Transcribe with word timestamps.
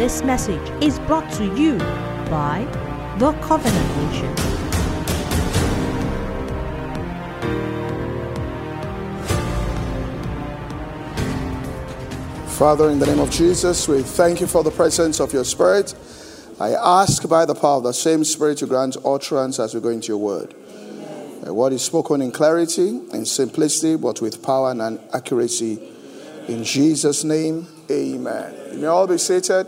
This 0.00 0.22
message 0.22 0.66
is 0.82 0.98
brought 1.00 1.30
to 1.32 1.44
you 1.54 1.76
by 2.30 2.66
The 3.18 3.32
Covenant 3.42 3.96
Nation. 3.98 4.34
Father, 12.46 12.88
in 12.88 12.98
the 12.98 13.04
name 13.04 13.18
of 13.18 13.30
Jesus, 13.30 13.86
we 13.88 14.00
thank 14.00 14.40
you 14.40 14.46
for 14.46 14.64
the 14.64 14.70
presence 14.70 15.20
of 15.20 15.34
your 15.34 15.44
Spirit. 15.44 15.94
I 16.58 16.70
ask 16.70 17.28
by 17.28 17.44
the 17.44 17.54
power 17.54 17.76
of 17.76 17.82
the 17.82 17.92
same 17.92 18.24
Spirit 18.24 18.56
to 18.58 18.66
grant 18.66 18.96
utterance 19.04 19.60
as 19.60 19.74
we 19.74 19.82
go 19.82 19.90
into 19.90 20.08
your 20.08 20.16
word. 20.16 20.54
Amen. 20.72 21.54
What 21.54 21.74
is 21.74 21.82
spoken 21.82 22.22
in 22.22 22.32
clarity, 22.32 23.02
in 23.12 23.26
simplicity, 23.26 23.96
but 23.96 24.22
with 24.22 24.42
power 24.42 24.70
and 24.70 24.98
accuracy. 25.12 25.78
In 26.48 26.64
Jesus' 26.64 27.22
name, 27.22 27.66
amen. 27.90 28.54
You 28.72 28.78
may 28.78 28.86
all 28.86 29.06
be 29.06 29.18
seated. 29.18 29.66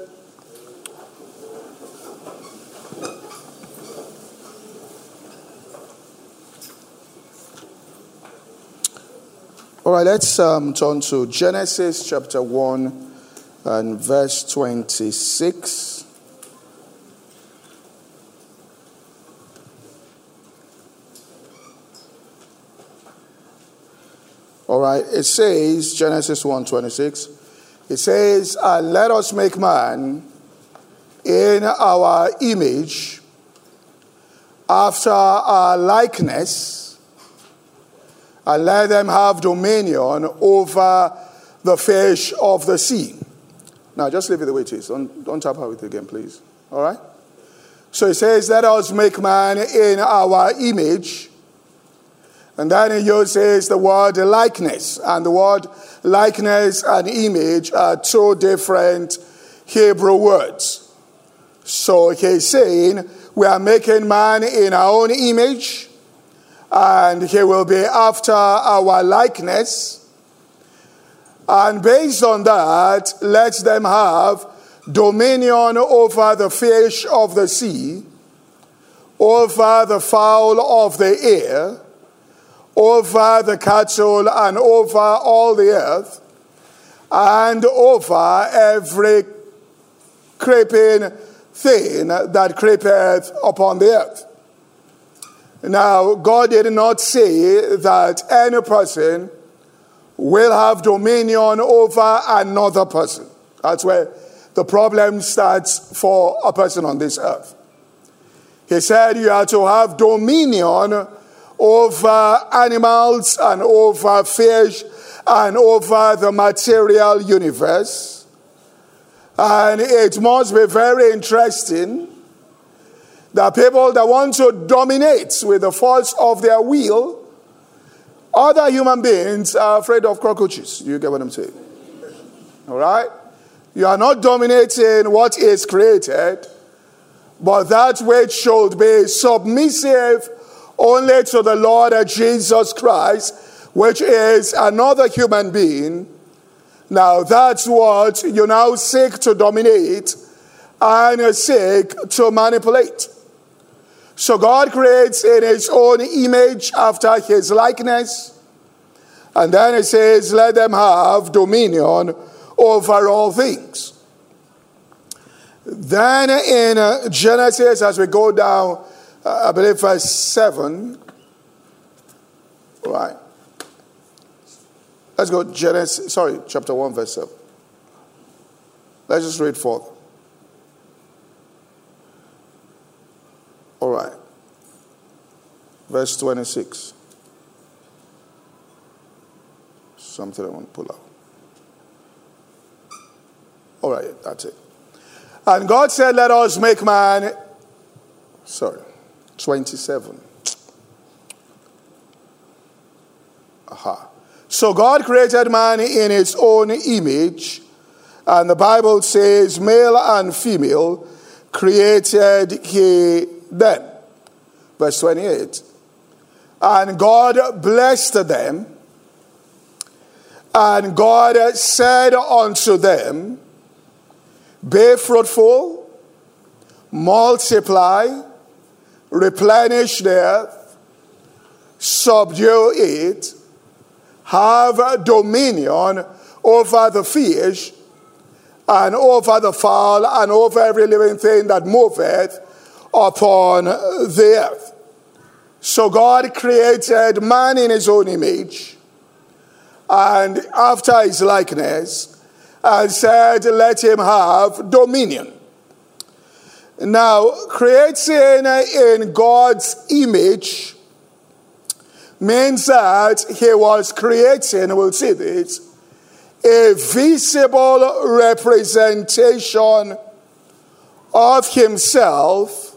All 9.93 9.99
right, 9.99 10.07
let's 10.07 10.39
um, 10.39 10.73
turn 10.73 11.03
to 11.03 11.27
Genesis 11.27 12.09
chapter 12.09 12.41
1 12.41 13.13
and 13.67 14.01
verse 14.01 14.43
26. 14.51 16.07
All 24.67 24.81
right, 24.81 25.05
it 25.05 25.25
says, 25.25 25.93
Genesis 25.93 26.43
1 26.43 26.65
26, 26.65 27.29
it 27.91 27.99
says, 27.99 28.57
and 28.63 28.95
let 28.95 29.11
us 29.11 29.35
make 29.35 29.59
man 29.59 30.27
in 31.23 31.65
our 31.65 32.31
image, 32.41 33.21
after 34.71 35.11
our 35.11 35.77
likeness 35.77 36.92
and 38.47 38.65
let 38.65 38.89
them 38.89 39.09
have 39.09 39.41
dominion 39.41 40.29
over 40.41 41.13
the 41.63 41.77
fish 41.77 42.33
of 42.41 42.67
the 42.67 42.79
sea. 42.79 43.15
Now, 43.97 44.11
just 44.11 44.31
leave 44.31 44.41
it 44.43 44.47
the 44.47 44.53
way 44.53 44.63
it 44.63 44.73
is. 44.73 44.89
Don't, 44.89 45.25
don't 45.25 45.43
tap 45.43 45.59
out 45.59 45.73
it 45.73 45.83
again, 45.83 46.07
please. 46.07 46.41
All 46.71 46.83
right? 46.83 46.99
So 47.91 48.07
it 48.07 48.15
says, 48.15 48.49
Let 48.49 48.65
us 48.65 48.91
make 48.91 49.21
man 49.21 49.59
in 49.59 50.01
our 50.01 50.53
image. 50.59 51.29
And 52.57 52.71
then 52.71 52.91
he 52.91 53.07
uses 53.07 53.69
the 53.69 53.79
word 53.79 54.17
likeness. 54.17 54.99
And 54.99 55.25
the 55.25 55.31
word 55.31 55.67
likeness 56.03 56.83
and 56.83 57.09
image 57.09 57.73
are 57.73 57.97
two 57.97 58.35
different 58.37 59.19
Hebrew 59.67 60.17
words. 60.17 60.91
So 61.65 62.11
he's 62.11 62.49
saying, 62.49 63.09
We 63.35 63.47
are 63.47 63.59
making 63.59 64.09
man 64.09 64.43
in 64.43 64.73
our 64.73 64.91
own 64.91 65.11
image 65.11 65.89
and 66.73 67.23
he 67.23 67.43
will 67.43 67.67
be 67.67 67.77
after 67.77 68.33
our 68.33 69.03
likeness. 69.03 70.09
And 71.47 71.83
based 71.83 72.25
on 72.25 72.45
that, 72.45 73.13
let 73.21 73.63
them 73.63 73.85
have 73.85 74.47
dominion 74.91 75.77
over 75.77 76.35
the 76.35 76.49
fish 76.49 77.05
of 77.05 77.35
the 77.35 77.47
sea, 77.47 78.05
over 79.19 79.85
the 79.87 80.01
fowl 80.01 80.61
of 80.85 80.97
the 80.97 81.15
air, 81.23 81.79
over 82.75 83.43
the 83.43 83.59
cattle, 83.59 84.27
and 84.31 84.57
over 84.57 84.99
all 84.99 85.55
the 85.55 85.73
earth, 85.73 86.21
and 87.11 87.67
over 87.67 88.49
every 88.51 89.25
creeping 90.39 91.11
thing 91.53 92.09
that 92.09 92.55
creepeth 92.57 93.31
upon 93.45 93.79
the 93.79 93.91
earth. 93.91 94.32
Now, 95.63 96.17
God 96.17 96.51
did 96.51 96.71
not 96.73 97.01
say 97.01 97.77
that 97.77 98.23
any 98.31 98.61
person 98.63 99.31
will 100.17 100.53
have 100.53 100.83
dominion 100.83 101.61
over 101.61 102.21
another 102.27 102.85
person. 102.85 103.27
That's 103.63 103.85
where 103.85 104.09
the 104.55 104.65
problem 104.65 105.21
starts 105.21 105.99
for 105.99 106.37
a 106.45 106.53
person 106.53 106.85
on 106.85 106.99
this 106.99 107.19
earth. 107.19 107.55
He 108.69 108.81
said 108.81 109.17
you 109.17 109.31
are 109.31 109.47
to 109.47 109.67
have 109.67 109.97
dominion 109.97 111.07
over 111.59 112.41
animals 112.53 113.39
and 113.41 113.63
over 113.63 114.25
fish 114.25 114.83
and 115.27 115.57
over 115.57 116.17
the 116.17 116.33
material 116.33 117.23
universe. 117.23 118.27
And 119.39 119.81
it 119.81 120.21
must 120.21 120.55
be 120.55 120.67
very 120.67 121.13
interesting 121.13 122.12
there 123.35 123.45
are 123.45 123.53
people 123.53 123.93
that 123.93 124.07
want 124.07 124.35
to 124.35 124.65
dominate 124.67 125.43
with 125.45 125.63
the 125.63 125.73
force 125.73 126.15
of 126.19 126.43
their 126.43 126.61
will. 126.61 127.25
Other 128.35 128.71
human 128.71 129.01
beings 129.01 129.57
are 129.57 129.79
afraid 129.79 130.05
of 130.05 130.21
cockroaches. 130.21 130.83
You 130.83 130.99
get 130.99 131.11
what 131.11 131.23
I'm 131.23 131.31
saying? 131.31 131.53
All 132.69 132.77
right? 132.77 133.09
You 133.75 133.87
are 133.87 133.97
not 133.97 134.21
dominating 134.21 135.11
what 135.11 135.39
is 135.39 135.65
created, 135.65 136.47
but 137.41 137.65
that 137.65 138.01
which 138.03 138.33
should 138.33 138.79
be 138.79 139.07
submissive 139.07 140.29
only 140.79 141.23
to 141.25 141.43
the 141.43 141.55
Lord 141.55 141.95
Jesus 142.07 142.73
Christ, 142.75 143.35
which 143.75 144.03
is 144.03 144.53
another 144.53 145.09
human 145.09 145.51
being. 145.51 146.07
Now, 146.91 147.23
that's 147.23 147.67
what 147.67 148.23
you 148.23 148.47
now 148.47 148.75
seek 148.75 149.15
to 149.21 149.35
dominate 149.35 150.15
and 150.81 151.35
seek 151.35 151.99
to 152.11 152.31
manipulate. 152.31 153.09
So 154.23 154.39
God 154.39 154.71
creates 154.71 155.25
in 155.25 155.43
his 155.43 155.69
own 155.69 156.01
image 156.01 156.71
after 156.79 157.19
his 157.19 157.51
likeness. 157.51 158.39
And 159.35 159.53
then 159.53 159.75
he 159.75 159.83
says, 159.83 160.33
let 160.33 160.55
them 160.55 160.75
have 160.75 161.33
dominion 161.33 162.15
over 162.57 163.09
all 163.09 163.33
things. 163.33 164.01
Then 165.67 166.31
in 166.31 166.79
uh, 166.79 167.09
Genesis, 167.09 167.83
as 167.83 167.99
we 167.99 168.07
go 168.07 168.31
down, 168.31 168.85
uh, 169.25 169.49
I 169.49 169.51
believe 169.51 169.81
verse 169.81 170.09
7, 170.09 170.97
right? 172.87 173.17
Let's 175.19 175.31
go 175.31 175.53
Genesis, 175.53 176.13
sorry, 176.13 176.39
chapter 176.47 176.75
1, 176.75 176.95
verse 176.95 177.17
7. 177.17 177.29
Let's 179.09 179.25
just 179.25 179.41
read 179.41 179.57
forth. 179.57 179.92
All 183.83 183.91
right. 183.91 184.13
Verse 185.89 186.17
26. 186.17 186.95
Something 189.97 190.45
I 190.45 190.49
want 190.51 190.73
to 190.73 190.73
pull 190.73 190.87
out. 190.89 191.01
All 193.81 193.91
right, 193.91 194.23
that's 194.23 194.45
it. 194.45 194.55
And 195.45 195.69
God 195.69 195.91
said, 195.91 196.15
Let 196.15 196.31
us 196.31 196.59
make 196.59 196.85
man. 196.85 197.33
Sorry, 198.45 198.81
27. 199.39 200.21
Aha. 203.67 204.09
So 204.47 204.73
God 204.73 205.05
created 205.05 205.51
man 205.51 205.81
in 205.81 206.13
his 206.13 206.37
own 206.39 206.71
image, 206.71 207.63
and 208.29 208.49
the 208.49 208.55
Bible 208.55 209.03
says, 209.03 209.59
male 209.59 209.97
and 209.97 210.33
female 210.33 211.05
created 211.51 212.65
he 212.65 213.42
them. 213.53 213.83
Verse 214.79 214.99
28. 215.01 215.63
And 216.61 216.99
God 216.99 217.63
blessed 217.63 218.27
them, 218.27 218.67
and 220.55 220.97
God 220.97 221.57
said 221.57 222.15
unto 222.15 222.77
them, 222.77 223.41
Be 224.69 224.97
fruitful, 224.97 225.91
multiply, 226.91 228.23
replenish 229.11 229.99
the 229.99 230.11
earth, 230.11 230.77
subdue 231.79 232.73
it, 232.77 233.35
have 234.25 235.05
dominion 235.05 236.05
over 236.45 236.91
the 236.91 237.05
fish, 237.05 237.73
and 238.69 238.95
over 238.95 239.41
the 239.41 239.53
fowl, 239.53 240.07
and 240.07 240.31
over 240.31 240.61
every 240.61 240.87
living 240.87 241.19
thing 241.19 241.49
that 241.49 241.67
moveth 241.67 242.39
upon 242.95 243.65
the 243.65 244.49
earth. 244.51 244.75
So 245.61 245.89
God 245.89 246.35
created 246.35 247.23
man 247.23 247.57
in 247.57 247.71
his 247.71 247.89
own 247.89 248.09
image 248.09 248.77
and 249.89 250.39
after 250.55 251.03
his 251.03 251.23
likeness 251.23 252.21
and 252.65 252.91
said, 252.91 253.45
Let 253.45 253.83
him 253.83 253.99
have 253.99 254.71
dominion. 254.71 255.33
Now, 256.81 257.31
creating 257.49 258.45
in 258.47 259.13
God's 259.13 259.87
image 259.91 260.75
means 262.19 262.67
that 262.67 263.25
he 263.39 263.55
was 263.55 263.93
creating, 263.93 264.75
we'll 264.75 264.93
see 264.93 265.13
this, 265.13 265.61
a 266.45 266.75
visible 266.75 268.03
representation 268.05 269.97
of 271.15 271.49
himself 271.55 272.72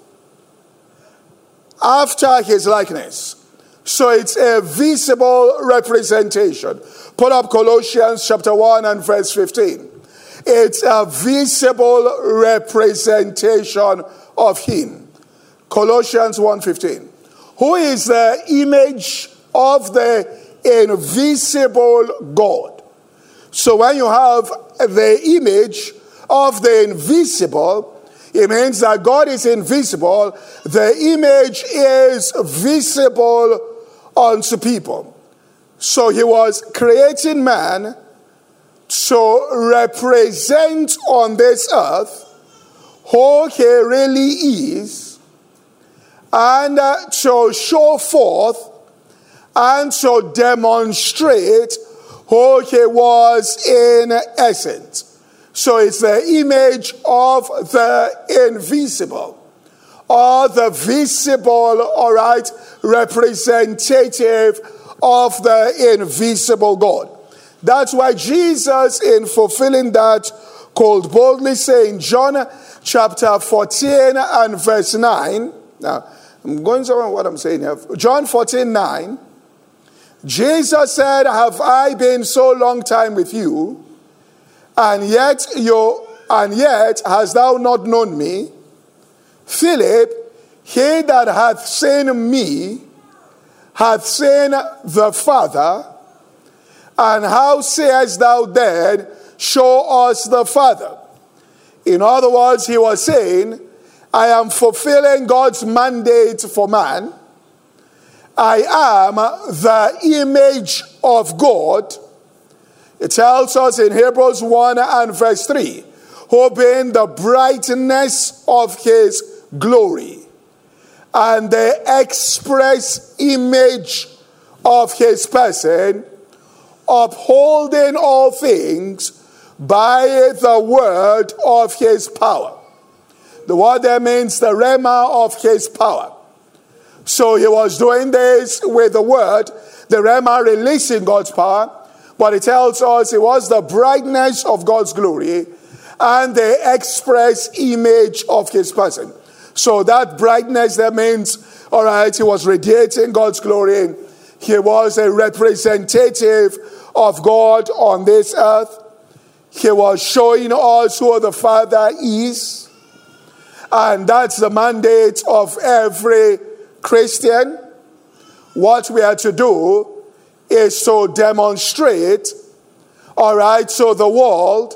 after 1.85 2.41
his 2.41 2.65
likeness. 2.65 3.35
So 3.83 4.09
it's 4.09 4.35
a 4.35 4.61
visible 4.61 5.57
representation. 5.61 6.81
Put 7.15 7.31
up 7.31 7.51
Colossians 7.51 8.27
chapter 8.27 8.53
1 8.53 8.83
and 8.83 9.05
verse 9.05 9.31
15. 9.31 9.91
It's 10.47 10.83
a 10.83 11.05
visible 11.05 12.19
representation 12.23 14.03
of 14.37 14.59
him. 14.59 15.07
Colossians 15.69 16.39
1:15. 16.39 17.09
Who 17.57 17.75
is 17.75 18.05
the 18.05 18.41
image 18.47 19.29
of 19.53 19.93
the 19.93 20.27
invisible 20.63 22.07
God? 22.33 22.81
So 23.51 23.75
when 23.77 23.95
you 23.95 24.07
have 24.07 24.51
the 24.79 25.21
image 25.23 25.93
of 26.29 26.61
the 26.61 26.83
invisible, 26.83 27.94
it 28.35 28.49
means 28.49 28.81
that 28.81 29.03
God 29.03 29.27
is 29.27 29.45
invisible. 29.45 30.37
The 30.63 30.95
image 30.99 31.63
is 31.73 32.33
visible 32.43 33.59
unto 34.15 34.57
people. 34.57 35.17
So 35.77 36.09
he 36.09 36.23
was 36.23 36.63
creating 36.73 37.43
man 37.43 37.95
to 38.87 39.47
represent 39.51 40.97
on 41.07 41.37
this 41.37 41.69
earth 41.73 42.23
who 43.07 43.47
he 43.47 43.63
really 43.63 44.29
is 44.79 45.19
and 46.31 46.77
uh, 46.79 47.09
to 47.09 47.53
show 47.53 47.97
forth 47.97 48.71
and 49.55 49.91
to 49.91 50.31
demonstrate 50.33 51.77
who 52.27 52.59
he 52.61 52.85
was 52.85 53.65
in 53.67 54.11
essence. 54.37 55.14
So 55.55 55.77
it's 55.77 56.01
the 56.01 56.21
image 56.21 56.93
of 57.05 57.47
the 57.47 58.51
invisible 58.51 59.41
or 60.09 60.49
the 60.49 60.69
visible, 60.69 61.81
all 61.95 62.13
right, 62.13 62.51
representative 62.83 64.59
of 65.01 65.41
the 65.43 65.93
invisible 65.97 66.75
God. 66.75 67.09
That's 67.63 67.93
why 67.93 68.15
Jesus, 68.15 69.01
in 69.01 69.25
fulfilling 69.25 69.93
that, 69.93 70.29
called 70.75 71.09
boldly 71.13 71.55
saying, 71.55 71.99
John 71.99 72.35
chapter 72.83 73.39
14 73.39 74.17
and 74.17 74.61
verse 74.61 74.93
9. 74.93 75.53
Now, 75.79 76.05
I'm 76.43 76.65
going 76.65 76.83
to 76.83 76.95
what 77.09 77.25
I'm 77.25 77.37
saying 77.37 77.61
here. 77.61 77.77
John 77.95 78.25
14 78.25 78.73
9. 78.73 79.19
Jesus 80.25 80.95
said, 80.95 81.27
Have 81.27 81.61
I 81.61 81.93
been 81.93 82.25
so 82.25 82.51
long 82.51 82.81
time 82.81 83.15
with 83.15 83.33
you, 83.33 83.84
and 84.77 85.07
yet 85.07 85.45
you 85.55 86.07
and 86.29 86.53
yet 86.53 87.01
hast 87.05 87.35
thou 87.35 87.57
not 87.57 87.85
known 87.85 88.17
me? 88.17 88.49
Philip, 89.45 90.11
he 90.63 91.01
that 91.01 91.27
hath 91.27 91.65
seen 91.65 92.31
me 92.31 92.81
hath 93.75 94.05
seen 94.05 94.51
the 94.85 95.11
Father, 95.13 95.85
and 96.97 97.25
how 97.25 97.59
sayest 97.61 98.19
thou 98.19 98.45
then, 98.45 99.05
Show 99.37 100.07
us 100.07 100.23
the 100.23 100.45
Father? 100.45 100.97
In 101.85 102.01
other 102.01 102.29
words, 102.29 102.67
he 102.67 102.77
was 102.77 103.03
saying, 103.03 103.59
I 104.13 104.27
am 104.27 104.49
fulfilling 104.49 105.27
God's 105.27 105.65
mandate 105.65 106.41
for 106.41 106.69
man. 106.69 107.13
I 108.37 109.09
am 109.09 109.15
the 109.15 110.21
image 110.21 110.83
of 111.03 111.37
God. 111.37 111.93
It 112.99 113.11
tells 113.11 113.55
us 113.55 113.79
in 113.79 113.91
Hebrews 113.91 114.41
1 114.41 114.77
and 114.79 115.15
verse 115.15 115.45
3 115.45 115.83
who 116.29 116.49
being 116.49 116.91
the 116.91 117.05
brightness 117.05 118.43
of 118.47 118.83
his 118.83 119.43
glory 119.57 120.19
and 121.13 121.51
the 121.51 121.81
express 121.87 123.15
image 123.19 124.07
of 124.63 124.93
his 124.97 125.27
person, 125.27 126.03
upholding 126.89 127.95
all 127.95 128.31
things 128.31 129.11
by 129.59 130.33
the 130.41 130.59
word 130.59 131.31
of 131.45 131.75
his 131.75 132.07
power. 132.09 132.57
The 133.47 133.55
word 133.55 133.83
there 133.83 133.99
means 133.99 134.39
the 134.39 134.51
rhema 134.51 135.25
of 135.25 135.39
his 135.41 135.69
power. 135.69 136.11
So 137.05 137.35
he 137.35 137.47
was 137.47 137.77
doing 137.77 138.09
this 138.09 138.59
with 138.63 138.93
the 138.93 139.01
word, 139.01 139.51
the 139.89 139.97
rhema 139.97 140.43
releasing 140.43 141.05
God's 141.05 141.31
power, 141.31 141.84
but 142.17 142.33
it 142.33 142.43
tells 142.43 142.81
us 142.81 143.13
it 143.13 143.21
was 143.21 143.49
the 143.49 143.61
brightness 143.61 144.45
of 144.45 144.65
God's 144.65 144.93
glory 144.93 145.45
and 145.99 146.35
the 146.35 146.73
express 146.73 147.49
image 147.57 148.23
of 148.29 148.49
his 148.49 148.71
person. 148.71 149.13
So 149.53 149.83
that 149.83 150.17
brightness 150.17 150.75
that 150.77 150.93
means, 150.93 151.67
all 151.71 151.85
right, 151.85 152.15
he 152.15 152.23
was 152.23 152.45
radiating 152.45 153.11
God's 153.11 153.39
glory. 153.39 153.95
He 154.39 154.57
was 154.59 154.97
a 154.97 155.11
representative 155.11 156.57
of 156.95 157.23
God 157.23 157.69
on 157.69 158.05
this 158.05 158.33
earth. 158.37 158.83
He 159.51 159.71
was 159.71 160.03
showing 160.03 160.51
us 160.51 160.99
who 160.99 161.19
the 161.19 161.31
Father 161.31 161.91
is. 162.01 162.69
And 163.71 164.07
that's 164.07 164.37
the 164.37 164.49
mandate 164.49 165.23
of 165.27 165.57
every 165.57 166.39
Christian. 166.81 167.57
What 168.53 168.89
we 168.89 169.01
are 169.01 169.15
to 169.15 169.31
do 169.31 169.94
is 170.49 170.81
to 170.83 171.11
demonstrate, 171.13 172.33
all 173.17 173.35
right, 173.35 173.69
so 173.69 173.93
the 173.93 174.07
world, 174.07 174.75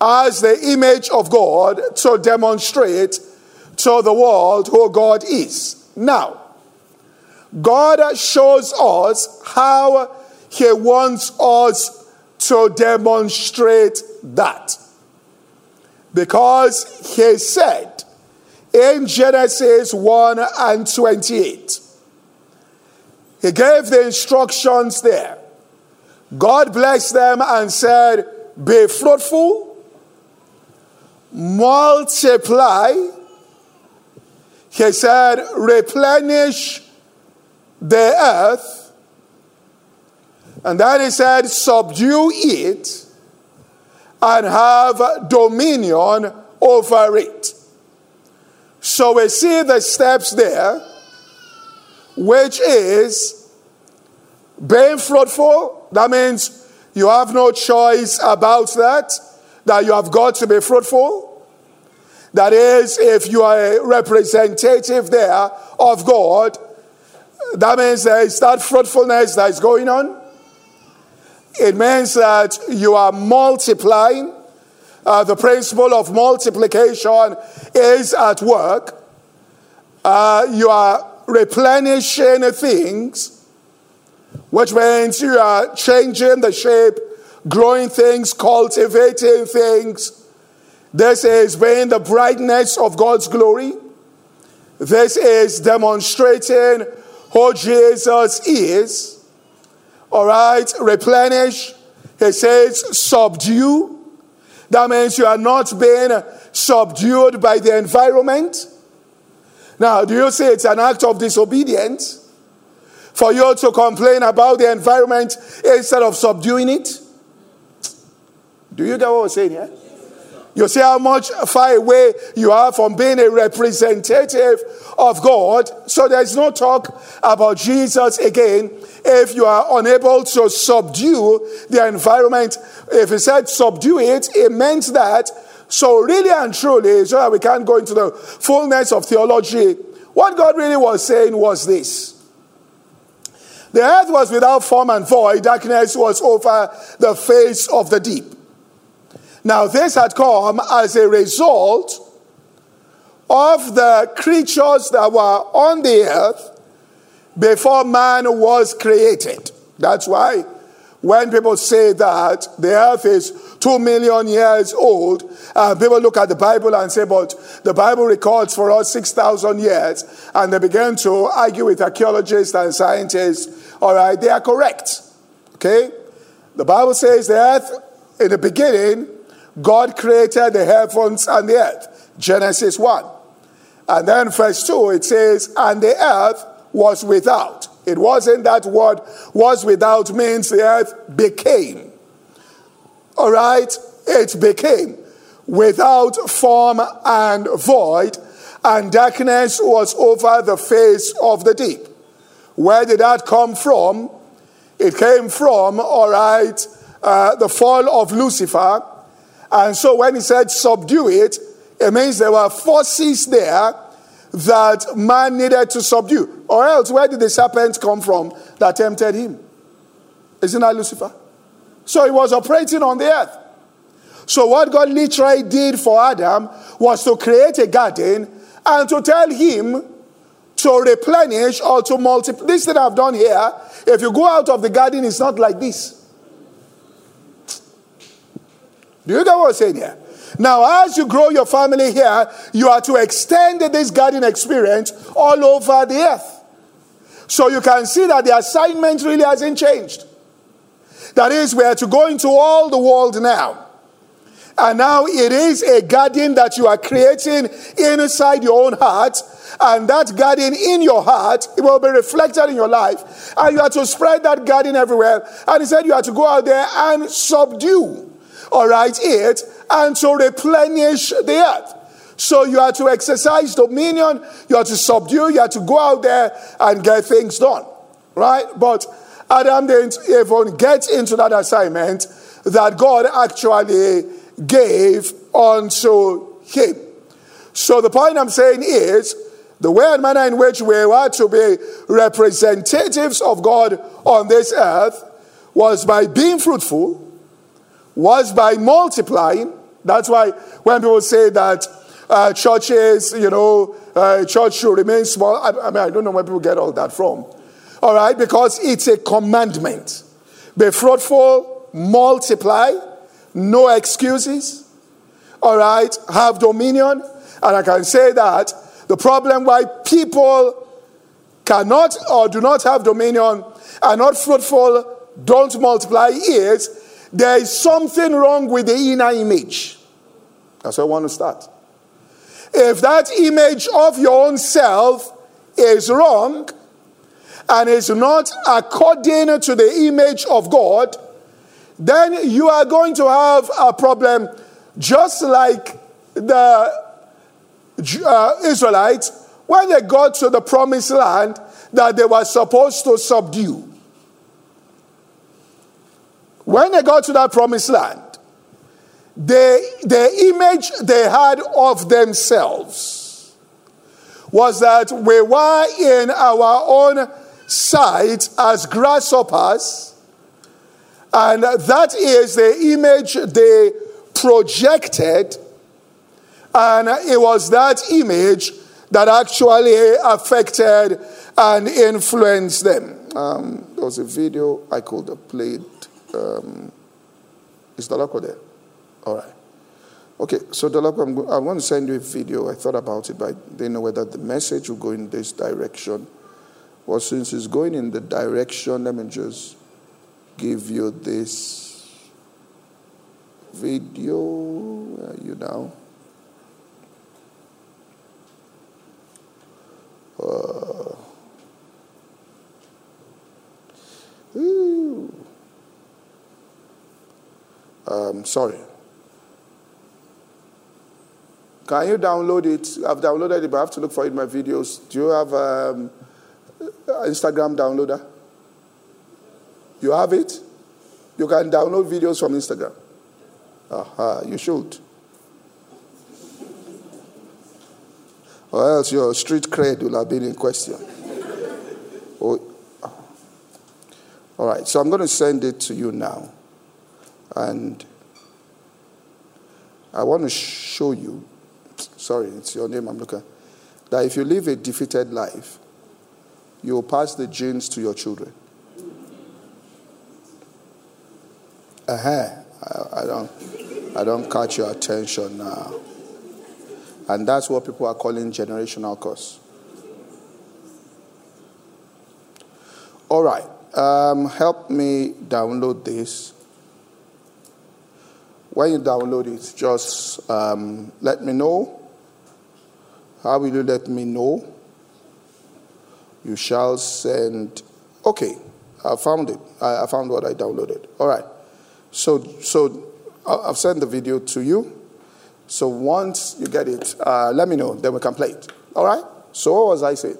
as 0.00 0.40
the 0.40 0.58
image 0.72 1.08
of 1.10 1.30
God, 1.30 1.80
to 1.96 2.18
demonstrate 2.18 3.18
to 3.76 4.02
the 4.02 4.12
world 4.12 4.68
who 4.68 4.90
God 4.90 5.24
is. 5.24 5.88
Now, 5.96 6.40
God 7.60 8.16
shows 8.16 8.72
us 8.72 9.42
how 9.44 10.14
He 10.50 10.72
wants 10.72 11.32
us 11.40 12.04
to 12.48 12.72
demonstrate 12.76 14.02
that. 14.22 14.76
Because 16.12 17.16
he 17.16 17.38
said 17.38 18.04
in 18.72 19.06
Genesis 19.06 19.92
1 19.92 20.38
and 20.58 20.92
28, 20.94 21.80
he 23.44 23.52
gave 23.52 23.86
the 23.86 24.06
instructions 24.06 25.02
there. 25.02 25.36
God 26.38 26.72
blessed 26.72 27.12
them 27.12 27.42
and 27.42 27.70
said, 27.70 28.26
Be 28.62 28.86
fruitful, 28.88 29.76
multiply. 31.30 32.94
He 34.70 34.92
said, 34.92 35.44
Replenish 35.56 36.82
the 37.82 38.14
earth 38.18 38.84
and 40.64 40.80
then 40.80 41.02
he 41.02 41.10
said, 41.10 41.46
Subdue 41.46 42.32
it 42.32 43.06
and 44.22 44.46
have 44.46 45.28
dominion 45.28 46.32
over 46.60 47.18
it. 47.18 47.52
So 48.80 49.14
we 49.14 49.28
see 49.28 49.62
the 49.62 49.80
steps 49.80 50.30
there, 50.32 50.80
which 52.16 52.60
is 52.60 53.50
being 54.66 54.98
fruitful. 54.98 55.88
That 55.92 56.10
means 56.10 56.66
you 56.94 57.08
have 57.08 57.34
no 57.34 57.50
choice 57.50 58.18
about 58.22 58.72
that, 58.74 59.12
that 59.64 59.84
you 59.84 59.92
have 59.92 60.10
got 60.10 60.36
to 60.36 60.46
be 60.46 60.60
fruitful. 60.60 61.46
That 62.32 62.52
is, 62.52 62.98
if 62.98 63.30
you 63.30 63.42
are 63.42 63.76
a 63.76 63.86
representative 63.86 65.10
there 65.10 65.50
of 65.78 66.04
God, 66.04 66.58
that 67.54 67.78
means 67.78 68.02
there 68.04 68.22
is 68.22 68.40
that 68.40 68.60
fruitfulness 68.60 69.36
that 69.36 69.50
is 69.50 69.60
going 69.60 69.88
on. 69.88 70.20
It 71.60 71.76
means 71.76 72.14
that 72.14 72.58
you 72.68 72.94
are 72.94 73.12
multiplying. 73.12 74.32
Uh, 75.06 75.22
the 75.22 75.36
principle 75.36 75.94
of 75.94 76.12
multiplication 76.12 77.36
is 77.74 78.14
at 78.14 78.42
work. 78.42 79.04
Uh, 80.04 80.46
you 80.50 80.68
are 80.68 81.13
replenishing 81.26 82.42
things, 82.52 83.46
which 84.50 84.72
means 84.72 85.20
you 85.20 85.38
are 85.38 85.74
changing 85.74 86.40
the 86.40 86.52
shape, 86.52 86.98
growing 87.48 87.88
things, 87.88 88.32
cultivating 88.32 89.46
things. 89.46 90.26
This 90.92 91.24
is 91.24 91.56
being 91.56 91.88
the 91.88 91.98
brightness 91.98 92.76
of 92.78 92.96
God's 92.96 93.28
glory. 93.28 93.72
This 94.78 95.16
is 95.16 95.60
demonstrating 95.60 96.86
who 97.32 97.54
Jesus 97.54 98.46
is. 98.46 99.24
All 100.10 100.26
right, 100.26 100.72
replenish. 100.80 101.72
He 102.18 102.32
says 102.32 102.96
subdue. 102.96 103.98
That 104.70 104.88
means 104.88 105.18
you 105.18 105.26
are 105.26 105.38
not 105.38 105.72
being 105.78 106.10
subdued 106.52 107.40
by 107.40 107.58
the 107.58 107.76
environment. 107.76 108.66
Now, 109.78 110.04
do 110.04 110.14
you 110.14 110.30
say 110.30 110.48
it's 110.48 110.64
an 110.64 110.78
act 110.78 111.04
of 111.04 111.18
disobedience 111.18 112.32
for 113.12 113.32
you 113.32 113.54
to 113.54 113.72
complain 113.72 114.22
about 114.22 114.58
the 114.58 114.70
environment 114.70 115.36
instead 115.64 116.02
of 116.02 116.16
subduing 116.16 116.68
it? 116.68 117.00
Do 118.74 118.84
you 118.84 118.98
get 118.98 119.08
what 119.08 119.22
I'm 119.22 119.28
saying 119.28 119.50
here? 119.50 119.70
You 120.56 120.68
see 120.68 120.80
how 120.80 120.98
much 120.98 121.30
far 121.48 121.74
away 121.74 122.12
you 122.36 122.52
are 122.52 122.72
from 122.72 122.94
being 122.94 123.18
a 123.18 123.28
representative 123.28 124.60
of 124.96 125.20
God. 125.20 125.68
So 125.90 126.06
there's 126.06 126.36
no 126.36 126.52
talk 126.52 127.02
about 127.22 127.56
Jesus 127.56 128.18
again 128.18 128.70
if 129.04 129.34
you 129.34 129.46
are 129.46 129.78
unable 129.78 130.22
to 130.22 130.48
subdue 130.48 131.66
the 131.70 131.88
environment. 131.88 132.58
If 132.92 133.10
he 133.10 133.18
said 133.18 133.48
subdue 133.48 133.98
it, 133.98 134.28
it 134.34 134.52
meant 134.52 134.92
that. 134.92 135.30
So, 135.68 136.00
really 136.00 136.30
and 136.30 136.54
truly, 136.54 137.04
so 137.04 137.16
that 137.18 137.32
we 137.32 137.38
can't 137.38 137.66
go 137.66 137.78
into 137.78 137.94
the 137.94 138.10
fullness 138.10 138.92
of 138.92 139.06
theology, 139.06 139.72
what 140.12 140.36
God 140.36 140.56
really 140.56 140.76
was 140.76 141.04
saying 141.04 141.36
was 141.36 141.66
this. 141.66 142.12
The 143.72 143.82
earth 143.82 144.08
was 144.08 144.30
without 144.30 144.62
form 144.62 144.90
and 144.90 145.08
void, 145.08 145.42
darkness 145.42 145.96
was 145.96 146.22
over 146.22 146.70
the 147.00 147.14
face 147.16 147.66
of 147.66 147.90
the 147.90 147.98
deep. 147.98 148.24
Now, 149.42 149.66
this 149.66 149.96
had 149.96 150.14
come 150.14 150.60
as 150.70 150.94
a 150.96 151.08
result 151.08 152.00
of 153.28 153.74
the 153.74 154.12
creatures 154.16 154.90
that 154.90 155.12
were 155.12 155.18
on 155.18 155.82
the 155.82 156.02
earth 156.08 156.60
before 157.38 157.84
man 157.84 158.38
was 158.38 158.74
created. 158.74 159.50
That's 159.78 160.06
why 160.06 160.44
when 161.04 161.30
people 161.30 161.56
say 161.56 161.92
that 161.92 162.46
the 162.58 162.74
earth 162.74 163.04
is 163.04 163.30
two 163.64 163.78
million 163.78 164.28
years 164.28 164.74
old, 164.74 165.24
uh, 165.56 165.74
people 165.74 165.98
look 165.98 166.18
at 166.18 166.28
the 166.28 166.34
Bible 166.34 166.74
and 166.76 166.92
say, 166.92 167.06
but 167.06 167.34
the 167.64 167.72
Bible 167.72 168.04
records 168.04 168.54
for 168.54 168.70
us 168.70 168.92
6,000 168.92 169.58
years. 169.58 170.30
And 170.34 170.52
they 170.52 170.58
begin 170.58 170.96
to 170.96 171.24
argue 171.24 171.64
with 171.64 171.80
archaeologists 171.80 172.54
and 172.54 172.74
scientists. 172.74 173.74
All 173.80 173.94
right, 173.94 174.20
they 174.20 174.28
are 174.28 174.42
correct. 174.42 175.00
Okay? 175.54 175.90
The 176.54 176.66
Bible 176.66 176.92
says 176.92 177.26
the 177.26 177.38
earth 177.38 177.72
in 178.20 178.28
the 178.28 178.38
beginning 178.38 179.08
God 179.62 179.96
created 179.96 180.52
the 180.52 180.66
heavens 180.66 181.26
and 181.26 181.48
the 181.48 181.54
earth. 181.54 182.12
Genesis 182.18 182.78
1. 182.78 183.02
And 183.88 184.06
then 184.06 184.30
verse 184.30 184.66
2, 184.66 184.90
it 184.90 185.04
says, 185.04 185.54
and 185.56 185.82
the 185.82 185.94
earth 185.98 186.44
was 186.74 187.02
without. 187.02 187.68
It 187.86 187.96
wasn't 187.96 188.44
that 188.44 188.66
word 188.66 189.00
was 189.32 189.64
without 189.64 190.12
means 190.12 190.50
the 190.50 190.62
earth 190.62 191.16
became. 191.16 191.93
All 193.16 193.30
right? 193.30 193.76
It 194.06 194.40
became 194.40 194.98
without 195.46 196.16
form 196.30 196.80
and 197.04 197.48
void, 197.60 198.16
and 198.64 198.90
darkness 198.90 199.60
was 199.62 199.94
over 199.94 200.42
the 200.42 200.56
face 200.56 201.14
of 201.20 201.44
the 201.44 201.54
deep. 201.54 201.86
Where 202.56 202.84
did 202.84 203.00
that 203.00 203.26
come 203.26 203.54
from? 203.54 204.10
It 204.78 204.96
came 204.96 205.28
from, 205.28 205.80
all 205.80 206.10
right, 206.10 206.66
uh, 207.02 207.36
the 207.36 207.48
fall 207.48 207.88
of 208.00 208.12
Lucifer 208.12 208.82
and 209.54 209.76
so 209.76 209.94
when 209.94 210.16
he 210.16 210.20
said 210.20 210.50
subdue 210.50 211.08
it, 211.08 211.38
it 211.80 211.94
means 211.94 212.18
there 212.18 212.32
were 212.32 212.50
forces 212.50 213.26
there 213.26 213.72
that 214.32 214.96
man 214.96 215.38
needed 215.38 215.70
to 215.70 215.80
subdue. 215.80 216.44
Or 216.48 216.66
else, 216.66 216.90
where 216.90 217.06
did 217.06 217.20
the 217.20 217.30
serpent 217.30 217.80
come 217.80 218.00
from 218.00 218.32
that 218.58 218.74
tempted 218.74 219.14
him? 219.14 219.38
Isn't 220.42 220.60
that 220.60 220.74
Lucifer? 220.74 221.12
So 221.84 222.04
he 222.04 222.10
was 222.10 222.32
operating 222.32 222.82
on 222.82 222.98
the 222.98 223.10
earth. 223.10 223.38
So 224.26 224.46
what 224.46 224.72
God 224.72 224.90
literally 224.90 225.42
did 225.42 225.78
for 225.78 226.02
Adam 226.02 226.48
was 226.78 227.04
to 227.04 227.16
create 227.16 227.58
a 227.58 227.66
garden 227.66 228.28
and 228.64 228.88
to 228.88 229.02
tell 229.02 229.30
him 229.30 229.84
to 230.56 230.80
replenish 230.80 231.60
or 231.60 231.82
to 231.82 231.98
multiply. 231.98 232.46
This 232.46 232.64
thing 232.64 232.78
I've 232.78 232.94
done 232.94 233.14
here, 233.14 233.52
if 233.86 234.00
you 234.00 234.12
go 234.12 234.26
out 234.26 234.48
of 234.48 234.62
the 234.62 234.70
garden, 234.70 235.04
it's 235.04 235.20
not 235.20 235.38
like 235.38 235.60
this. 235.60 236.00
Do 239.06 239.18
you 239.18 239.24
get 239.24 239.36
what 239.36 239.48
I'm 239.48 239.52
saying 239.52 239.76
here? 239.76 239.98
Now, 240.38 240.84
as 240.84 240.96
you 240.96 241.06
grow 241.06 241.28
your 241.28 241.46
family 241.46 241.92
here, 241.92 242.30
you 242.52 242.68
are 242.68 242.80
to 242.80 242.96
extend 242.96 243.60
this 243.60 243.90
garden 243.90 244.24
experience 244.24 244.92
all 245.14 245.44
over 245.44 245.84
the 245.84 246.00
earth. 246.00 246.44
So 247.26 247.48
you 247.48 247.60
can 247.60 247.84
see 247.86 248.06
that 248.06 248.24
the 248.24 248.36
assignment 248.36 249.02
really 249.02 249.24
hasn't 249.24 249.58
changed. 249.58 250.04
That 251.14 251.32
is, 251.32 251.54
we 251.54 251.64
are 251.64 251.74
to 251.76 251.86
go 251.86 252.06
into 252.06 252.28
all 252.28 252.70
the 252.70 252.78
world 252.78 253.20
now. 253.20 253.66
And 254.56 254.78
now 254.78 255.06
it 255.06 255.32
is 255.32 255.62
a 255.62 255.82
garden 255.82 256.34
that 256.36 256.56
you 256.56 256.66
are 256.66 256.78
creating 256.78 257.48
inside 257.76 258.44
your 258.44 258.66
own 258.66 258.74
heart. 258.74 259.18
And 259.60 259.88
that 259.88 260.16
garden 260.16 260.54
in 260.54 260.82
your 260.82 261.02
heart, 261.02 261.46
it 261.56 261.60
will 261.60 261.78
be 261.78 261.88
reflected 261.88 262.48
in 262.48 262.56
your 262.56 262.68
life. 262.68 263.34
And 263.36 263.56
you 263.56 263.60
are 263.60 263.70
to 263.70 263.86
spread 263.86 264.22
that 264.22 264.44
garden 264.44 264.76
everywhere. 264.76 265.26
And 265.46 265.60
he 265.60 265.66
said 265.66 265.86
you 265.86 265.92
are 265.92 266.02
to 266.02 266.12
go 266.12 266.26
out 266.26 266.44
there 266.44 266.66
and 266.72 267.10
subdue 267.10 268.14
all 268.54 268.68
right, 268.68 268.96
it, 269.02 269.42
and 269.70 269.96
to 269.96 270.14
replenish 270.14 271.10
the 271.10 271.44
earth. 271.44 271.74
So 272.16 272.44
you 272.44 272.60
are 272.60 272.72
to 272.72 272.88
exercise 272.88 273.54
dominion, 273.54 274.24
you 274.48 274.56
are 274.56 274.64
to 274.64 274.76
subdue, 274.76 275.32
you 275.32 275.40
are 275.40 275.48
to 275.48 275.60
go 275.60 275.78
out 275.78 276.02
there 276.02 276.32
and 276.60 276.82
get 276.84 277.04
things 277.04 277.38
done, 277.38 277.64
right? 278.14 278.44
But 278.56 278.86
Adam 279.40 279.66
didn't 279.66 279.98
even 280.08 280.56
get 280.56 280.88
into 280.88 281.16
that 281.16 281.32
assignment 281.32 282.06
that 282.44 282.76
God 282.76 283.06
actually 283.06 284.04
gave 284.46 285.12
unto 285.34 286.40
him. 286.44 286.76
So 287.52 287.80
the 287.80 287.90
point 287.90 288.18
I'm 288.18 288.30
saying 288.30 288.62
is 288.62 289.14
the 289.60 289.70
way 289.70 289.84
and 289.86 290.02
manner 290.02 290.26
in 290.26 290.36
which 290.36 290.60
we 290.60 290.84
were 290.84 291.08
to 291.08 291.28
be 291.28 291.56
representatives 291.88 293.20
of 293.20 293.42
God 293.42 293.80
on 294.04 294.28
this 294.28 294.52
earth 294.52 295.02
was 295.54 295.84
by 295.84 296.06
being 296.06 296.38
fruitful, 296.38 297.00
was 297.94 298.32
by 298.32 298.54
multiplying. 298.54 299.52
That's 299.84 300.08
why 300.08 300.30
when 300.64 300.80
people 300.80 301.00
say 301.00 301.30
that 301.30 301.66
uh, 302.10 302.32
churches, 302.32 303.14
you 303.16 303.30
know, 303.30 303.76
uh, 303.94 304.24
church 304.24 304.54
should 304.54 304.76
remain 304.76 305.04
small, 305.04 305.36
I, 305.36 305.50
I 305.68 305.70
mean, 305.70 305.82
I 305.82 305.90
don't 305.90 306.04
know 306.04 306.10
where 306.10 306.24
people 306.24 306.40
get 306.40 306.58
all 306.58 306.72
that 306.72 306.92
from. 306.92 307.24
All 307.84 307.94
right, 307.94 308.16
because 308.16 308.58
it's 308.64 308.88
a 308.88 308.96
commandment. 308.96 310.04
Be 310.56 310.70
fruitful, 310.70 311.68
multiply, 311.74 312.72
no 313.34 313.68
excuses. 313.68 314.66
All 315.42 315.58
right, 315.58 315.94
have 316.10 316.38
dominion. 316.38 317.02
And 317.42 317.56
I 317.56 317.62
can 317.62 317.84
say 317.84 318.12
that 318.12 318.54
the 318.88 318.96
problem 318.96 319.44
why 319.44 319.64
people 319.84 320.66
cannot 321.44 321.94
or 322.10 322.26
do 322.30 322.40
not 322.40 322.62
have 322.62 322.84
dominion, 322.84 323.44
are 323.82 323.96
not 323.98 324.16
fruitful, 324.16 325.10
don't 325.22 325.60
multiply 325.60 326.08
is 326.08 327.10
there 327.12 327.36
is 327.36 327.52
something 327.52 328.14
wrong 328.14 328.48
with 328.48 328.64
the 328.64 328.76
inner 328.76 329.10
image. 329.10 329.78
That's 330.62 330.78
where 330.78 330.86
I 330.86 330.88
want 330.88 331.04
to 331.04 331.10
start. 331.10 331.46
If 332.54 332.80
that 332.80 333.10
image 333.10 333.68
of 333.74 333.98
your 333.98 334.28
own 334.28 334.38
self 334.38 335.12
is 335.58 335.90
wrong 335.90 336.48
and 337.48 337.68
is 337.68 337.90
not 337.90 338.30
according 338.46 339.40
to 339.40 339.54
the 339.54 339.86
image 339.86 340.24
of 340.26 340.50
God, 340.50 340.96
then 341.78 342.30
you 342.30 342.48
are 342.48 342.64
going 342.64 342.94
to 342.94 343.08
have 343.08 343.50
a 343.58 343.72
problem 343.72 344.28
just 344.78 345.22
like 345.22 345.78
the 346.14 346.84
uh, 348.06 348.32
Israelites 348.44 349.28
when 349.46 349.68
they 349.68 349.80
got 349.80 350.14
to 350.14 350.30
the 350.30 350.40
promised 350.40 350.90
land 350.90 351.38
that 351.72 351.96
they 351.96 352.04
were 352.04 352.24
supposed 352.24 352.84
to 352.84 352.96
subdue. 352.96 353.70
When 356.44 356.72
they 356.72 356.82
got 356.82 357.04
to 357.04 357.12
that 357.14 357.32
promised 357.32 357.70
land, 357.70 358.00
the, 359.16 359.62
the 359.82 360.32
image 360.34 360.70
they 360.82 361.08
had 361.08 361.40
of 361.54 361.88
themselves 361.88 363.34
was 364.30 364.60
that 364.60 364.90
we 364.90 365.20
were 365.20 365.66
in 365.78 366.10
our 366.10 366.64
own 366.66 367.08
sight 367.46 368.28
as 368.38 368.66
grasshoppers, 368.66 369.94
and 371.12 371.42
that 371.42 371.94
is 371.94 372.34
the 372.34 372.72
image 372.72 373.14
they 373.14 373.72
projected, 374.14 375.36
and 376.54 376.88
it 377.08 377.20
was 377.20 377.50
that 377.50 377.82
image 377.90 378.52
that 378.90 379.08
actually 379.08 379.94
affected 380.04 380.98
and 381.36 381.68
influenced 381.68 382.64
them. 382.64 383.08
Um, 383.16 383.66
there 383.74 383.84
was 383.84 383.98
a 383.98 384.04
video 384.04 384.66
I 384.70 384.80
could 384.80 385.08
have 385.08 385.28
played 385.28 385.62
um, 386.14 386.72
is 387.76 387.88
Dolako 387.88 388.22
there? 388.22 388.36
All 389.04 389.16
right. 389.16 389.32
Okay, 390.20 390.38
so 390.52 390.68
Dolako, 390.68 391.02
I'm, 391.02 391.18
I'm 391.28 391.44
going 391.44 391.58
to 391.58 391.62
send 391.62 391.88
you 391.88 391.94
a 391.94 391.98
video. 391.98 392.48
I 392.48 392.54
thought 392.54 392.76
about 392.76 393.10
it, 393.10 393.18
but 393.18 393.30
I 393.30 393.32
didn't 393.56 393.72
know 393.74 393.80
whether 393.80 394.04
the 394.04 394.18
message 394.18 394.68
will 394.68 394.76
go 394.76 394.90
in 394.92 395.10
this 395.10 395.32
direction. 395.32 396.06
Well, 396.86 397.00
since 397.00 397.32
it's 397.32 397.46
going 397.46 397.74
in 397.74 397.90
the 397.90 398.00
direction, 398.00 398.84
let 398.84 398.94
me 398.94 399.08
just 399.08 399.56
give 400.36 400.68
you 400.68 400.90
this 400.90 402.10
video. 403.52 404.20
Where 404.20 405.10
are 405.10 405.16
you 405.22 405.34
now? 405.34 405.72
Uh. 410.22 410.94
Um, 417.86 418.24
sorry. 418.24 418.58
Can 421.66 421.88
you 421.88 421.98
download 421.98 422.46
it? 422.46 422.84
I've 422.84 423.00
downloaded 423.00 423.42
it, 423.42 423.50
but 423.50 423.56
I 423.56 423.60
have 423.60 423.70
to 423.72 423.80
look 423.80 423.92
for 423.92 424.04
it 424.04 424.08
in 424.08 424.14
my 424.14 424.26
videos. 424.26 424.88
Do 424.88 424.98
you 424.98 425.08
have 425.08 425.32
um, 425.32 425.90
Uh, 426.88 426.92
Instagram 427.06 427.56
downloader? 427.56 428.04
You 429.80 429.92
have 429.92 430.12
it? 430.12 430.40
You 431.18 431.28
can 431.28 431.50
download 431.50 431.90
videos 431.90 432.20
from 432.20 432.32
Instagram. 432.32 432.72
Aha, 433.70 434.22
you 434.26 434.38
should. 434.38 434.78
Or 438.50 438.70
else 438.70 438.92
your 438.92 439.12
street 439.14 439.44
cred 439.44 439.82
will 439.82 439.98
have 439.98 440.08
been 440.08 440.22
in 440.22 440.34
question. 440.34 440.76
oh. 442.20 442.40
Ah. 442.82 442.92
All 444.38 444.46
right, 444.46 444.66
so 444.66 444.80
I'm 444.80 444.88
going 444.90 445.00
to 445.00 445.08
send 445.08 445.44
it 445.44 445.60
to 445.60 445.74
you 445.74 445.90
now. 445.92 446.30
And 447.34 447.84
I 449.92 450.02
want 450.04 450.22
to 450.22 450.30
show 450.30 450.92
you, 450.92 451.24
sorry, 451.76 452.28
it's 452.28 452.54
your 452.54 452.68
name 452.68 452.88
I'm 452.88 452.98
looking 452.98 453.18
at, 453.18 453.24
that 453.90 454.04
if 454.04 454.16
you 454.16 454.24
live 454.24 454.48
a 454.48 454.56
defeated 454.56 455.12
life, 455.12 455.58
you 456.64 456.72
will 456.72 456.82
pass 456.82 457.14
the 457.14 457.26
genes 457.26 457.68
to 457.68 457.82
your 457.82 457.92
children. 457.92 458.32
Uh-huh. 461.86 462.28
I, 462.62 463.02
I, 463.02 463.04
don't, 463.04 463.30
I 463.94 464.04
don't 464.04 464.30
catch 464.30 464.56
your 464.56 464.70
attention 464.70 465.36
now. 465.36 465.74
And 467.06 467.28
that's 467.28 467.50
what 467.50 467.66
people 467.66 467.86
are 467.86 467.94
calling 467.94 468.32
generational 468.32 468.98
curse. 468.98 469.38
All 473.10 473.22
right. 473.22 473.44
Um, 473.76 474.30
help 474.30 474.70
me 474.70 475.12
download 475.28 475.84
this. 475.84 476.32
When 478.50 478.72
you 478.72 478.78
download 478.78 479.26
it, 479.26 479.54
just 479.54 480.30
um, 480.30 480.90
let 481.02 481.22
me 481.22 481.34
know. 481.34 481.78
How 483.22 483.38
will 483.38 483.52
you 483.52 483.62
let 483.62 483.86
me 483.86 484.06
know? 484.06 484.53
You 486.24 486.36
shall 486.36 486.78
send. 486.78 487.62
Okay, 488.04 488.36
I 488.84 488.96
found 488.96 489.30
it. 489.30 489.38
I, 489.60 489.84
I 489.84 489.86
found 489.86 490.10
what 490.10 490.24
I 490.24 490.32
downloaded. 490.34 490.86
All 490.98 491.06
right. 491.06 491.24
So, 491.90 492.22
so 492.40 492.92
I've 493.26 493.56
sent 493.56 493.80
the 493.80 493.86
video 493.86 494.18
to 494.18 494.40
you. 494.40 494.80
So 495.46 495.68
once 495.68 496.36
you 496.38 496.46
get 496.46 496.68
it, 496.68 496.94
uh, 497.00 497.30
let 497.30 497.48
me 497.48 497.56
know. 497.56 497.74
Then 497.74 497.92
we 497.92 498.00
can 498.00 498.14
play 498.14 498.30
it. 498.30 498.52
All 498.74 498.84
right? 498.84 499.04
So 499.32 499.54
what 499.54 499.66
was 499.68 499.82
I 499.82 499.94
saying? 499.94 500.18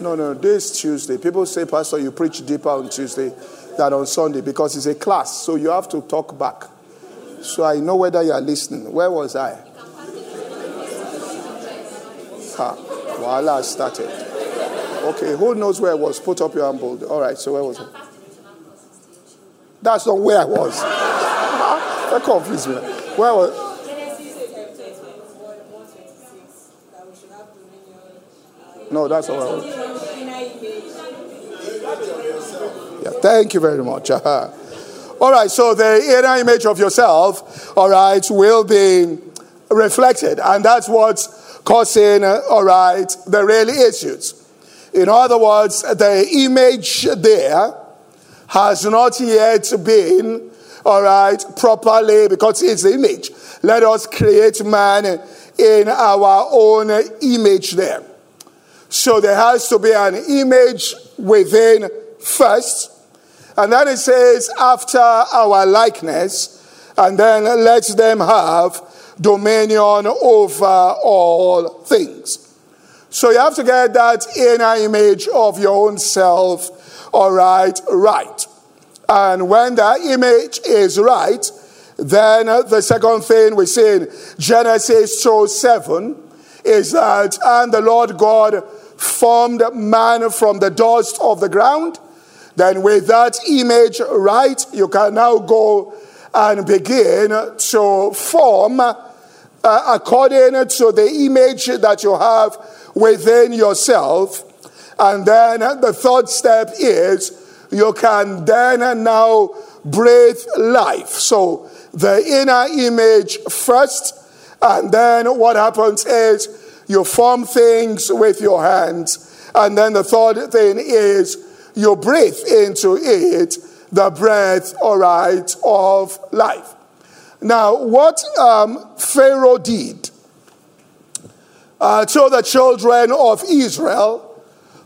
No, 0.00 0.14
no, 0.14 0.32
this 0.32 0.80
Tuesday. 0.80 1.18
People 1.18 1.44
say, 1.44 1.64
Pastor, 1.64 1.98
you 1.98 2.12
preach 2.12 2.46
deeper 2.46 2.68
on 2.68 2.88
Tuesday 2.88 3.32
than 3.76 3.92
on 3.92 4.06
Sunday 4.06 4.40
because 4.40 4.76
it's 4.76 4.86
a 4.86 4.94
class. 4.94 5.42
So 5.42 5.56
you 5.56 5.70
have 5.70 5.88
to 5.90 6.00
talk 6.02 6.38
back. 6.38 6.64
So 7.42 7.64
I 7.64 7.76
know 7.76 7.96
whether 7.96 8.22
you 8.22 8.32
are 8.32 8.40
listening. 8.40 8.92
Where 8.92 9.10
was 9.10 9.34
I? 9.36 9.54
Ha, 12.56 12.87
voila, 13.18 13.60
started. 13.62 14.08
Okay, 15.04 15.36
who 15.36 15.54
knows 15.54 15.80
where 15.80 15.92
I 15.92 15.94
was? 15.94 16.20
Put 16.20 16.40
up 16.40 16.54
your 16.54 16.66
hand 16.66 16.80
bold. 16.80 17.02
All 17.04 17.20
right, 17.20 17.36
so 17.36 17.52
where 17.52 17.64
was 17.64 17.80
I? 17.80 17.86
That's 19.82 20.06
not 20.06 20.18
where 20.18 20.40
I 20.40 20.44
was. 20.44 20.80
that 22.10 22.22
confused 22.24 22.68
me. 22.68 22.74
Where 22.74 23.34
was 23.34 23.68
No, 28.90 29.06
that's 29.06 29.28
all 29.28 29.42
I 29.42 29.54
was. 29.54 29.66
Yeah, 33.02 33.10
thank 33.20 33.54
you 33.54 33.60
very 33.60 33.84
much. 33.84 34.10
all 35.20 35.32
right, 35.32 35.50
so 35.50 35.74
the 35.74 36.02
inner 36.18 36.36
image 36.36 36.64
of 36.64 36.78
yourself, 36.78 37.76
all 37.76 37.90
right, 37.90 38.24
will 38.30 38.64
be 38.64 39.18
reflected, 39.70 40.40
and 40.40 40.64
that's 40.64 40.88
what's 40.88 41.37
causing, 41.68 42.24
uh, 42.24 42.40
all 42.48 42.64
right, 42.64 43.14
the 43.26 43.44
real 43.44 43.68
issues. 43.68 44.42
In 44.94 45.06
other 45.06 45.36
words, 45.36 45.82
the 45.82 46.26
image 46.32 47.06
there 47.18 47.74
has 48.46 48.86
not 48.86 49.20
yet 49.20 49.70
been, 49.84 50.50
all 50.86 51.02
right, 51.02 51.44
properly, 51.58 52.26
because 52.26 52.62
it's 52.62 52.84
the 52.84 52.94
image. 52.94 53.32
Let 53.62 53.82
us 53.82 54.06
create 54.06 54.64
man 54.64 55.20
in 55.58 55.88
our 55.88 56.48
own 56.50 56.88
image 57.20 57.72
there. 57.72 58.02
So 58.88 59.20
there 59.20 59.36
has 59.36 59.68
to 59.68 59.78
be 59.78 59.92
an 59.92 60.14
image 60.14 60.94
within 61.18 61.90
first. 62.18 62.92
And 63.58 63.70
then 63.74 63.88
it 63.88 63.98
says, 63.98 64.48
after 64.58 64.98
our 64.98 65.66
likeness, 65.66 66.54
and 66.96 67.18
then 67.18 67.44
let 67.44 67.86
them 67.94 68.20
have 68.20 68.87
dominion 69.20 70.06
over 70.06 70.64
all 70.64 71.68
things. 71.84 72.44
So 73.10 73.30
you 73.30 73.38
have 73.38 73.54
to 73.56 73.64
get 73.64 73.94
that 73.94 74.26
inner 74.36 74.74
image 74.84 75.28
of 75.28 75.58
your 75.58 75.88
own 75.88 75.98
self 75.98 76.78
all 77.12 77.32
right, 77.32 77.78
right. 77.90 78.46
And 79.08 79.48
when 79.48 79.76
that 79.76 80.00
image 80.00 80.60
is 80.66 80.98
right, 80.98 81.50
then 81.96 82.46
the 82.46 82.80
second 82.80 83.22
thing 83.22 83.56
we 83.56 83.66
see 83.66 83.96
in 83.96 84.08
Genesis 84.38 85.22
2 85.22 85.46
7 85.48 86.16
is 86.64 86.92
that, 86.92 87.38
and 87.44 87.72
the 87.72 87.80
Lord 87.80 88.18
God 88.18 88.62
formed 89.00 89.62
man 89.74 90.30
from 90.30 90.58
the 90.58 90.70
dust 90.70 91.18
of 91.20 91.40
the 91.40 91.48
ground. 91.48 91.98
Then, 92.56 92.82
with 92.82 93.06
that 93.06 93.38
image 93.48 94.00
right, 94.00 94.60
you 94.72 94.88
can 94.88 95.14
now 95.14 95.38
go 95.38 95.94
and 96.34 96.66
begin 96.66 97.30
to 97.30 98.10
form 98.14 98.80
uh, 99.64 99.94
according 99.94 100.52
to 100.68 100.92
the 100.92 101.08
image 101.26 101.66
that 101.66 102.02
you 102.02 102.16
have 102.16 102.56
within 102.94 103.52
yourself 103.52 104.44
and 104.98 105.24
then 105.24 105.60
the 105.80 105.92
third 105.92 106.28
step 106.28 106.70
is 106.78 107.68
you 107.70 107.92
can 107.92 108.44
then 108.44 108.82
and 108.82 109.04
now 109.04 109.50
breathe 109.84 110.40
life. 110.56 111.08
So 111.08 111.70
the 111.92 112.22
inner 112.26 112.66
image 112.86 113.38
first, 113.48 114.14
and 114.60 114.90
then 114.90 115.38
what 115.38 115.56
happens 115.56 116.04
is 116.04 116.82
you 116.88 117.04
form 117.04 117.44
things 117.44 118.10
with 118.12 118.40
your 118.40 118.62
hands. 118.62 119.50
And 119.54 119.78
then 119.78 119.92
the 119.92 120.04
third 120.04 120.50
thing 120.50 120.78
is 120.78 121.36
you 121.76 121.94
breathe 121.94 122.38
into 122.50 122.96
it 122.96 123.56
the 123.92 124.10
breath, 124.10 124.74
all 124.82 124.98
right, 124.98 125.54
of 125.64 126.18
life. 126.32 126.74
Now, 127.40 127.82
what 127.82 128.20
um, 128.38 128.96
Pharaoh 128.96 129.58
did 129.58 130.10
uh, 131.80 132.04
to 132.04 132.28
the 132.30 132.42
children 132.42 133.12
of 133.12 133.44
Israel 133.48 134.42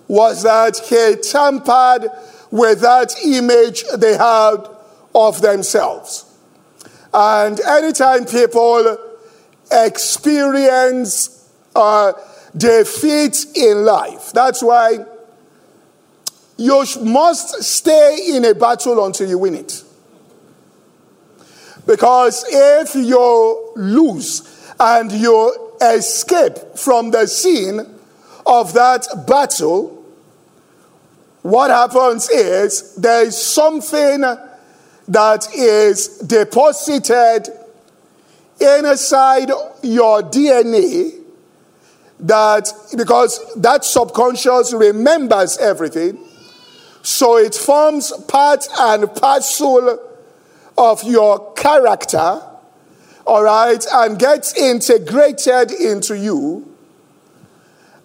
was 0.09 0.43
that 0.43 0.77
he 0.79 1.17
tampered 1.23 2.11
with 2.51 2.81
that 2.83 3.15
image 3.25 3.85
they 3.97 4.17
had 4.17 4.69
of 5.15 5.41
themselves. 5.41 6.27
And 7.15 7.59
anytime 7.61 8.27
people 8.27 8.99
experience 9.71 11.51
uh, 11.75 12.12
defeat 12.55 13.47
in 13.55 13.85
life, 13.85 14.33
that's 14.33 14.62
why 14.62 14.99
you 16.59 16.85
must 17.01 17.62
stay 17.62 18.19
in 18.35 18.45
a 18.45 18.55
battle 18.55 19.05
until 19.05 19.29
you 19.29 19.38
win 19.38 19.55
it. 19.55 19.83
Because 21.87 22.45
if 22.49 22.95
you 22.95 23.73
lose 23.77 24.73
and 24.79 25.11
you 25.11 25.77
escape 25.81 26.77
from 26.77 27.11
the 27.11 27.27
scene 27.27 27.81
of 28.47 28.73
that 28.75 29.07
battle, 29.27 30.05
what 31.42 31.71
happens 31.71 32.31
is 32.31 32.95
there 32.97 33.27
is 33.27 33.40
something 33.40 34.21
that 35.09 35.55
is 35.55 36.18
deposited 36.18 37.49
inside 38.61 39.51
your 39.83 40.23
DNA 40.23 41.21
that 42.21 42.73
because 42.97 43.40
that 43.57 43.85
subconscious 43.85 44.73
remembers 44.73 45.59
everything 45.59 46.16
so 47.03 47.37
it 47.37 47.53
forms 47.53 48.12
part 48.29 48.64
and 48.79 49.12
parcel 49.16 49.99
of 50.78 51.02
your 51.04 51.52
character 51.54 52.42
all 53.26 53.42
right 53.42 53.85
and 53.92 54.18
gets 54.18 54.56
integrated 54.56 55.70
into 55.70 56.16
you 56.16 56.72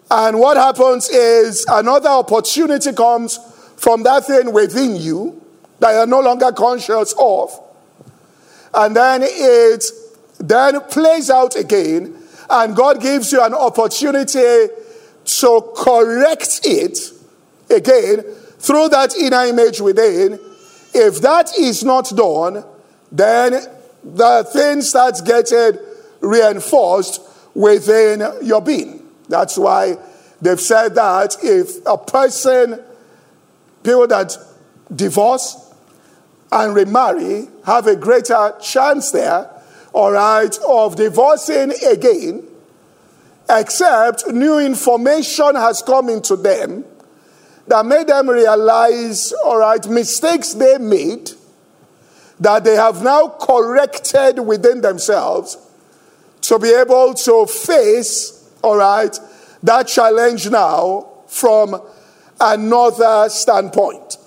and 0.10 0.40
what 0.40 0.58
happens 0.58 1.10
is 1.10 1.66
another 1.68 2.10
opportunity 2.10 2.94
comes 2.94 3.40
from 3.76 4.04
that 4.04 4.26
thing 4.26 4.54
within 4.54 4.96
you 4.96 5.42
that 5.80 5.92
you're 5.92 6.08
no 6.08 6.22
longer 6.22 6.52
conscious 6.52 7.14
of. 7.20 7.52
And 8.74 8.96
then 8.96 9.22
it 9.24 9.84
then 10.40 10.80
plays 10.82 11.30
out 11.30 11.56
again, 11.56 12.16
and 12.50 12.76
God 12.76 13.02
gives 13.02 13.32
you 13.32 13.44
an 13.44 13.54
opportunity 13.54 14.68
to 15.26 15.74
correct 15.76 16.62
it 16.64 17.00
again 17.70 18.22
through 18.60 18.90
that 18.90 19.16
inner 19.16 19.46
image 19.46 19.82
within. 19.82 20.40
If 21.00 21.22
that 21.22 21.56
is 21.60 21.84
not 21.84 22.12
done, 22.16 22.66
then 23.12 23.52
the 24.04 24.50
thing 24.52 24.82
starts 24.82 25.22
getting 25.22 25.78
reinforced 26.22 27.22
within 27.54 28.24
your 28.42 28.62
being. 28.62 29.08
That's 29.30 29.60
why 29.60 29.98
they've 30.42 30.60
said 30.60 30.96
that 30.96 31.38
if 31.44 31.86
a 31.86 32.00
person, 32.00 32.82
people 33.84 34.08
that 34.08 34.36
divorce 34.96 35.72
and 36.52 36.74
remarry, 36.74 37.48
have 37.68 37.86
a 37.86 37.96
greater 37.96 38.56
chance 38.60 39.12
there, 39.12 39.52
all 39.94 40.14
right, 40.14 40.58
of 40.68 40.96
divorcing 40.96 41.74
again, 41.88 42.44
except 43.48 44.28
new 44.30 44.58
information 44.58 45.54
has 45.54 45.84
come 45.84 46.10
into 46.10 46.36
them 46.36 46.86
that 47.68 47.86
made 47.86 48.08
them 48.08 48.30
realize, 48.30 49.34
all 49.44 49.58
right, 49.58 49.86
mistakes 49.88 50.54
they 50.54 50.78
made 50.78 51.32
that 52.40 52.64
they 52.64 52.76
have 52.76 53.02
now 53.04 53.36
corrected 53.40 54.40
within 54.40 54.82
themselves 54.82 55.58
to 56.42 56.60
be 56.60 56.70
able 56.70 57.14
to 57.14 57.46
face, 57.46 58.50
all 58.64 58.78
right, 58.78 59.18
that 59.64 59.88
challenge 59.88 60.50
now 60.50 61.10
from 61.28 61.82
another 62.40 63.28
standpoint. 63.30 64.18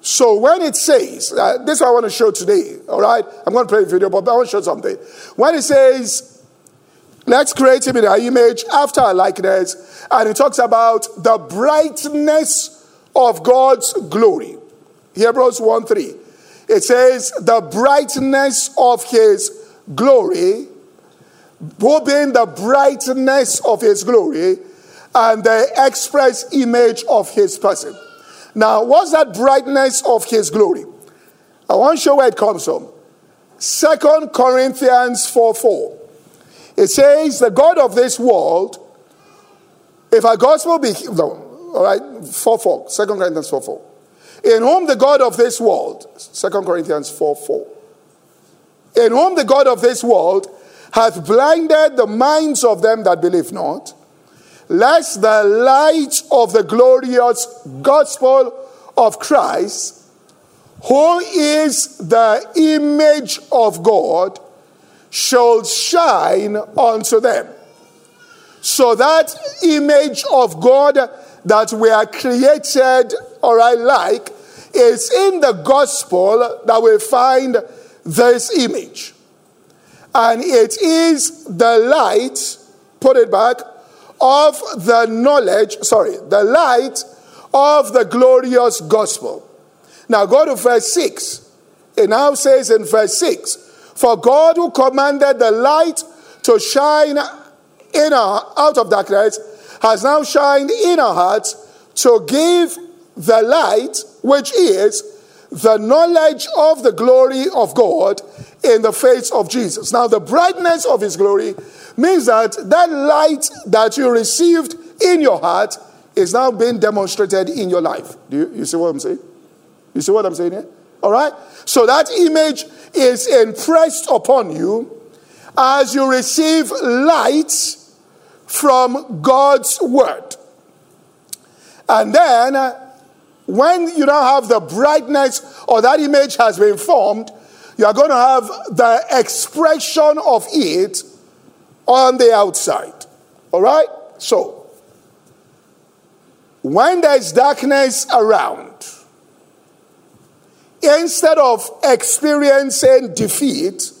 So 0.00 0.38
when 0.38 0.62
it 0.62 0.76
says, 0.76 1.32
uh, 1.32 1.58
this 1.64 1.82
I 1.82 1.90
want 1.90 2.04
to 2.04 2.10
show 2.10 2.30
today, 2.30 2.76
all 2.88 3.00
right? 3.00 3.24
I'm 3.44 3.52
going 3.52 3.66
to 3.66 3.68
play 3.68 3.82
a 3.82 3.86
video, 3.86 4.08
but 4.08 4.28
I 4.28 4.36
want 4.36 4.48
to 4.48 4.50
show 4.52 4.60
something. 4.60 4.94
When 5.34 5.56
it 5.56 5.62
says, 5.62 6.35
let's 7.26 7.52
create 7.52 7.86
him 7.86 7.96
in 7.96 8.04
our 8.04 8.18
image 8.18 8.64
after 8.72 9.00
our 9.00 9.14
likeness, 9.14 10.06
and 10.10 10.28
it 10.28 10.36
talks 10.36 10.58
about 10.58 11.06
the 11.18 11.38
brightness 11.38 12.90
of 13.14 13.42
God's 13.42 13.92
glory. 14.08 14.56
Hebrews 15.14 15.60
1 15.60 15.86
3. 15.86 16.14
It 16.68 16.82
says, 16.82 17.30
the 17.40 17.60
brightness 17.60 18.70
of 18.76 19.04
his 19.04 19.72
glory, 19.94 20.66
who 21.80 22.04
being 22.04 22.32
the 22.32 22.46
brightness 22.46 23.60
of 23.64 23.80
his 23.80 24.04
glory 24.04 24.58
and 25.14 25.42
the 25.42 25.70
express 25.76 26.52
image 26.52 27.04
of 27.04 27.30
his 27.30 27.58
person. 27.58 27.96
Now, 28.54 28.84
what's 28.84 29.12
that 29.12 29.32
brightness 29.32 30.02
of 30.06 30.24
his 30.26 30.50
glory? 30.50 30.84
I 31.68 31.74
want 31.76 31.98
to 31.98 32.02
show 32.02 32.16
where 32.16 32.28
it 32.28 32.36
comes 32.36 32.64
from. 32.64 32.88
Second 33.58 34.28
Corinthians 34.32 35.28
4 35.28 35.54
4. 35.54 35.98
It 36.76 36.88
says, 36.88 37.38
The 37.38 37.50
God 37.50 37.78
of 37.78 37.94
this 37.94 38.18
world, 38.18 38.78
if 40.12 40.24
our 40.24 40.36
gospel 40.36 40.78
be, 40.78 40.92
no, 41.12 41.72
all 41.74 41.84
right, 41.84 42.24
4 42.24 42.58
4, 42.58 42.88
2 42.88 43.06
Corinthians 43.06 43.50
4 43.50 43.62
4 43.62 43.82
in 44.46 44.62
whom 44.62 44.86
the 44.86 44.96
God 44.96 45.20
of 45.20 45.36
this 45.36 45.60
world, 45.60 46.06
2 46.32 46.50
Corinthians 46.50 47.10
4 47.10 47.36
4, 47.36 47.66
in 48.96 49.12
whom 49.12 49.34
the 49.34 49.44
God 49.44 49.66
of 49.66 49.80
this 49.80 50.04
world 50.04 50.46
hath 50.92 51.26
blinded 51.26 51.96
the 51.96 52.06
minds 52.06 52.62
of 52.64 52.80
them 52.80 53.02
that 53.04 53.20
believe 53.20 53.52
not, 53.52 53.92
lest 54.68 55.20
the 55.20 55.44
light 55.44 56.22
of 56.30 56.52
the 56.52 56.62
glorious 56.62 57.46
gospel 57.82 58.68
of 58.96 59.18
Christ, 59.18 60.04
who 60.84 61.18
is 61.18 61.98
the 61.98 62.48
image 62.56 63.40
of 63.50 63.82
God, 63.82 64.38
should 65.16 65.66
shine 65.66 66.58
unto 66.76 67.20
them. 67.20 67.48
So 68.60 68.94
that 68.94 69.34
image 69.62 70.24
of 70.30 70.60
God 70.60 70.98
that 71.46 71.72
we 71.72 71.88
are 71.88 72.04
created, 72.04 73.14
or 73.42 73.58
I 73.58 73.72
like, 73.72 74.28
is 74.74 75.10
in 75.10 75.40
the 75.40 75.52
gospel 75.52 76.60
that 76.66 76.82
we 76.82 76.98
find 76.98 77.56
this 78.04 78.54
image. 78.58 79.14
And 80.14 80.42
it 80.42 80.76
is 80.82 81.44
the 81.44 81.78
light, 81.78 82.58
put 83.00 83.16
it 83.16 83.30
back, 83.30 83.56
of 84.20 84.60
the 84.84 85.06
knowledge, 85.08 85.78
sorry, 85.78 86.18
the 86.28 86.44
light 86.44 87.02
of 87.54 87.94
the 87.94 88.04
glorious 88.04 88.82
gospel. 88.82 89.48
Now 90.10 90.26
go 90.26 90.44
to 90.44 90.56
verse 90.56 90.92
6. 90.92 91.50
It 91.96 92.10
now 92.10 92.34
says 92.34 92.70
in 92.70 92.84
verse 92.84 93.18
6 93.18 93.65
For 93.96 94.16
God 94.16 94.56
who 94.56 94.70
commanded 94.70 95.38
the 95.38 95.50
light 95.50 96.02
to 96.42 96.60
shine 96.60 97.18
in 97.92 98.12
our, 98.12 98.52
out 98.56 98.78
of 98.78 98.90
darkness 98.90 99.38
has 99.82 100.04
now 100.04 100.22
shined 100.22 100.70
in 100.70 101.00
our 101.00 101.14
hearts 101.14 101.54
to 101.96 102.24
give 102.28 102.76
the 103.16 103.42
light, 103.42 103.98
which 104.22 104.52
is 104.54 105.02
the 105.50 105.78
knowledge 105.78 106.46
of 106.56 106.82
the 106.82 106.92
glory 106.92 107.46
of 107.54 107.74
God 107.74 108.20
in 108.62 108.82
the 108.82 108.92
face 108.92 109.30
of 109.30 109.48
Jesus. 109.48 109.92
Now, 109.92 110.06
the 110.06 110.20
brightness 110.20 110.84
of 110.84 111.00
his 111.00 111.16
glory 111.16 111.54
means 111.96 112.26
that 112.26 112.56
that 112.68 112.90
light 112.90 113.48
that 113.66 113.96
you 113.96 114.10
received 114.10 114.74
in 115.02 115.20
your 115.20 115.40
heart 115.40 115.76
is 116.14 116.34
now 116.34 116.50
being 116.50 116.78
demonstrated 116.78 117.48
in 117.48 117.70
your 117.70 117.80
life. 117.80 118.14
Do 118.28 118.38
you, 118.38 118.54
you 118.54 118.64
see 118.64 118.76
what 118.76 118.88
I'm 118.88 119.00
saying? 119.00 119.18
You 119.94 120.00
see 120.02 120.12
what 120.12 120.26
I'm 120.26 120.34
saying 120.34 120.52
here? 120.52 120.66
All 121.02 121.12
right? 121.12 121.32
So 121.64 121.86
that 121.86 122.10
image 122.10 122.64
is 122.96 123.26
impressed 123.26 124.08
upon 124.10 124.54
you 124.54 124.92
as 125.56 125.94
you 125.94 126.10
receive 126.10 126.70
light 126.70 127.76
from 128.46 129.20
God's 129.22 129.80
word. 129.80 130.36
And 131.88 132.14
then, 132.14 132.56
uh, 132.56 132.80
when 133.46 133.88
you 133.96 134.06
don't 134.06 134.22
have 134.24 134.48
the 134.48 134.60
brightness 134.60 135.64
or 135.68 135.80
that 135.82 136.00
image 136.00 136.36
has 136.36 136.58
been 136.58 136.76
formed, 136.76 137.30
you 137.76 137.84
are 137.84 137.94
going 137.94 138.10
to 138.10 138.14
have 138.14 138.46
the 138.76 139.04
expression 139.12 140.18
of 140.24 140.46
it 140.52 141.02
on 141.86 142.18
the 142.18 142.32
outside. 142.34 143.06
All 143.52 143.60
right? 143.60 143.86
So, 144.18 144.66
when 146.62 147.00
there's 147.00 147.32
darkness 147.32 148.06
around, 148.12 148.72
instead 150.86 151.38
of 151.38 151.68
experiencing 151.82 153.14
defeat, 153.14 153.92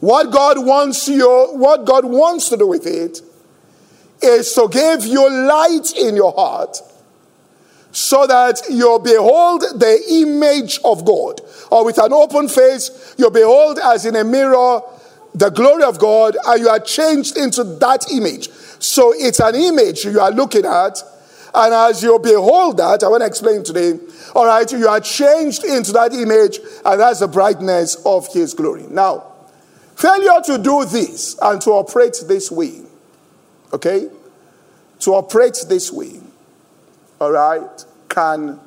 what 0.00 0.30
God 0.30 0.64
wants 0.64 1.08
you, 1.08 1.48
what 1.52 1.84
God 1.84 2.04
wants 2.04 2.48
to 2.50 2.56
do 2.56 2.66
with 2.66 2.86
it 2.86 3.20
is 4.22 4.52
to 4.54 4.68
give 4.68 5.04
you 5.04 5.28
light 5.28 5.94
in 5.96 6.16
your 6.16 6.32
heart 6.32 6.78
so 7.92 8.26
that 8.26 8.60
you 8.68 9.00
behold 9.02 9.62
the 9.62 10.02
image 10.10 10.78
of 10.84 11.04
God. 11.04 11.40
Or 11.70 11.84
with 11.84 11.98
an 11.98 12.12
open 12.12 12.48
face, 12.48 13.14
you 13.16 13.30
behold 13.30 13.78
as 13.82 14.04
in 14.04 14.16
a 14.16 14.24
mirror 14.24 14.82
the 15.34 15.50
glory 15.50 15.82
of 15.82 15.98
God 15.98 16.36
and 16.46 16.60
you 16.60 16.68
are 16.68 16.80
changed 16.80 17.36
into 17.36 17.64
that 17.64 18.10
image. 18.12 18.48
So 18.78 19.12
it's 19.16 19.40
an 19.40 19.54
image 19.54 20.04
you 20.04 20.20
are 20.20 20.30
looking 20.30 20.64
at. 20.64 20.98
And 21.56 21.72
as 21.72 22.02
you 22.02 22.18
behold 22.18 22.76
that, 22.76 23.02
I 23.02 23.08
want 23.08 23.22
to 23.22 23.26
explain 23.26 23.64
today, 23.64 23.98
all 24.34 24.46
right, 24.46 24.70
you 24.70 24.86
are 24.86 25.00
changed 25.00 25.64
into 25.64 25.90
that 25.92 26.12
image, 26.12 26.60
and 26.84 27.00
that's 27.00 27.20
the 27.20 27.28
brightness 27.28 27.96
of 28.04 28.32
His 28.32 28.52
glory. 28.54 28.84
Now, 28.90 29.36
Failure 29.96 30.42
to 30.44 30.58
do 30.58 30.84
this 30.84 31.38
and 31.40 31.58
to 31.62 31.70
operate 31.70 32.22
this 32.26 32.50
way, 32.50 32.82
okay, 33.72 34.10
to 35.00 35.14
operate 35.14 35.56
this 35.68 35.90
way, 35.90 36.20
all 37.18 37.32
right, 37.32 37.84
can, 38.10 38.60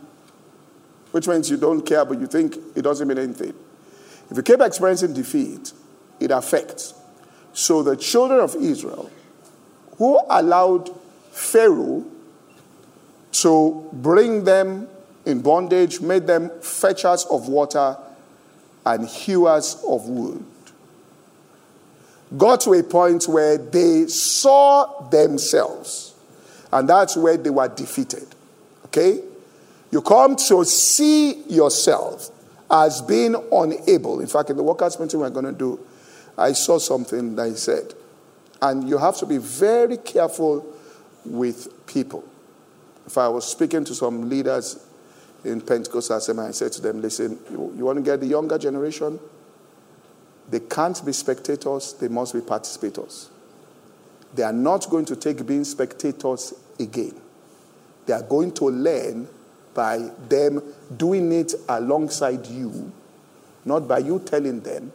which 1.11 1.27
means 1.27 1.47
you 1.47 1.57
don't 1.57 1.85
care, 1.85 2.03
but 2.03 2.19
you 2.19 2.25
think 2.25 2.57
it 2.75 2.81
doesn't 2.81 3.07
mean 3.07 3.19
anything. 3.19 3.53
If 4.31 4.37
you 4.37 4.41
keep 4.41 4.59
experiencing 4.59 5.13
defeat, 5.13 5.71
it 6.19 6.31
affects. 6.31 6.95
So 7.53 7.83
the 7.83 7.95
children 7.95 8.39
of 8.39 8.55
Israel, 8.55 9.11
who 9.97 10.19
allowed 10.31 10.89
Pharaoh 11.29 12.05
to 13.31 13.89
bring 13.93 14.43
them 14.43 14.87
in 15.25 15.41
bondage, 15.41 16.01
made 16.01 16.25
them 16.27 16.49
fetchers 16.61 17.25
of 17.25 17.47
water 17.47 17.97
and 18.85 19.07
hewers 19.07 19.83
of 19.87 20.07
wood 20.07 20.43
got 22.37 22.61
to 22.61 22.73
a 22.73 22.83
point 22.83 23.27
where 23.27 23.57
they 23.57 24.07
saw 24.07 25.07
themselves. 25.09 26.13
And 26.71 26.87
that's 26.87 27.17
where 27.17 27.37
they 27.37 27.49
were 27.49 27.67
defeated. 27.67 28.27
Okay? 28.85 29.21
You 29.91 30.01
come 30.01 30.35
to 30.47 30.63
see 30.65 31.41
yourself 31.43 32.29
as 32.69 33.01
being 33.01 33.35
unable. 33.51 34.19
In 34.19 34.27
fact, 34.27 34.51
in 34.51 34.57
the 34.57 34.63
workers' 34.63 34.99
meeting 34.99 35.19
we're 35.19 35.31
going 35.31 35.45
to 35.45 35.51
do, 35.51 35.79
I 36.37 36.51
saw 36.51 36.77
something 36.77 37.35
that 37.35 37.49
he 37.49 37.55
said. 37.55 37.95
And 38.61 38.87
you 38.87 38.97
have 38.97 39.17
to 39.17 39.25
be 39.25 39.37
very 39.37 39.97
careful 39.97 40.65
with 41.25 41.87
people. 41.87 42.23
If 43.09 43.17
I 43.17 43.27
was 43.27 43.45
speaking 43.49 43.83
to 43.85 43.95
some 43.95 44.29
leaders 44.29 44.85
in 45.43 45.61
Pentecostal 45.61 46.17
Assembly, 46.17 46.45
I 46.45 46.51
said 46.51 46.71
to 46.73 46.81
them, 46.81 47.01
listen, 47.01 47.39
you, 47.49 47.73
you 47.75 47.83
want 47.83 47.97
to 47.97 48.03
get 48.03 48.19
the 48.19 48.27
younger 48.27 48.57
generation? 48.57 49.19
They 50.49 50.59
can't 50.61 51.03
be 51.05 51.11
spectators, 51.11 51.93
they 51.93 52.07
must 52.07 52.33
be 52.33 52.39
participators. 52.39 53.29
They 54.33 54.43
are 54.43 54.53
not 54.53 54.89
going 54.89 55.05
to 55.05 55.15
take 55.15 55.45
being 55.45 55.63
spectators 55.63 56.53
again. 56.79 57.19
They 58.05 58.13
are 58.13 58.23
going 58.23 58.51
to 58.53 58.65
learn 58.65 59.27
by 59.73 60.11
them 60.27 60.61
doing 60.95 61.31
it 61.31 61.53
alongside 61.67 62.45
you 62.47 62.91
not 63.65 63.87
by 63.87 63.99
you 63.99 64.19
telling 64.19 64.59
them, 64.61 64.91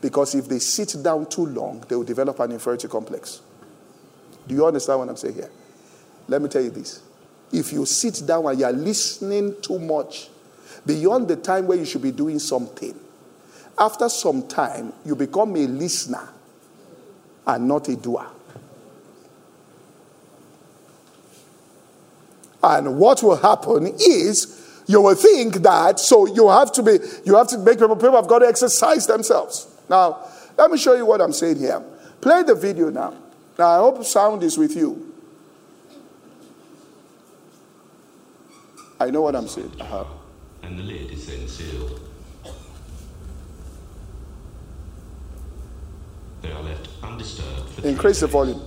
because 0.00 0.34
if 0.34 0.48
they 0.48 0.58
sit 0.58 0.96
down 1.02 1.26
too 1.26 1.46
long, 1.46 1.84
they 1.88 1.96
will 1.96 2.04
develop 2.04 2.38
an 2.40 2.52
inferiority 2.52 2.88
complex. 2.88 3.40
Do 4.46 4.54
you 4.54 4.66
understand 4.66 5.00
what 5.00 5.08
I'm 5.08 5.16
saying 5.16 5.34
here? 5.34 5.50
Let 6.28 6.42
me 6.42 6.48
tell 6.48 6.62
you 6.62 6.70
this. 6.70 7.02
If 7.52 7.72
you 7.72 7.86
sit 7.86 8.22
down 8.26 8.46
and 8.46 8.58
you're 8.58 8.72
listening 8.72 9.56
too 9.62 9.78
much, 9.78 10.28
beyond 10.84 11.28
the 11.28 11.36
time 11.36 11.66
where 11.66 11.78
you 11.78 11.84
should 11.84 12.02
be 12.02 12.12
doing 12.12 12.38
something, 12.38 12.98
after 13.78 14.08
some 14.08 14.46
time, 14.46 14.92
you 15.04 15.14
become 15.14 15.54
a 15.56 15.66
listener 15.66 16.28
and 17.46 17.68
not 17.68 17.88
a 17.88 17.96
doer. 17.96 18.26
And 22.62 22.98
what 22.98 23.22
will 23.22 23.36
happen 23.36 23.94
is 23.98 24.82
you 24.86 25.00
will 25.00 25.14
think 25.14 25.56
that, 25.56 26.00
so 26.00 26.26
you 26.26 26.48
have 26.48 26.72
to 26.72 26.82
be, 26.82 26.98
you 27.24 27.36
have 27.36 27.46
to 27.48 27.58
make 27.58 27.78
people, 27.78 27.94
people 27.94 28.16
have 28.16 28.26
got 28.26 28.40
to 28.40 28.46
exercise 28.46 29.06
themselves. 29.06 29.68
Now, 29.88 30.26
let 30.56 30.70
me 30.70 30.76
show 30.76 30.94
you 30.94 31.06
what 31.06 31.20
I'm 31.20 31.32
saying 31.32 31.58
here. 31.58 31.82
Play 32.20 32.42
the 32.42 32.54
video 32.54 32.90
now. 32.90 33.14
Now, 33.58 33.68
I 33.68 33.76
hope 33.78 34.04
sound 34.04 34.42
is 34.42 34.58
with 34.58 34.74
you. 34.74 35.07
I 39.00 39.10
know 39.10 39.22
what 39.22 39.36
I'm 39.36 39.48
saying. 39.48 39.72
Uh-huh. 39.80 40.04
And 40.62 40.78
the 40.78 40.82
lid 40.82 41.10
is 41.12 41.26
then 41.26 41.46
sealed. 41.46 42.00
They 46.42 46.52
are 46.52 46.62
left 46.62 46.88
undisturbed 47.02 47.70
for 47.70 47.86
Increase 47.86 48.20
the 48.20 48.26
days. 48.26 48.32
volume. 48.32 48.62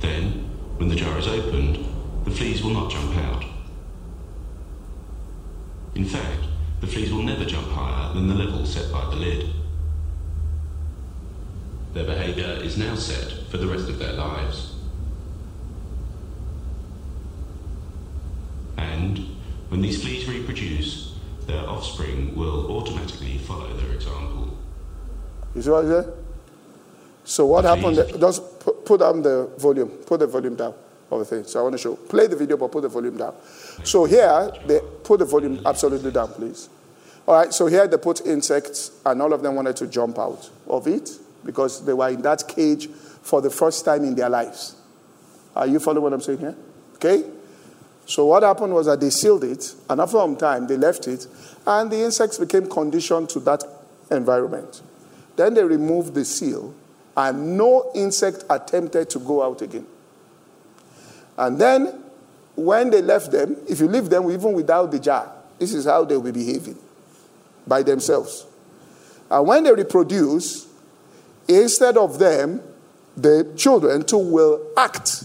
Then, 0.00 0.50
when 0.76 0.88
the 0.88 0.96
jar 0.96 1.18
is 1.18 1.26
opened, 1.28 1.84
the 2.24 2.30
fleas 2.30 2.62
will 2.62 2.70
not 2.72 2.90
jump 2.90 3.16
out. 3.16 3.44
In 5.94 6.04
fact, 6.04 6.40
the 6.80 6.86
fleas 6.86 7.12
will 7.12 7.22
never 7.22 7.44
jump 7.44 7.68
higher 7.68 8.12
than 8.14 8.28
the 8.28 8.34
level 8.34 8.64
set 8.66 8.90
by 8.92 9.04
the 9.10 9.16
lid. 9.16 9.50
Their 11.92 12.04
behaviour 12.04 12.58
is 12.62 12.78
now 12.78 12.94
set 12.94 13.30
for 13.50 13.58
the 13.58 13.66
rest 13.66 13.88
of 13.88 13.98
their 13.98 14.14
lives. 14.14 14.74
And 19.02 19.18
when 19.68 19.80
these 19.80 20.00
fleas 20.00 20.28
reproduce, 20.28 21.14
their 21.46 21.68
offspring 21.68 22.36
will 22.36 22.70
automatically 22.70 23.38
follow 23.38 23.74
their 23.74 23.94
example. 23.94 24.56
You 25.56 25.62
see 25.62 25.70
what 25.70 25.84
I 25.86 25.88
said? 25.88 26.12
So 27.24 27.46
what 27.46 27.64
happened? 27.64 27.96
Please. 27.96 28.20
Just 28.20 28.60
put, 28.60 28.84
put 28.84 29.00
down 29.00 29.22
the 29.22 29.50
volume. 29.58 29.88
Put 29.88 30.20
the 30.20 30.28
volume 30.28 30.54
down 30.54 30.74
of 31.10 31.18
the 31.18 31.24
thing. 31.24 31.44
So 31.44 31.58
I 31.58 31.62
want 31.64 31.72
to 31.72 31.78
show. 31.78 31.96
Play 31.96 32.28
the 32.28 32.36
video, 32.36 32.56
but 32.56 32.70
put 32.70 32.82
the 32.82 32.88
volume 32.88 33.16
down. 33.16 33.34
So 33.82 34.04
here 34.04 34.52
they 34.66 34.78
put 35.02 35.18
the 35.18 35.24
volume 35.24 35.60
absolutely 35.66 36.12
down, 36.12 36.28
please. 36.28 36.68
All 37.26 37.34
right. 37.34 37.52
So 37.52 37.66
here 37.66 37.88
they 37.88 37.96
put 37.96 38.24
insects, 38.24 38.92
and 39.04 39.20
all 39.20 39.32
of 39.32 39.42
them 39.42 39.56
wanted 39.56 39.76
to 39.76 39.88
jump 39.88 40.18
out 40.18 40.48
of 40.68 40.86
it 40.86 41.10
because 41.44 41.84
they 41.84 41.92
were 41.92 42.08
in 42.08 42.22
that 42.22 42.46
cage 42.46 42.88
for 42.88 43.40
the 43.40 43.50
first 43.50 43.84
time 43.84 44.04
in 44.04 44.14
their 44.14 44.30
lives. 44.30 44.76
Are 45.56 45.66
you 45.66 45.80
following 45.80 46.04
what 46.04 46.12
I'm 46.12 46.20
saying 46.20 46.38
here? 46.38 46.56
Okay. 46.94 47.24
So 48.06 48.26
what 48.26 48.42
happened 48.42 48.74
was 48.74 48.86
that 48.86 49.00
they 49.00 49.10
sealed 49.10 49.44
it, 49.44 49.74
and 49.88 50.00
after 50.00 50.18
some 50.18 50.36
time 50.36 50.66
they 50.66 50.76
left 50.76 51.06
it, 51.06 51.26
and 51.66 51.90
the 51.90 52.02
insects 52.02 52.38
became 52.38 52.68
conditioned 52.68 53.28
to 53.30 53.40
that 53.40 53.64
environment. 54.10 54.82
Then 55.36 55.54
they 55.54 55.64
removed 55.64 56.14
the 56.14 56.24
seal, 56.24 56.74
and 57.16 57.56
no 57.56 57.90
insect 57.94 58.44
attempted 58.50 59.08
to 59.10 59.18
go 59.18 59.42
out 59.42 59.62
again. 59.62 59.86
And 61.36 61.58
then, 61.58 62.02
when 62.54 62.90
they 62.90 63.00
left 63.00 63.30
them, 63.32 63.56
if 63.68 63.80
you 63.80 63.88
leave 63.88 64.10
them 64.10 64.30
even 64.30 64.52
without 64.52 64.90
the 64.90 64.98
jar, 64.98 65.32
this 65.58 65.72
is 65.72 65.86
how 65.86 66.04
they 66.04 66.16
will 66.16 66.24
be 66.24 66.32
behaving 66.32 66.78
by 67.66 67.82
themselves. 67.82 68.46
And 69.30 69.46
when 69.46 69.64
they 69.64 69.72
reproduce, 69.72 70.66
instead 71.48 71.96
of 71.96 72.18
them, 72.18 72.60
the 73.16 73.50
children 73.56 74.04
too 74.04 74.18
will 74.18 74.60
act 74.76 75.24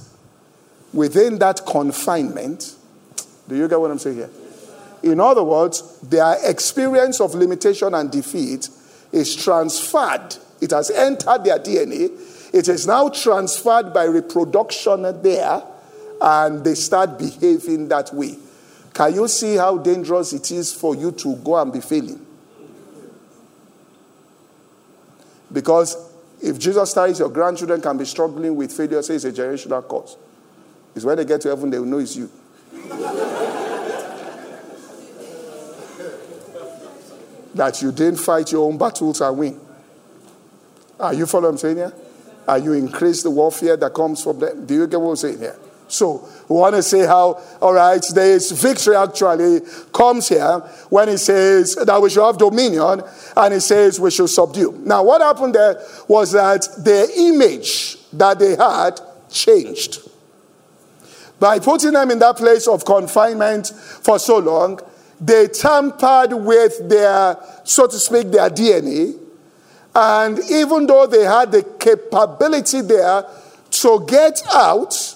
within 0.94 1.40
that 1.40 1.66
confinement. 1.66 2.76
Do 3.48 3.56
you 3.56 3.68
get 3.68 3.80
what 3.80 3.92
I'm 3.92 4.00
saying 4.00 4.18
here? 4.18 4.30
In 5.04 5.20
other 5.20 5.44
words, 5.44 6.00
their 6.02 6.38
experience 6.50 7.22
of 7.22 7.36
limitation 7.36 7.94
and 7.94 8.12
defeat 8.12 8.70
is 9.12 9.36
transferred. 9.36 10.36
It 10.60 10.72
has 10.72 10.90
entered 10.90 11.44
their 11.44 11.60
DNA. 11.60 12.54
It 12.54 12.68
is 12.68 12.88
now 12.88 13.10
transferred 13.10 13.94
by 13.94 14.06
reproduction 14.06 15.04
there, 15.22 15.62
and 16.22 16.64
they 16.64 16.76
start 16.76 17.20
behaving 17.20 17.88
that 17.90 18.14
way. 18.14 18.38
Can 18.94 19.14
you 19.14 19.28
see 19.28 19.56
how 19.56 19.78
dangerous 19.78 20.34
it 20.34 20.50
is 20.52 20.74
for 20.74 20.96
you 20.96 21.12
to 21.12 21.36
go 21.38 21.58
and 21.58 21.72
be 21.72 21.82
failing? 21.82 22.26
Because 25.54 25.96
if 26.42 26.58
Jesus 26.58 26.94
dies, 26.94 27.20
your 27.20 27.30
grandchildren 27.30 27.82
can 27.82 27.98
be 27.98 28.06
struggling 28.06 28.56
with 28.56 28.72
failure, 28.72 29.02
say 29.02 29.16
it's 29.16 29.26
a 29.26 29.32
generational 29.32 29.88
cause. 29.88 30.18
It's 30.98 31.06
when 31.06 31.16
they 31.16 31.26
get 31.26 31.42
to 31.42 31.50
heaven, 31.50 31.70
they 31.70 31.78
will 31.78 31.86
know 31.86 32.00
it's 32.00 32.16
you. 32.16 32.28
that 37.54 37.82
you 37.84 37.92
didn't 37.92 38.20
fight 38.20 38.52
your 38.52 38.68
own 38.68 38.80
battles 38.80 39.22
and 39.22 39.38
win. 39.38 39.60
Are 41.00 41.14
you 41.14 41.28
following 41.28 41.44
what 41.44 41.52
I'm 41.52 41.58
saying 41.58 41.78
here? 41.78 41.94
Are 42.48 42.58
you 42.58 42.74
increase 42.74 43.22
the 43.22 43.30
warfare 43.30 43.78
that 43.78 43.94
comes 43.94 44.24
from 44.24 44.40
them? 44.40 44.66
Do 44.66 44.74
you 44.74 44.88
get 44.88 45.00
what 45.00 45.10
I'm 45.12 45.16
saying 45.18 45.38
here? 45.38 45.56
So 45.88 46.28
we 46.50 46.56
want 46.56 46.76
to 46.76 46.82
say 46.82 47.06
how, 47.06 47.40
all 47.62 47.74
right, 47.74 48.04
there 48.16 48.32
is 48.32 48.52
victory 48.52 48.96
actually 48.96 49.62
comes 49.94 50.30
here 50.30 50.60
when 50.90 51.10
he 51.10 51.18
says 51.18 51.76
that 51.76 52.02
we 52.02 52.10
should 52.10 52.26
have 52.26 52.40
dominion 52.40 53.04
and 53.36 53.54
he 53.54 53.60
says 53.60 54.00
we 54.00 54.10
should 54.10 54.30
subdue. 54.30 54.82
Now, 54.84 55.04
what 55.04 55.22
happened 55.22 55.54
there 55.54 55.80
was 56.08 56.32
that 56.32 56.62
the 56.80 57.08
image 57.18 57.98
that 58.14 58.40
they 58.40 58.56
had 58.56 59.00
changed. 59.30 60.07
By 61.40 61.60
putting 61.60 61.94
them 61.94 62.12
in 62.12 62.20
that 62.20 62.38
place 62.38 62.68
of 62.68 62.84
confinement 62.86 63.68
for 63.68 64.18
so 64.18 64.40
long, 64.40 64.80
they 65.20 65.48
tampered 65.48 66.34
with 66.34 66.90
their, 66.90 67.38
so 67.64 67.88
to 67.88 67.98
speak, 67.98 68.32
their 68.32 68.50
DNA. 68.50 69.18
And 69.96 70.40
even 70.50 70.88
though 70.88 71.08
they 71.08 71.24
had 71.24 71.52
the 71.52 71.64
capability 71.80 72.82
there 72.82 73.26
to 73.72 74.06
get 74.08 74.44
out, 74.54 75.16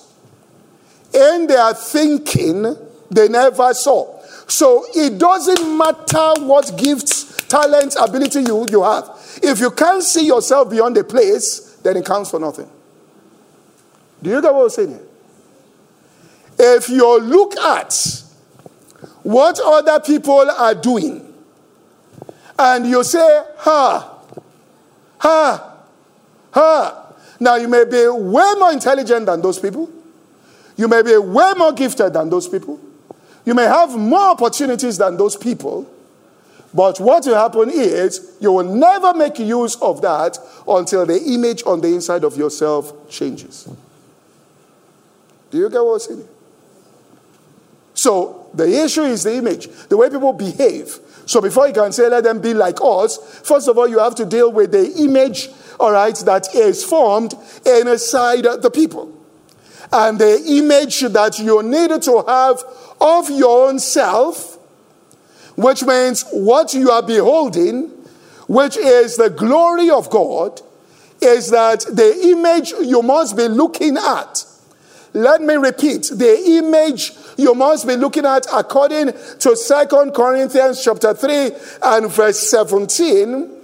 in 1.14 1.48
their 1.48 1.74
thinking, 1.74 2.76
they 3.10 3.28
never 3.28 3.74
saw. 3.74 4.20
So 4.48 4.86
it 4.96 5.18
doesn't 5.18 5.78
matter 5.78 6.46
what 6.46 6.78
gifts, 6.78 7.46
talents, 7.48 7.98
ability 8.00 8.42
you, 8.42 8.66
you 8.70 8.84
have. 8.84 9.10
If 9.44 9.60
you 9.60 9.72
can't 9.72 10.04
see 10.04 10.26
yourself 10.26 10.70
beyond 10.70 10.96
the 10.96 11.04
place, 11.04 11.78
then 11.84 11.98
it 11.98 12.06
counts 12.06 12.32
for 12.32 12.40
nothing. 12.40 12.70
Do 14.22 14.30
you 14.30 14.42
get 14.42 14.54
what 14.54 14.64
I'm 14.64 14.70
saying? 14.70 15.00
If 16.64 16.90
you 16.90 17.20
look 17.20 17.58
at 17.58 18.24
what 19.24 19.60
other 19.60 20.00
people 20.00 20.48
are 20.52 20.76
doing, 20.76 21.34
and 22.60 22.86
you 22.86 23.04
say, 23.04 23.44
ha, 23.58 24.20
ha, 25.18 25.78
ha. 26.52 27.14
Now 27.40 27.56
you 27.56 27.68
may 27.68 27.86
be 27.86 28.08
way 28.08 28.54
more 28.60 28.72
intelligent 28.72 29.26
than 29.26 29.42
those 29.42 29.58
people. 29.58 29.90
You 30.78 30.88
may 30.88 31.02
be 31.02 31.18
way 31.18 31.54
more 31.58 31.74
gifted 31.74 32.14
than 32.14 32.30
those 32.30 32.48
people. 32.48 32.80
You 33.44 33.56
may 33.56 33.64
have 33.64 33.98
more 33.98 34.30
opportunities 34.30 35.00
than 35.00 35.18
those 35.18 35.36
people. 35.36 35.90
But 36.72 37.00
what 37.00 37.26
will 37.26 37.36
happen 37.36 37.72
is 37.72 38.38
you 38.40 38.52
will 38.52 38.64
never 38.64 39.16
make 39.16 39.40
use 39.40 39.76
of 39.78 40.04
that 40.04 40.38
until 40.68 41.08
the 41.08 41.20
image 41.20 41.64
on 41.66 41.82
the 41.82 41.88
inside 41.88 42.24
of 42.24 42.38
yourself 42.38 43.10
changes. 43.10 43.68
Do 45.50 45.58
you 45.58 45.70
get 45.70 45.84
what 45.84 45.94
I'm 45.94 46.00
saying? 46.00 46.28
So 47.94 48.50
the 48.54 48.84
issue 48.84 49.04
is 49.04 49.24
the 49.24 49.36
image, 49.36 49.68
the 49.90 49.98
way 49.98 50.10
people 50.10 50.34
behave. 50.34 51.00
So 51.26 51.42
before 51.42 51.68
you 51.68 51.74
can 51.74 51.92
say 51.92 52.10
let 52.10 52.24
them 52.24 52.42
be 52.42 52.54
like 52.54 52.80
us, 52.82 53.18
first 53.44 53.68
of 53.68 53.78
all 53.78 53.88
you 53.88 54.00
have 54.00 54.16
to 54.16 54.26
deal 54.26 54.52
with 54.52 54.72
the 54.72 54.92
image, 55.04 55.50
all 55.80 55.92
right, 55.92 56.16
that 56.26 56.54
is 56.56 56.84
formed 56.84 57.34
inside 57.66 58.44
the 58.44 58.72
people. 58.74 59.18
And 59.92 60.20
the 60.20 60.42
image 60.48 61.02
that 61.02 61.40
you 61.40 61.62
need 61.64 62.02
to 62.02 62.24
have 62.28 62.64
of 63.00 63.30
your 63.30 63.70
own 63.70 63.80
self, 63.80 64.58
which 65.56 65.84
means 65.84 66.26
what 66.32 66.74
you 66.74 66.92
are 66.92 67.04
beholding, 67.04 67.90
which 68.48 68.78
is 68.78 69.18
the 69.18 69.30
glory 69.30 69.90
of 69.90 70.10
God, 70.10 70.62
is 71.22 71.52
that 71.52 71.82
the 71.82 72.30
image 72.30 72.72
you 72.72 73.02
must 73.02 73.38
be 73.38 73.48
looking 73.48 73.98
at. 73.98 74.46
Let 75.14 75.42
me 75.42 75.56
repeat 75.56 76.10
the 76.14 76.58
image 76.58 77.14
you 77.42 77.56
must 77.56 77.88
be 77.88 77.96
looking 77.96 78.26
at 78.26 78.46
according 78.54 79.14
to 79.40 79.56
Second 79.56 80.14
Corinthians 80.14 80.84
chapter 80.84 81.14
3 81.14 81.52
and 81.84 82.12
verse 82.12 82.40
17. 82.50 83.58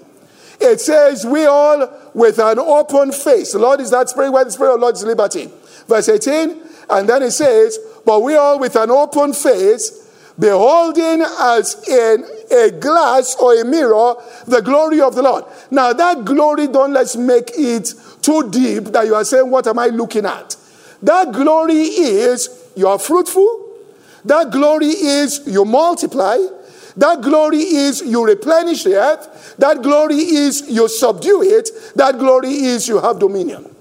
It 0.59 0.81
says, 0.81 1.25
We 1.25 1.45
all 1.45 1.89
with 2.13 2.39
an 2.39 2.59
open 2.59 3.11
face. 3.11 3.51
The 3.51 3.59
Lord 3.59 3.79
is 3.79 3.91
that 3.91 4.09
spirit 4.09 4.31
where 4.31 4.43
the 4.43 4.51
spirit 4.51 4.73
of 4.73 4.79
the 4.79 4.81
Lord 4.81 4.95
is 4.95 5.03
liberty. 5.03 5.49
Verse 5.87 6.09
18, 6.09 6.61
and 6.89 7.07
then 7.07 7.23
it 7.23 7.31
says, 7.31 7.77
But 8.05 8.21
we 8.21 8.35
all 8.35 8.59
with 8.59 8.75
an 8.75 8.89
open 8.89 9.33
face, 9.33 10.09
beholding 10.39 11.21
as 11.21 11.87
in 11.87 12.25
a 12.51 12.71
glass 12.71 13.35
or 13.39 13.59
a 13.59 13.65
mirror 13.65 14.15
the 14.47 14.61
glory 14.61 15.01
of 15.01 15.15
the 15.15 15.21
Lord. 15.21 15.45
Now, 15.71 15.93
that 15.93 16.25
glory, 16.25 16.67
don't 16.67 16.93
let's 16.93 17.15
make 17.15 17.51
it 17.55 17.93
too 18.21 18.49
deep 18.49 18.85
that 18.85 19.05
you 19.05 19.15
are 19.15 19.23
saying, 19.25 19.49
What 19.49 19.67
am 19.67 19.79
I 19.79 19.87
looking 19.87 20.25
at? 20.25 20.55
That 21.03 21.31
glory 21.31 21.75
is 21.75 22.71
you 22.75 22.87
are 22.87 22.99
fruitful. 22.99 23.66
That 24.25 24.51
glory 24.51 24.87
is 24.87 25.41
you 25.45 25.65
multiply. 25.65 26.37
That 26.97 27.21
glory 27.21 27.59
is 27.59 28.01
you 28.01 28.25
replenish 28.25 28.83
the 28.83 28.95
earth. 28.95 29.55
That 29.57 29.83
glory 29.83 30.15
is 30.15 30.67
you 30.69 30.87
subdue 30.87 31.43
it. 31.43 31.69
That 31.95 32.17
glory 32.17 32.49
is 32.49 32.87
you 32.87 32.99
have 32.99 33.19
dominion. 33.19 33.73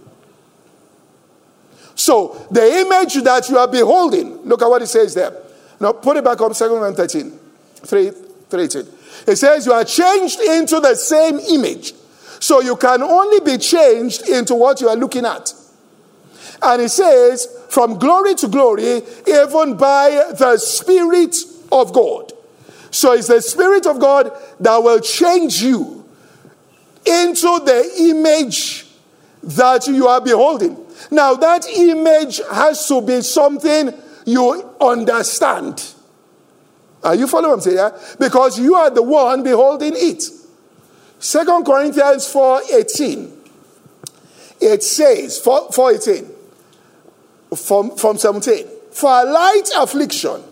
So 1.95 2.47
the 2.51 2.81
image 2.81 3.15
that 3.25 3.49
you 3.49 3.57
are 3.57 3.67
beholding, 3.67 4.43
look 4.43 4.61
at 4.61 4.69
what 4.69 4.83
it 4.83 4.89
says 4.89 5.15
there. 5.15 5.33
Now 5.81 5.93
put 5.93 6.19
it 6.19 6.25
back 6.25 6.41
up, 6.41 6.53
2 6.53 6.69
Corinthians 6.69 6.97
13, 6.97 7.39
3, 7.85 8.11
13. 8.51 8.87
It 9.27 9.37
says 9.37 9.67
you 9.67 9.73
are 9.73 9.85
changed 9.85 10.41
into 10.41 10.79
the 10.81 10.95
same 10.95 11.39
image. 11.39 11.95
So 12.39 12.61
you 12.61 12.77
can 12.77 13.03
only 13.03 13.41
be 13.41 13.57
changed 13.57 14.29
into 14.29 14.55
what 14.55 14.81
you 14.83 14.89
are 14.89 14.97
looking 14.97 15.25
at. 15.25 15.53
And 16.63 16.83
it 16.83 16.91
says, 16.91 17.49
from 17.69 17.99
glory 17.99 18.35
to 18.37 18.49
glory, 18.49 19.03
even 19.27 19.77
by 19.77 20.33
the 20.39 20.57
Spirit 20.59 21.37
of 21.73 21.93
God. 21.93 22.33
So 22.91 23.13
it's 23.13 23.29
the 23.29 23.43
Spirit 23.43 23.87
of 23.87 23.99
God 23.99 24.31
that 24.61 24.83
will 24.83 25.01
change 25.01 25.63
you 25.63 26.05
into 27.05 27.61
the 27.65 27.93
image 27.99 28.87
that 29.43 29.87
you 29.87 30.09
are 30.09 30.21
beholding. 30.21 30.77
Now, 31.11 31.35
that 31.35 31.67
image 31.69 32.41
has 32.51 32.89
to 32.89 33.01
be 33.01 33.21
something 33.23 33.93
you 34.25 34.75
understand. 34.81 35.95
Are 37.05 37.15
you 37.15 37.29
following 37.29 37.51
what 37.51 37.57
I'm 37.57 37.61
saying? 37.61 37.77
Yeah? 37.77 37.91
Because 38.19 38.59
you 38.59 38.75
are 38.75 38.91
the 38.91 39.03
one 39.03 39.43
beholding 39.43 39.93
it. 39.95 40.25
Second 41.19 41.65
Corinthians 41.65 42.27
4 42.31 42.63
18. 42.73 43.33
It 44.61 44.83
says, 44.83 45.39
4, 45.39 45.71
4 45.71 45.93
18, 45.95 46.31
from, 47.55 47.97
from 47.97 48.19
17, 48.19 48.67
for 48.93 49.11
a 49.11 49.25
light 49.25 49.69
affliction, 49.77 50.43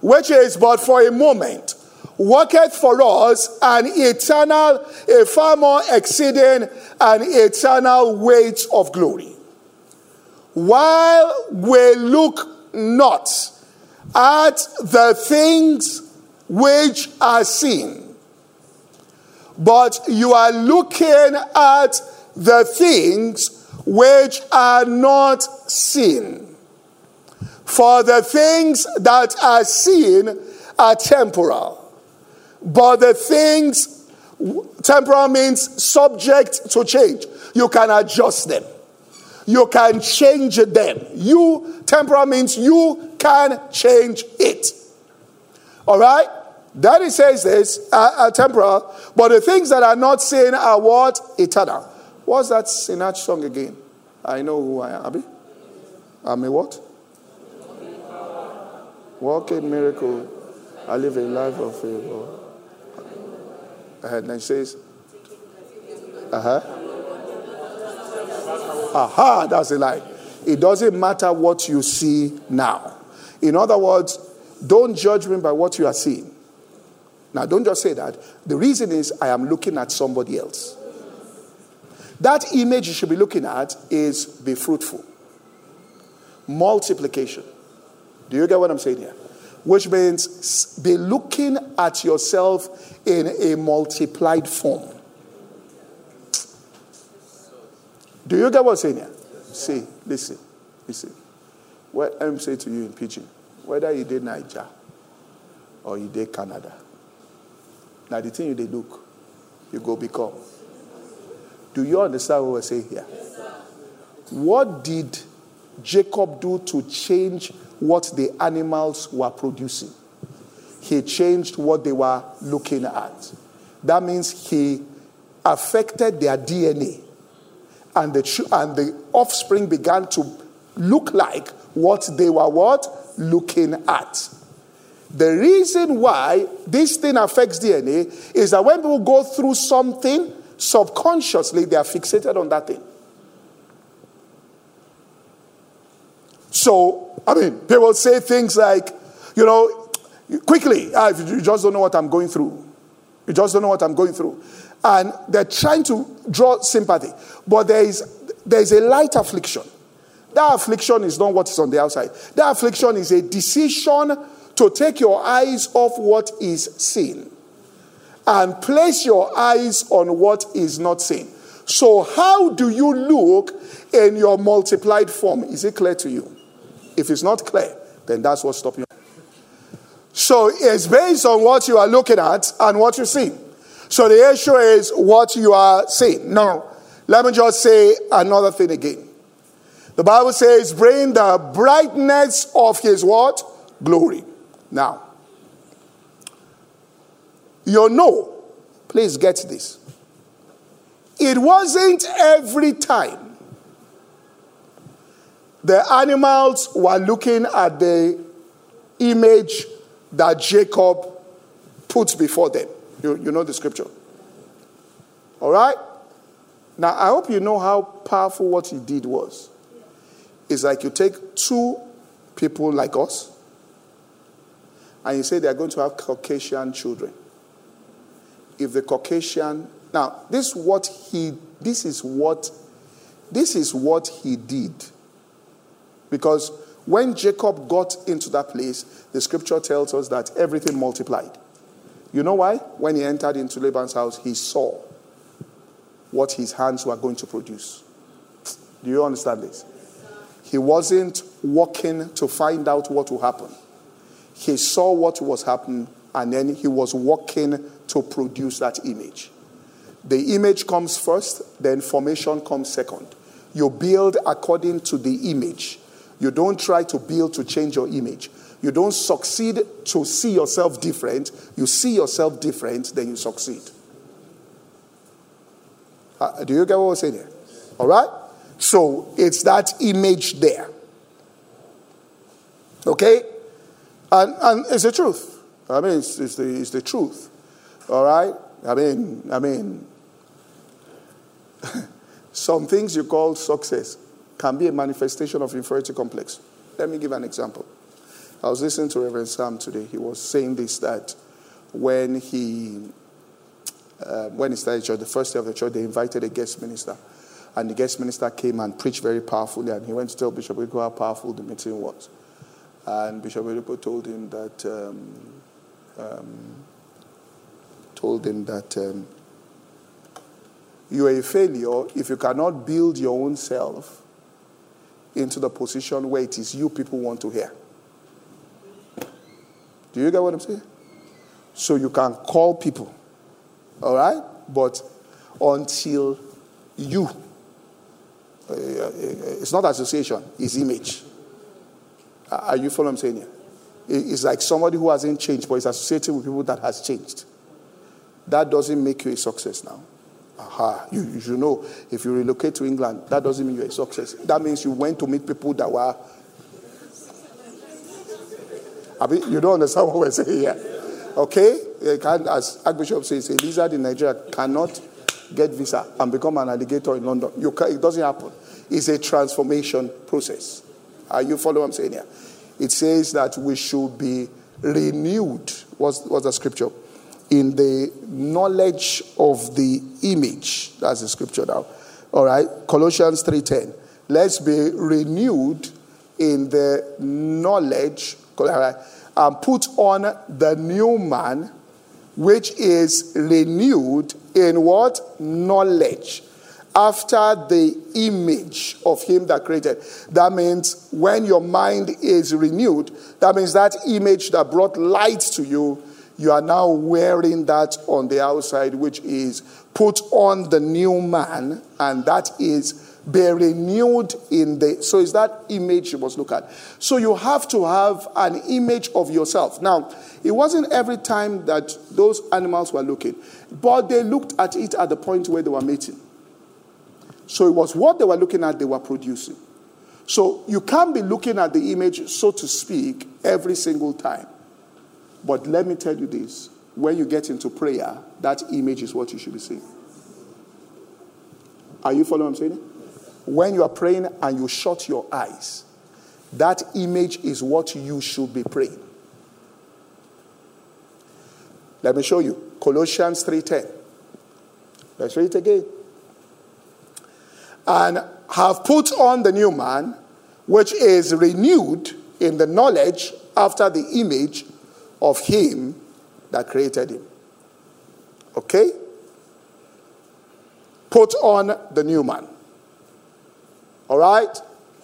which 0.00 0.30
is 0.30 0.56
but 0.56 0.78
for 0.78 1.06
a 1.06 1.10
moment, 1.10 1.74
worketh 2.18 2.74
for 2.74 3.00
us 3.02 3.58
an 3.62 3.86
eternal, 3.86 4.84
a 5.08 5.24
far 5.24 5.56
more 5.56 5.80
exceeding, 5.90 6.68
an 7.00 7.22
eternal 7.22 8.16
weight 8.16 8.66
of 8.72 8.92
glory. 8.92 9.32
While 10.52 11.46
we 11.50 11.94
look 11.94 12.74
not 12.74 13.28
at 14.14 14.56
the 14.80 15.14
things 15.26 16.02
which 16.48 17.08
are 17.20 17.44
seen, 17.44 18.14
but 19.56 20.00
you 20.08 20.32
are 20.32 20.52
looking 20.52 21.06
at 21.06 22.00
the 22.36 22.64
things 22.64 23.59
which 23.90 24.40
are 24.52 24.84
not 24.84 25.42
seen. 25.68 26.46
For 27.64 28.04
the 28.04 28.22
things 28.22 28.86
that 29.00 29.34
are 29.42 29.64
seen 29.64 30.28
are 30.78 30.94
temporal, 30.94 31.92
but 32.62 32.96
the 32.96 33.14
things, 33.14 34.08
temporal 34.84 35.26
means 35.26 35.82
subject 35.82 36.70
to 36.70 36.84
change. 36.84 37.26
You 37.52 37.68
can 37.68 37.90
adjust 37.90 38.48
them. 38.48 38.62
You 39.44 39.66
can 39.66 40.00
change 40.00 40.58
them. 40.58 41.04
You, 41.12 41.82
temporal 41.84 42.26
means 42.26 42.56
you 42.56 43.16
can 43.18 43.58
change 43.72 44.22
it. 44.38 44.66
All 45.88 45.98
right? 45.98 46.28
Daddy 46.78 47.10
says 47.10 47.42
this, 47.42 47.88
uh, 47.92 48.10
uh, 48.16 48.30
temporal, 48.30 48.94
but 49.16 49.30
the 49.30 49.40
things 49.40 49.68
that 49.70 49.82
are 49.82 49.96
not 49.96 50.22
seen 50.22 50.54
are 50.54 50.80
what? 50.80 51.18
Eternal. 51.38 51.88
What's 52.30 52.50
that 52.50 52.66
Sinach 52.66 53.16
song 53.16 53.42
again? 53.42 53.76
I 54.24 54.42
know 54.42 54.62
who 54.62 54.80
I 54.82 55.04
am. 55.04 55.24
I'm 56.24 56.44
a 56.44 56.52
what? 56.52 56.80
Walking 59.18 59.68
miracle. 59.68 60.28
I 60.86 60.96
live 60.96 61.16
a 61.16 61.22
life 61.22 61.58
of 61.58 61.74
favor. 61.80 62.28
And 64.04 64.30
then 64.30 64.36
he 64.36 64.40
says, 64.40 64.76
uh 66.30 66.40
huh. 66.40 66.60
Aha, 68.94 69.48
that's 69.50 69.72
a 69.72 69.78
lie. 69.78 70.00
It 70.46 70.60
doesn't 70.60 71.00
matter 71.00 71.32
what 71.32 71.68
you 71.68 71.82
see 71.82 72.38
now. 72.48 72.96
In 73.42 73.56
other 73.56 73.76
words, 73.76 74.18
don't 74.64 74.94
judge 74.94 75.26
me 75.26 75.38
by 75.40 75.50
what 75.50 75.80
you 75.80 75.86
are 75.88 75.92
seeing. 75.92 76.32
Now, 77.34 77.44
don't 77.46 77.64
just 77.64 77.82
say 77.82 77.94
that. 77.94 78.16
The 78.46 78.56
reason 78.56 78.92
is 78.92 79.12
I 79.20 79.26
am 79.30 79.48
looking 79.48 79.76
at 79.78 79.90
somebody 79.90 80.38
else. 80.38 80.76
That 82.20 82.52
image 82.54 82.86
you 82.88 82.94
should 82.94 83.08
be 83.08 83.16
looking 83.16 83.44
at 83.46 83.74
is 83.88 84.26
be 84.26 84.54
fruitful, 84.54 85.04
multiplication. 86.46 87.44
Do 88.28 88.36
you 88.36 88.46
get 88.46 88.60
what 88.60 88.70
I'm 88.70 88.78
saying 88.78 88.98
here? 88.98 89.14
Which 89.64 89.88
means 89.88 90.78
be 90.78 90.96
looking 90.96 91.56
at 91.78 92.04
yourself 92.04 92.98
in 93.06 93.26
a 93.26 93.56
multiplied 93.56 94.48
form. 94.48 94.88
Do 98.26 98.36
you 98.36 98.50
get 98.50 98.64
what 98.64 98.72
I'm 98.72 98.76
saying 98.76 98.96
here? 98.96 99.10
See, 99.52 99.82
listen, 100.06 100.38
listen. 100.86 101.12
What 101.90 102.16
I'm 102.22 102.38
saying 102.38 102.58
to 102.58 102.70
you 102.70 102.84
in 102.84 102.92
pidgin, 102.92 103.26
whether 103.64 103.90
you 103.92 104.04
did 104.04 104.22
Niger 104.22 104.66
or 105.82 105.98
you 105.98 106.08
did 106.08 106.32
Canada, 106.32 106.72
now 108.10 108.20
the 108.20 108.30
thing 108.30 108.48
you 108.48 108.54
did 108.54 108.72
look, 108.72 109.00
you 109.72 109.80
go 109.80 109.96
become. 109.96 110.32
Do 111.74 111.84
you 111.84 112.00
understand 112.00 112.44
what 112.44 112.52
we're 112.52 112.62
saying 112.62 112.88
here? 112.88 113.06
what 114.30 114.84
did 114.84 115.18
Jacob 115.82 116.40
do 116.40 116.58
to 116.60 116.82
change 116.82 117.52
what 117.80 118.10
the 118.14 118.30
animals 118.40 119.12
were 119.12 119.30
producing? 119.30 119.90
He 120.80 121.02
changed 121.02 121.56
what 121.56 121.84
they 121.84 121.92
were 121.92 122.22
looking 122.40 122.84
at. 122.84 123.32
That 123.84 124.02
means 124.02 124.48
he 124.48 124.82
affected 125.44 126.20
their 126.20 126.38
DNA 126.38 127.00
and 127.96 128.14
the, 128.14 128.48
and 128.52 128.76
the 128.76 128.96
offspring 129.12 129.66
began 129.66 130.06
to 130.08 130.24
look 130.76 131.12
like 131.12 131.48
what 131.74 132.08
they 132.16 132.30
were 132.30 132.48
what? 132.48 132.86
Looking 133.18 133.74
at. 133.88 134.28
The 135.10 135.36
reason 135.36 136.00
why 136.00 136.46
this 136.66 136.96
thing 136.96 137.16
affects 137.16 137.58
DNA 137.58 138.34
is 138.34 138.52
that 138.52 138.64
when 138.64 138.76
people 138.76 139.00
go 139.00 139.24
through 139.24 139.54
something, 139.54 140.32
subconsciously 140.60 141.64
they 141.64 141.76
are 141.76 141.84
fixated 141.84 142.36
on 142.36 142.48
that 142.50 142.66
thing. 142.66 142.82
So, 146.50 147.22
I 147.26 147.34
mean, 147.34 147.60
people 147.60 147.94
say 147.94 148.20
things 148.20 148.56
like, 148.56 148.90
you 149.36 149.46
know, 149.46 149.90
quickly, 150.46 150.94
ah, 150.94 151.08
you 151.08 151.40
just 151.40 151.62
don't 151.62 151.72
know 151.72 151.80
what 151.80 151.94
I'm 151.94 152.08
going 152.08 152.28
through. 152.28 152.66
You 153.26 153.32
just 153.32 153.52
don't 153.52 153.62
know 153.62 153.68
what 153.68 153.82
I'm 153.82 153.94
going 153.94 154.12
through 154.12 154.42
and 154.82 155.12
they're 155.28 155.44
trying 155.44 155.84
to 155.84 156.06
draw 156.30 156.60
sympathy. 156.60 157.10
But 157.46 157.64
there 157.64 157.84
is, 157.84 158.02
there 158.46 158.60
is 158.60 158.72
a 158.72 158.80
light 158.80 159.14
affliction. 159.14 159.62
That 160.34 160.54
affliction 160.54 161.04
is 161.04 161.18
not 161.18 161.34
what 161.34 161.48
is 161.48 161.58
on 161.58 161.70
the 161.70 161.80
outside. 161.80 162.10
That 162.36 162.52
affliction 162.52 162.96
is 162.96 163.10
a 163.12 163.20
decision 163.20 164.16
to 164.56 164.70
take 164.70 165.00
your 165.00 165.22
eyes 165.22 165.68
off 165.74 165.98
what 165.98 166.30
is 166.40 166.64
seen 166.76 167.29
and 168.26 168.60
place 168.60 169.04
your 169.04 169.36
eyes 169.36 169.90
on 169.90 170.18
what 170.18 170.44
is 170.54 170.78
not 170.78 171.00
seen. 171.02 171.28
So, 171.66 172.02
how 172.02 172.50
do 172.50 172.68
you 172.70 172.94
look 172.94 173.52
in 173.92 174.16
your 174.16 174.38
multiplied 174.38 175.10
form? 175.10 175.44
Is 175.44 175.64
it 175.64 175.76
clear 175.76 175.94
to 175.96 176.10
you? 176.10 176.36
If 176.96 177.10
it's 177.10 177.22
not 177.22 177.44
clear, 177.44 177.76
then 178.06 178.22
that's 178.22 178.42
what's 178.42 178.58
stopping 178.58 178.84
you. 178.90 178.96
So, 180.12 180.50
it's 180.52 180.86
based 180.86 181.24
on 181.26 181.42
what 181.42 181.68
you 181.68 181.78
are 181.78 181.86
looking 181.86 182.18
at 182.18 182.52
and 182.58 182.78
what 182.78 182.98
you 182.98 183.06
see. 183.06 183.32
So 183.90 184.08
the 184.08 184.30
issue 184.30 184.54
is 184.54 184.92
what 184.94 185.34
you 185.34 185.52
are 185.52 185.86
seeing. 185.88 186.32
Now, 186.32 186.64
let 187.08 187.24
me 187.24 187.32
just 187.32 187.60
say 187.60 187.96
another 188.12 188.52
thing 188.52 188.70
again. 188.70 189.08
The 189.96 190.04
Bible 190.04 190.32
says, 190.32 190.72
bring 190.72 191.12
the 191.12 191.50
brightness 191.52 192.52
of 192.54 192.78
his 192.78 193.04
what? 193.04 193.42
Glory. 193.82 194.22
Now, 194.70 195.09
you 197.70 197.88
know, 197.88 198.34
please 198.88 199.16
get 199.16 199.44
this. 199.48 199.78
It 201.18 201.38
wasn't 201.38 202.04
every 202.18 202.72
time 202.72 203.36
the 205.62 205.84
animals 205.92 206.70
were 206.74 206.96
looking 206.98 207.46
at 207.46 207.78
the 207.78 208.18
image 208.98 209.66
that 210.12 210.40
Jacob 210.40 211.06
put 211.88 212.18
before 212.18 212.50
them. 212.50 212.66
You, 213.02 213.16
you 213.16 213.32
know 213.32 213.44
the 213.44 213.54
scripture. 213.54 213.86
All 215.38 215.50
right? 215.50 215.76
Now, 216.76 216.94
I 216.94 217.08
hope 217.08 217.30
you 217.30 217.40
know 217.40 217.58
how 217.58 217.82
powerful 217.82 218.48
what 218.48 218.68
he 218.68 218.78
did 218.78 219.04
was. 219.04 219.50
It's 220.48 220.64
like 220.64 220.82
you 220.82 220.90
take 220.90 221.36
two 221.36 221.76
people 222.34 222.72
like 222.72 222.96
us, 222.96 223.30
and 225.04 225.18
you 225.18 225.22
say 225.22 225.38
they 225.38 225.48
are 225.48 225.54
going 225.54 225.70
to 225.70 225.80
have 225.80 225.96
Caucasian 225.96 226.72
children. 226.72 227.12
If 228.60 228.72
the 228.72 228.82
Caucasian 228.82 229.68
now 229.92 230.20
this 230.30 230.54
what 230.54 230.86
he 231.10 231.32
this 231.60 231.84
is 231.84 232.04
what 232.04 232.50
this 233.32 233.54
is 233.54 233.74
what 233.74 234.08
he 234.08 234.36
did. 234.36 234.72
Because 236.10 236.50
when 236.86 237.14
Jacob 237.14 237.68
got 237.68 237.96
into 238.08 238.30
that 238.30 238.48
place, 238.48 238.82
the 239.12 239.20
scripture 239.20 239.60
tells 239.60 239.94
us 239.94 240.08
that 240.08 240.36
everything 240.36 240.78
multiplied. 240.78 241.30
You 242.12 242.24
know 242.24 242.34
why? 242.34 242.56
When 242.56 242.96
he 242.96 243.04
entered 243.04 243.36
into 243.36 243.60
Laban's 243.60 243.92
house, 243.92 244.18
he 244.18 244.34
saw 244.34 244.72
what 246.10 246.32
his 246.32 246.52
hands 246.52 246.84
were 246.84 246.96
going 246.96 247.14
to 247.16 247.26
produce. 247.26 247.84
Do 248.82 248.90
you 248.90 249.04
understand 249.04 249.42
this? 249.42 249.64
He 250.42 250.58
wasn't 250.58 251.22
walking 251.44 252.12
to 252.14 252.26
find 252.26 252.66
out 252.66 252.90
what 252.90 253.10
will 253.10 253.20
happen. 253.20 253.48
He 254.34 254.56
saw 254.56 254.92
what 254.92 255.20
was 255.20 255.44
happening 255.44 255.86
and 256.14 256.32
then 256.32 256.54
he 256.56 256.66
was 256.66 256.92
walking 256.94 257.70
to 257.92 258.02
produce 258.02 258.58
that 258.58 258.84
image. 258.84 259.30
The 260.04 260.34
image 260.34 260.66
comes 260.66 260.96
first, 260.96 261.62
then 261.62 261.80
formation 261.80 262.40
comes 262.40 262.72
second. 262.72 263.06
You 263.54 263.68
build 263.68 264.16
according 264.26 264.80
to 264.82 264.98
the 264.98 265.30
image. 265.30 265.78
You 266.20 266.30
don't 266.30 266.58
try 266.58 266.84
to 266.84 266.98
build 266.98 267.34
to 267.34 267.44
change 267.44 267.76
your 267.76 267.88
image. 267.88 268.30
You 268.62 268.70
don't 268.70 268.92
succeed 268.92 269.60
to 269.86 270.04
see 270.04 270.32
yourself 270.32 270.80
different. 270.80 271.30
You 271.56 271.66
see 271.66 271.94
yourself 271.94 272.40
different, 272.40 272.94
then 272.94 273.08
you 273.08 273.16
succeed. 273.16 273.62
Uh, 276.20 276.44
do 276.44 276.52
you 276.52 276.66
get 276.66 276.78
what 276.78 276.90
I'm 276.90 276.96
saying 276.96 277.14
here? 277.14 277.30
All 277.78 277.86
right? 277.86 278.08
So 278.58 279.14
it's 279.16 279.42
that 279.44 279.72
image 279.80 280.38
there. 280.40 280.68
Okay? 282.86 283.22
And, 284.12 284.34
and 284.40 284.66
it's 284.70 284.82
the 284.82 284.92
truth. 284.92 285.42
I 285.68 285.80
mean, 285.80 285.98
it's, 285.98 286.18
it's, 286.18 286.36
the, 286.36 286.60
it's 286.60 286.70
the 286.70 286.82
truth. 286.82 287.29
All 287.90 288.04
right? 288.04 288.34
I 288.66 288.74
mean, 288.74 289.22
I 289.32 289.38
mean, 289.40 289.86
some 292.32 292.66
things 292.66 292.94
you 292.94 293.04
call 293.04 293.34
success 293.34 293.98
can 294.38 294.56
be 294.56 294.68
a 294.68 294.72
manifestation 294.72 295.42
of 295.42 295.54
inferiority 295.54 295.92
complex. 295.92 296.40
Let 296.78 296.88
me 296.88 296.98
give 296.98 297.12
an 297.12 297.24
example. 297.24 297.66
I 298.42 298.48
was 298.48 298.62
listening 298.62 298.88
to 298.90 299.00
Reverend 299.00 299.28
Sam 299.28 299.58
today. 299.58 299.84
He 299.84 299.98
was 299.98 300.20
saying 300.20 300.54
this 300.54 300.78
that 300.78 301.14
when 301.72 302.20
he 302.20 302.88
uh, 304.04 304.28
when 304.30 304.52
he 304.52 304.56
started 304.56 304.82
church, 304.82 304.98
the 304.98 305.06
first 305.06 305.32
day 305.34 305.38
of 305.38 305.44
the 305.44 305.52
church, 305.52 305.74
they 305.74 305.80
invited 305.80 306.24
a 306.24 306.28
guest 306.28 306.62
minister, 306.62 306.96
and 307.56 307.68
the 307.68 307.74
guest 307.74 308.00
minister 308.00 308.30
came 308.30 308.60
and 308.60 308.78
preached 308.78 309.02
very 309.02 309.20
powerfully. 309.20 309.72
And 309.72 309.84
he 309.84 309.92
went 309.92 310.10
to 310.10 310.16
tell 310.16 310.30
Bishop 310.30 310.56
Oyedepo 310.56 310.80
how 310.80 310.90
powerful 310.90 311.34
the 311.34 311.42
meeting 311.42 311.78
was, 311.80 312.08
and 312.86 313.22
Bishop 313.22 313.44
Oyedepo 313.44 313.80
told 313.80 314.06
him 314.06 314.30
that 314.30 314.64
um, 314.64 315.42
um, 315.98 316.54
told 318.00 318.26
him 318.26 318.44
that 318.46 318.76
um, 318.78 319.06
you 320.90 321.06
are 321.06 321.18
a 321.18 321.22
failure 321.22 321.86
if 321.94 322.08
you 322.08 322.16
cannot 322.16 322.66
build 322.66 322.98
your 322.98 323.18
own 323.24 323.36
self 323.36 324.02
into 325.14 325.38
the 325.38 325.50
position 325.50 326.08
where 326.08 326.22
it 326.22 326.38
is 326.38 326.54
you 326.54 326.70
people 326.70 326.98
want 326.98 327.20
to 327.20 327.30
hear. 327.30 327.52
Do 329.92 330.00
you 330.00 330.10
get 330.10 330.22
what 330.22 330.34
I'm 330.34 330.40
saying? 330.40 330.62
So 331.52 331.74
you 331.74 331.90
can 331.90 332.14
call 332.14 332.54
people, 332.54 332.94
all 333.82 333.96
right? 333.96 334.22
But 334.48 334.80
until 335.40 336.18
you, 336.76 337.06
uh, 338.48 338.54
it's 338.56 339.52
not 339.52 339.64
association, 339.64 340.22
it's 340.38 340.56
image. 340.56 341.02
Are 342.30 342.56
you 342.56 342.70
following 342.70 342.94
what 342.94 343.04
I'm 343.04 343.14
saying 343.14 343.16
here? 343.16 343.28
It's 343.88 344.22
like 344.22 344.40
somebody 344.40 344.78
who 344.78 344.88
hasn't 344.88 345.18
changed, 345.18 345.48
but 345.48 345.56
is 345.56 345.66
associated 345.66 346.14
with 346.14 346.24
people 346.24 346.44
that 346.44 346.60
has 346.60 346.80
changed. 346.80 347.24
That 348.30 348.50
doesn't 348.50 348.82
make 348.82 349.04
you 349.04 349.12
a 349.12 349.16
success 349.16 349.64
now. 349.64 349.82
Aha, 350.38 350.86
you, 350.90 351.02
you 351.02 351.20
should 351.20 351.38
know 351.38 351.64
if 351.90 352.04
you 352.04 352.14
relocate 352.14 352.54
to 352.56 352.64
England, 352.64 353.02
that 353.08 353.22
doesn't 353.22 353.46
mean 353.46 353.56
you're 353.56 353.66
a 353.66 353.70
success. 353.70 354.14
That 354.14 354.40
means 354.40 354.64
you 354.64 354.70
went 354.70 354.98
to 355.00 355.06
meet 355.06 355.26
people 355.26 355.52
that 355.54 355.70
were 355.70 355.94
I 359.00 359.06
mean, 359.06 359.32
you 359.32 359.40
don't 359.40 359.54
understand 359.54 359.86
what 359.86 359.96
we're 359.96 360.10
saying 360.10 360.40
here. 360.40 360.56
Okay? 361.16 361.58
As 362.04 362.62
Archbishop 362.66 363.04
says, 363.04 363.30
a 363.30 363.34
lizard 363.34 363.72
in 363.72 363.82
Nigeria 363.82 364.14
cannot 364.30 364.78
get 365.34 365.50
visa 365.50 365.86
and 365.98 366.12
become 366.12 366.36
an 366.36 366.50
alligator 366.50 366.96
in 366.96 367.04
London. 367.04 367.30
Can, 367.52 367.72
it 367.72 367.80
doesn't 367.80 368.02
happen. 368.02 368.30
It's 368.68 368.88
a 368.88 368.98
transformation 368.98 369.90
process. 370.06 370.62
Are 371.10 371.22
you 371.22 371.38
following 371.38 371.62
what 371.62 371.66
I'm 371.66 371.72
saying 371.72 371.92
here? 371.92 372.06
It 372.58 372.72
says 372.72 373.12
that 373.12 373.38
we 373.38 373.56
should 373.56 373.96
be 373.96 374.28
renewed. 374.60 375.50
What's, 375.78 376.04
what's 376.04 376.26
the 376.26 376.32
scripture? 376.32 376.68
In 377.30 377.54
the 377.54 377.92
knowledge 378.08 379.02
of 379.18 379.54
the 379.54 379.80
image. 380.02 380.78
That's 380.78 381.00
the 381.00 381.08
scripture 381.08 381.46
now. 381.46 381.66
All 382.12 382.24
right. 382.24 382.46
Colossians 382.66 383.22
3.10. 383.22 383.72
Let's 384.08 384.40
be 384.40 384.70
renewed 384.74 385.68
in 386.18 386.48
the 386.48 386.96
knowledge 386.98 388.16
and 388.38 389.42
put 389.42 389.68
on 389.76 390.02
the 390.02 390.56
new 390.58 390.98
man, 390.98 391.50
which 392.16 392.52
is 392.58 393.12
renewed 393.14 394.14
in 394.34 394.62
what? 394.62 395.20
Knowledge. 395.20 396.22
After 396.74 397.34
the 397.48 397.76
image 397.94 398.76
of 398.86 399.02
him 399.02 399.26
that 399.26 399.44
created. 399.44 399.82
That 400.10 400.32
means 400.32 400.88
when 400.92 401.24
your 401.24 401.40
mind 401.40 401.90
is 402.00 402.34
renewed, 402.34 402.90
that 403.18 403.34
means 403.34 403.52
that 403.54 403.76
image 403.86 404.30
that 404.30 404.50
brought 404.50 404.76
light 404.76 405.20
to 405.34 405.42
you, 405.44 405.82
you 406.20 406.30
are 406.32 406.42
now 406.42 406.68
wearing 406.68 407.46
that 407.46 407.78
on 407.86 408.08
the 408.08 408.22
outside, 408.22 408.74
which 408.74 409.00
is 409.00 409.40
put 409.72 410.00
on 410.12 410.50
the 410.50 410.60
new 410.60 411.00
man, 411.00 411.62
and 411.78 412.04
that 412.04 412.30
is 412.38 412.98
be 413.10 413.22
renewed 413.22 414.12
in 414.30 414.58
the 414.58 414.82
so 414.82 414.98
is 414.98 415.14
that 415.14 415.44
image 415.48 415.92
you 415.92 415.98
must 415.98 416.18
look 416.18 416.30
at. 416.30 416.52
So 416.78 416.98
you 416.98 417.14
have 417.16 417.48
to 417.48 417.64
have 417.64 418.06
an 418.16 418.36
image 418.50 418.90
of 418.94 419.10
yourself. 419.10 419.62
Now 419.62 419.90
it 420.22 420.32
wasn't 420.32 420.70
every 420.70 420.98
time 420.98 421.46
that 421.46 421.74
those 421.92 422.20
animals 422.30 422.74
were 422.74 422.82
looking 422.82 423.16
but 423.50 423.88
they 423.88 424.02
looked 424.02 424.34
at 424.38 424.54
it 424.56 424.74
at 424.74 424.90
the 424.90 424.96
point 424.96 425.30
where 425.30 425.40
they 425.40 425.48
were 425.48 425.62
mating. 425.62 425.98
So 427.26 427.46
it 427.46 427.52
was 427.52 427.74
what 427.74 427.98
they 427.98 428.04
were 428.04 428.18
looking 428.18 428.44
at 428.44 428.58
they 428.58 428.66
were 428.66 428.78
producing. 428.78 429.36
So 430.06 430.44
you 430.46 430.60
can't 430.60 430.92
be 430.94 431.00
looking 431.00 431.38
at 431.38 431.54
the 431.54 431.72
image 431.72 432.06
so 432.10 432.30
to 432.32 432.46
speak 432.46 433.08
every 433.24 433.54
single 433.54 433.94
time 433.94 434.26
but 435.24 435.46
let 435.46 435.66
me 435.66 435.74
tell 435.74 435.96
you 435.96 436.06
this 436.06 436.50
when 436.74 436.96
you 436.96 437.04
get 437.04 437.30
into 437.30 437.50
prayer 437.50 437.98
that 438.20 438.42
image 438.52 438.82
is 438.82 438.94
what 438.94 439.12
you 439.12 439.18
should 439.18 439.32
be 439.32 439.38
seeing 439.38 439.62
are 441.82 441.92
you 441.92 442.04
following 442.04 442.32
what 442.32 442.40
i'm 442.40 442.48
saying 442.48 442.70
when 443.26 443.54
you 443.54 443.62
are 443.62 443.68
praying 443.68 444.08
and 444.22 444.38
you 444.38 444.48
shut 444.48 444.88
your 444.88 445.06
eyes, 445.12 445.64
that 446.32 446.62
image 446.74 447.18
is 447.18 447.42
what 447.42 447.74
you 447.74 448.00
should 448.00 448.32
be 448.32 448.42
praying. 448.42 448.78
Let 451.82 451.96
me 451.96 452.02
show 452.02 452.18
you 452.18 452.52
Colossians 452.60 453.22
3:10. 453.24 453.66
Let's 454.98 455.16
read 455.16 455.26
it 455.26 455.34
again. 455.36 455.64
And 457.66 458.02
have 458.30 458.64
put 458.64 458.92
on 458.92 459.22
the 459.22 459.32
new 459.32 459.50
man, 459.50 459.94
which 460.46 460.72
is 460.74 461.14
renewed 461.14 461.94
in 462.20 462.36
the 462.36 462.46
knowledge 462.46 463.12
after 463.36 463.70
the 463.70 463.86
image 463.94 464.44
of 465.00 465.18
him 465.20 465.80
that 466.30 466.48
created 466.48 466.90
him. 466.90 467.06
Okay? 468.36 468.70
Put 470.90 471.14
on 471.22 471.58
the 471.72 471.84
new 471.84 472.02
man. 472.02 472.26
All 473.88 473.98
right? 473.98 474.28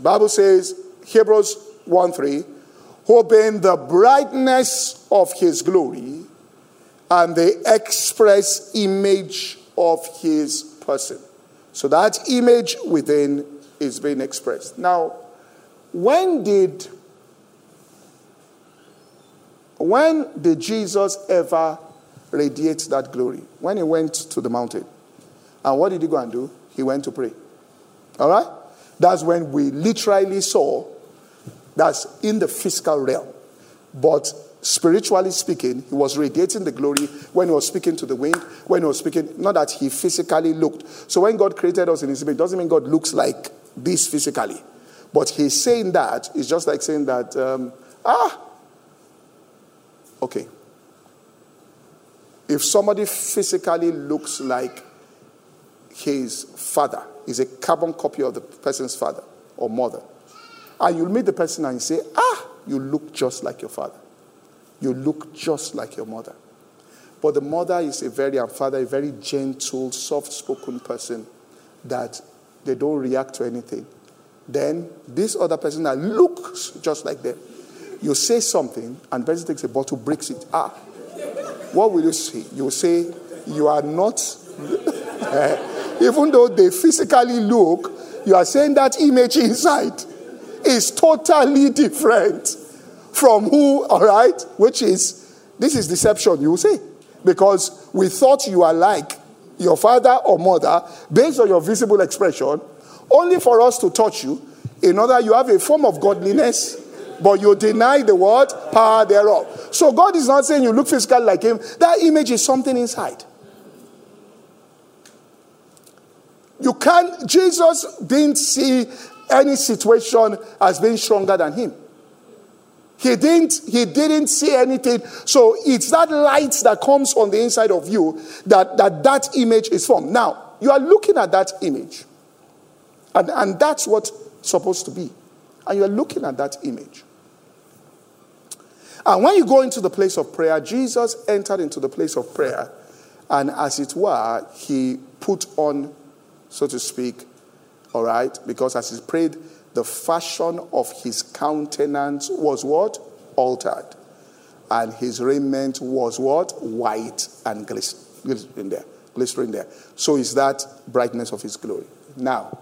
Bible 0.00 0.28
says, 0.28 0.74
Hebrews 1.04 1.56
1 1.84 2.12
3, 2.12 2.44
hoping 3.06 3.60
the 3.60 3.76
brightness 3.76 5.06
of 5.10 5.32
his 5.34 5.62
glory 5.62 6.24
and 7.10 7.36
the 7.36 7.62
express 7.66 8.72
image 8.74 9.58
of 9.78 10.04
his 10.20 10.62
person. 10.84 11.18
So 11.72 11.88
that 11.88 12.18
image 12.28 12.76
within 12.86 13.44
is 13.78 14.00
being 14.00 14.20
expressed. 14.20 14.78
Now, 14.78 15.14
when 15.92 16.42
did 16.42 16.88
when 19.78 20.28
did 20.40 20.60
Jesus 20.60 21.18
ever 21.28 21.78
radiate 22.30 22.86
that 22.90 23.12
glory? 23.12 23.42
When 23.60 23.76
he 23.76 23.82
went 23.82 24.14
to 24.14 24.40
the 24.40 24.50
mountain. 24.50 24.84
And 25.64 25.78
what 25.78 25.90
did 25.90 26.02
he 26.02 26.08
go 26.08 26.16
and 26.16 26.30
do? 26.30 26.50
He 26.74 26.82
went 26.82 27.04
to 27.04 27.10
pray. 27.10 27.32
All 28.18 28.30
right? 28.30 28.46
That's 28.98 29.22
when 29.22 29.52
we 29.52 29.70
literally 29.70 30.40
saw 30.40 30.86
that's 31.74 32.06
in 32.22 32.38
the 32.38 32.48
physical 32.48 32.98
realm. 33.00 33.28
But 33.92 34.32
spiritually 34.62 35.30
speaking, 35.30 35.82
he 35.88 35.94
was 35.94 36.16
radiating 36.16 36.64
the 36.64 36.72
glory 36.72 37.06
when 37.32 37.48
he 37.48 37.54
was 37.54 37.66
speaking 37.66 37.96
to 37.96 38.06
the 38.06 38.16
wind, 38.16 38.36
when 38.66 38.82
he 38.82 38.86
was 38.86 38.98
speaking, 38.98 39.28
not 39.36 39.54
that 39.54 39.70
he 39.70 39.88
physically 39.90 40.54
looked. 40.54 41.10
So 41.10 41.20
when 41.20 41.36
God 41.36 41.56
created 41.56 41.88
us 41.88 42.02
in 42.02 42.08
his 42.08 42.22
image, 42.22 42.38
doesn't 42.38 42.58
mean 42.58 42.68
God 42.68 42.84
looks 42.84 43.12
like 43.12 43.50
this 43.76 44.08
physically. 44.08 44.60
But 45.12 45.28
he's 45.28 45.60
saying 45.60 45.92
that, 45.92 46.30
it's 46.34 46.48
just 46.48 46.66
like 46.66 46.82
saying 46.82 47.06
that, 47.06 47.36
um, 47.36 47.72
ah, 48.04 48.40
Okay. 50.22 50.46
If 52.48 52.64
somebody 52.64 53.04
physically 53.04 53.90
looks 53.90 54.40
like 54.40 54.84
his 55.94 56.44
father, 56.44 57.02
is 57.26 57.40
a 57.40 57.46
carbon 57.46 57.92
copy 57.92 58.22
of 58.22 58.34
the 58.34 58.40
person's 58.40 58.94
father 58.94 59.22
or 59.56 59.68
mother, 59.68 60.02
and 60.80 60.96
you 60.96 61.08
meet 61.08 61.24
the 61.24 61.32
person 61.32 61.64
and 61.64 61.74
you 61.74 61.80
say, 61.80 62.00
Ah, 62.14 62.46
you 62.66 62.78
look 62.78 63.12
just 63.12 63.42
like 63.42 63.62
your 63.62 63.70
father. 63.70 63.98
You 64.80 64.92
look 64.92 65.34
just 65.34 65.74
like 65.74 65.96
your 65.96 66.06
mother. 66.06 66.34
But 67.22 67.34
the 67.34 67.40
mother 67.40 67.80
is 67.80 68.02
a 68.02 68.10
very, 68.10 68.36
and 68.36 68.50
father, 68.50 68.78
a 68.78 68.86
very 68.86 69.12
gentle, 69.20 69.90
soft 69.90 70.32
spoken 70.32 70.80
person 70.80 71.26
that 71.84 72.20
they 72.64 72.74
don't 72.74 72.98
react 72.98 73.34
to 73.34 73.44
anything. 73.44 73.86
Then 74.46 74.90
this 75.08 75.34
other 75.34 75.56
person 75.56 75.84
that 75.84 75.98
looks 75.98 76.70
just 76.82 77.04
like 77.04 77.22
them, 77.22 77.38
you 78.02 78.14
say 78.14 78.40
something, 78.40 78.96
and 79.10 79.26
person 79.26 79.46
takes 79.46 79.64
a 79.64 79.68
bottle, 79.68 79.96
breaks 79.96 80.30
it. 80.30 80.44
Ah, 80.52 80.68
what 81.72 81.92
will 81.92 82.04
you 82.04 82.12
say? 82.12 82.44
You 82.54 82.64
will 82.64 82.70
say, 82.70 83.12
You 83.46 83.68
are 83.68 83.82
not, 83.82 84.20
even 86.00 86.30
though 86.30 86.48
they 86.48 86.70
physically 86.70 87.40
look, 87.40 87.92
you 88.24 88.34
are 88.34 88.44
saying 88.44 88.74
that 88.74 89.00
image 89.00 89.36
inside 89.36 90.02
is 90.64 90.90
totally 90.90 91.70
different 91.70 92.48
from 93.12 93.44
who, 93.48 93.86
all 93.86 94.04
right, 94.04 94.40
which 94.58 94.82
is, 94.82 95.40
this 95.58 95.74
is 95.74 95.88
deception, 95.88 96.40
you 96.40 96.56
say. 96.56 96.78
Because 97.24 97.88
we 97.92 98.08
thought 98.08 98.46
you 98.46 98.62
are 98.62 98.74
like 98.74 99.12
your 99.58 99.76
father 99.76 100.18
or 100.24 100.38
mother 100.38 100.82
based 101.12 101.40
on 101.40 101.48
your 101.48 101.60
visible 101.60 102.00
expression, 102.00 102.60
only 103.10 103.40
for 103.40 103.60
us 103.60 103.78
to 103.78 103.90
touch 103.90 104.24
you. 104.24 104.40
In 104.82 104.98
order, 104.98 105.20
you 105.20 105.32
have 105.32 105.48
a 105.48 105.58
form 105.58 105.84
of 105.86 106.00
godliness, 106.00 106.76
but 107.22 107.40
you 107.40 107.54
deny 107.54 108.02
the 108.02 108.14
word 108.14 108.48
power 108.72 109.04
thereof. 109.04 109.68
So 109.72 109.92
God 109.92 110.16
is 110.16 110.28
not 110.28 110.44
saying 110.44 110.62
you 110.62 110.72
look 110.72 110.88
physical 110.88 111.22
like 111.22 111.42
him. 111.42 111.58
That 111.80 111.98
image 112.02 112.30
is 112.30 112.44
something 112.44 112.76
inside. 112.76 113.24
You 116.60 116.74
can't, 116.74 117.28
Jesus 117.28 117.98
didn't 118.06 118.36
see 118.36 118.86
any 119.30 119.56
situation 119.56 120.38
as 120.60 120.80
being 120.80 120.96
stronger 120.96 121.36
than 121.36 121.52
him. 121.52 121.74
He 122.98 123.14
didn't, 123.16 123.60
he 123.68 123.84
didn't 123.84 124.28
see 124.28 124.54
anything. 124.54 125.04
So 125.26 125.56
it's 125.66 125.90
that 125.90 126.10
light 126.10 126.56
that 126.64 126.80
comes 126.80 127.12
on 127.14 127.30
the 127.30 127.42
inside 127.42 127.70
of 127.70 127.88
you 127.88 128.20
that 128.46 128.76
that, 128.78 129.02
that 129.02 129.36
image 129.36 129.68
is 129.68 129.86
formed. 129.86 130.10
Now, 130.10 130.54
you 130.60 130.70
are 130.70 130.78
looking 130.78 131.18
at 131.18 131.30
that 131.32 131.52
image. 131.60 132.04
And, 133.14 133.28
and 133.30 133.60
that's 133.60 133.86
what's 133.86 134.12
supposed 134.40 134.86
to 134.86 134.90
be. 134.90 135.10
And 135.66 135.78
you're 135.78 135.88
looking 135.88 136.24
at 136.24 136.36
that 136.38 136.56
image. 136.62 137.02
And 139.06 139.22
when 139.22 139.36
you 139.36 139.46
go 139.46 139.62
into 139.62 139.80
the 139.80 139.88
place 139.88 140.18
of 140.18 140.32
prayer, 140.32 140.60
Jesus 140.60 141.24
entered 141.28 141.60
into 141.60 141.78
the 141.78 141.88
place 141.88 142.16
of 142.16 142.34
prayer. 142.34 142.72
And 143.30 143.50
as 143.50 143.78
it 143.78 143.94
were, 143.94 144.44
he 144.52 144.98
put 145.20 145.46
on, 145.56 145.94
so 146.48 146.66
to 146.66 146.80
speak, 146.80 147.24
all 147.92 148.02
right, 148.02 148.36
because 148.46 148.74
as 148.74 148.90
he 148.90 149.00
prayed, 149.00 149.36
the 149.74 149.84
fashion 149.84 150.58
of 150.72 150.90
his 151.02 151.22
countenance 151.22 152.28
was 152.30 152.64
what? 152.64 152.98
Altered. 153.36 153.86
And 154.70 154.92
his 154.94 155.22
raiment 155.22 155.80
was 155.80 156.18
what? 156.18 156.60
White 156.60 157.28
and 157.44 157.64
glistering 157.64 158.70
there. 158.70 158.84
Glistering 159.14 159.52
there. 159.52 159.66
So 159.94 160.16
is 160.16 160.34
that 160.34 160.64
brightness 160.88 161.32
of 161.32 161.42
his 161.42 161.56
glory. 161.56 161.86
Now, 162.16 162.58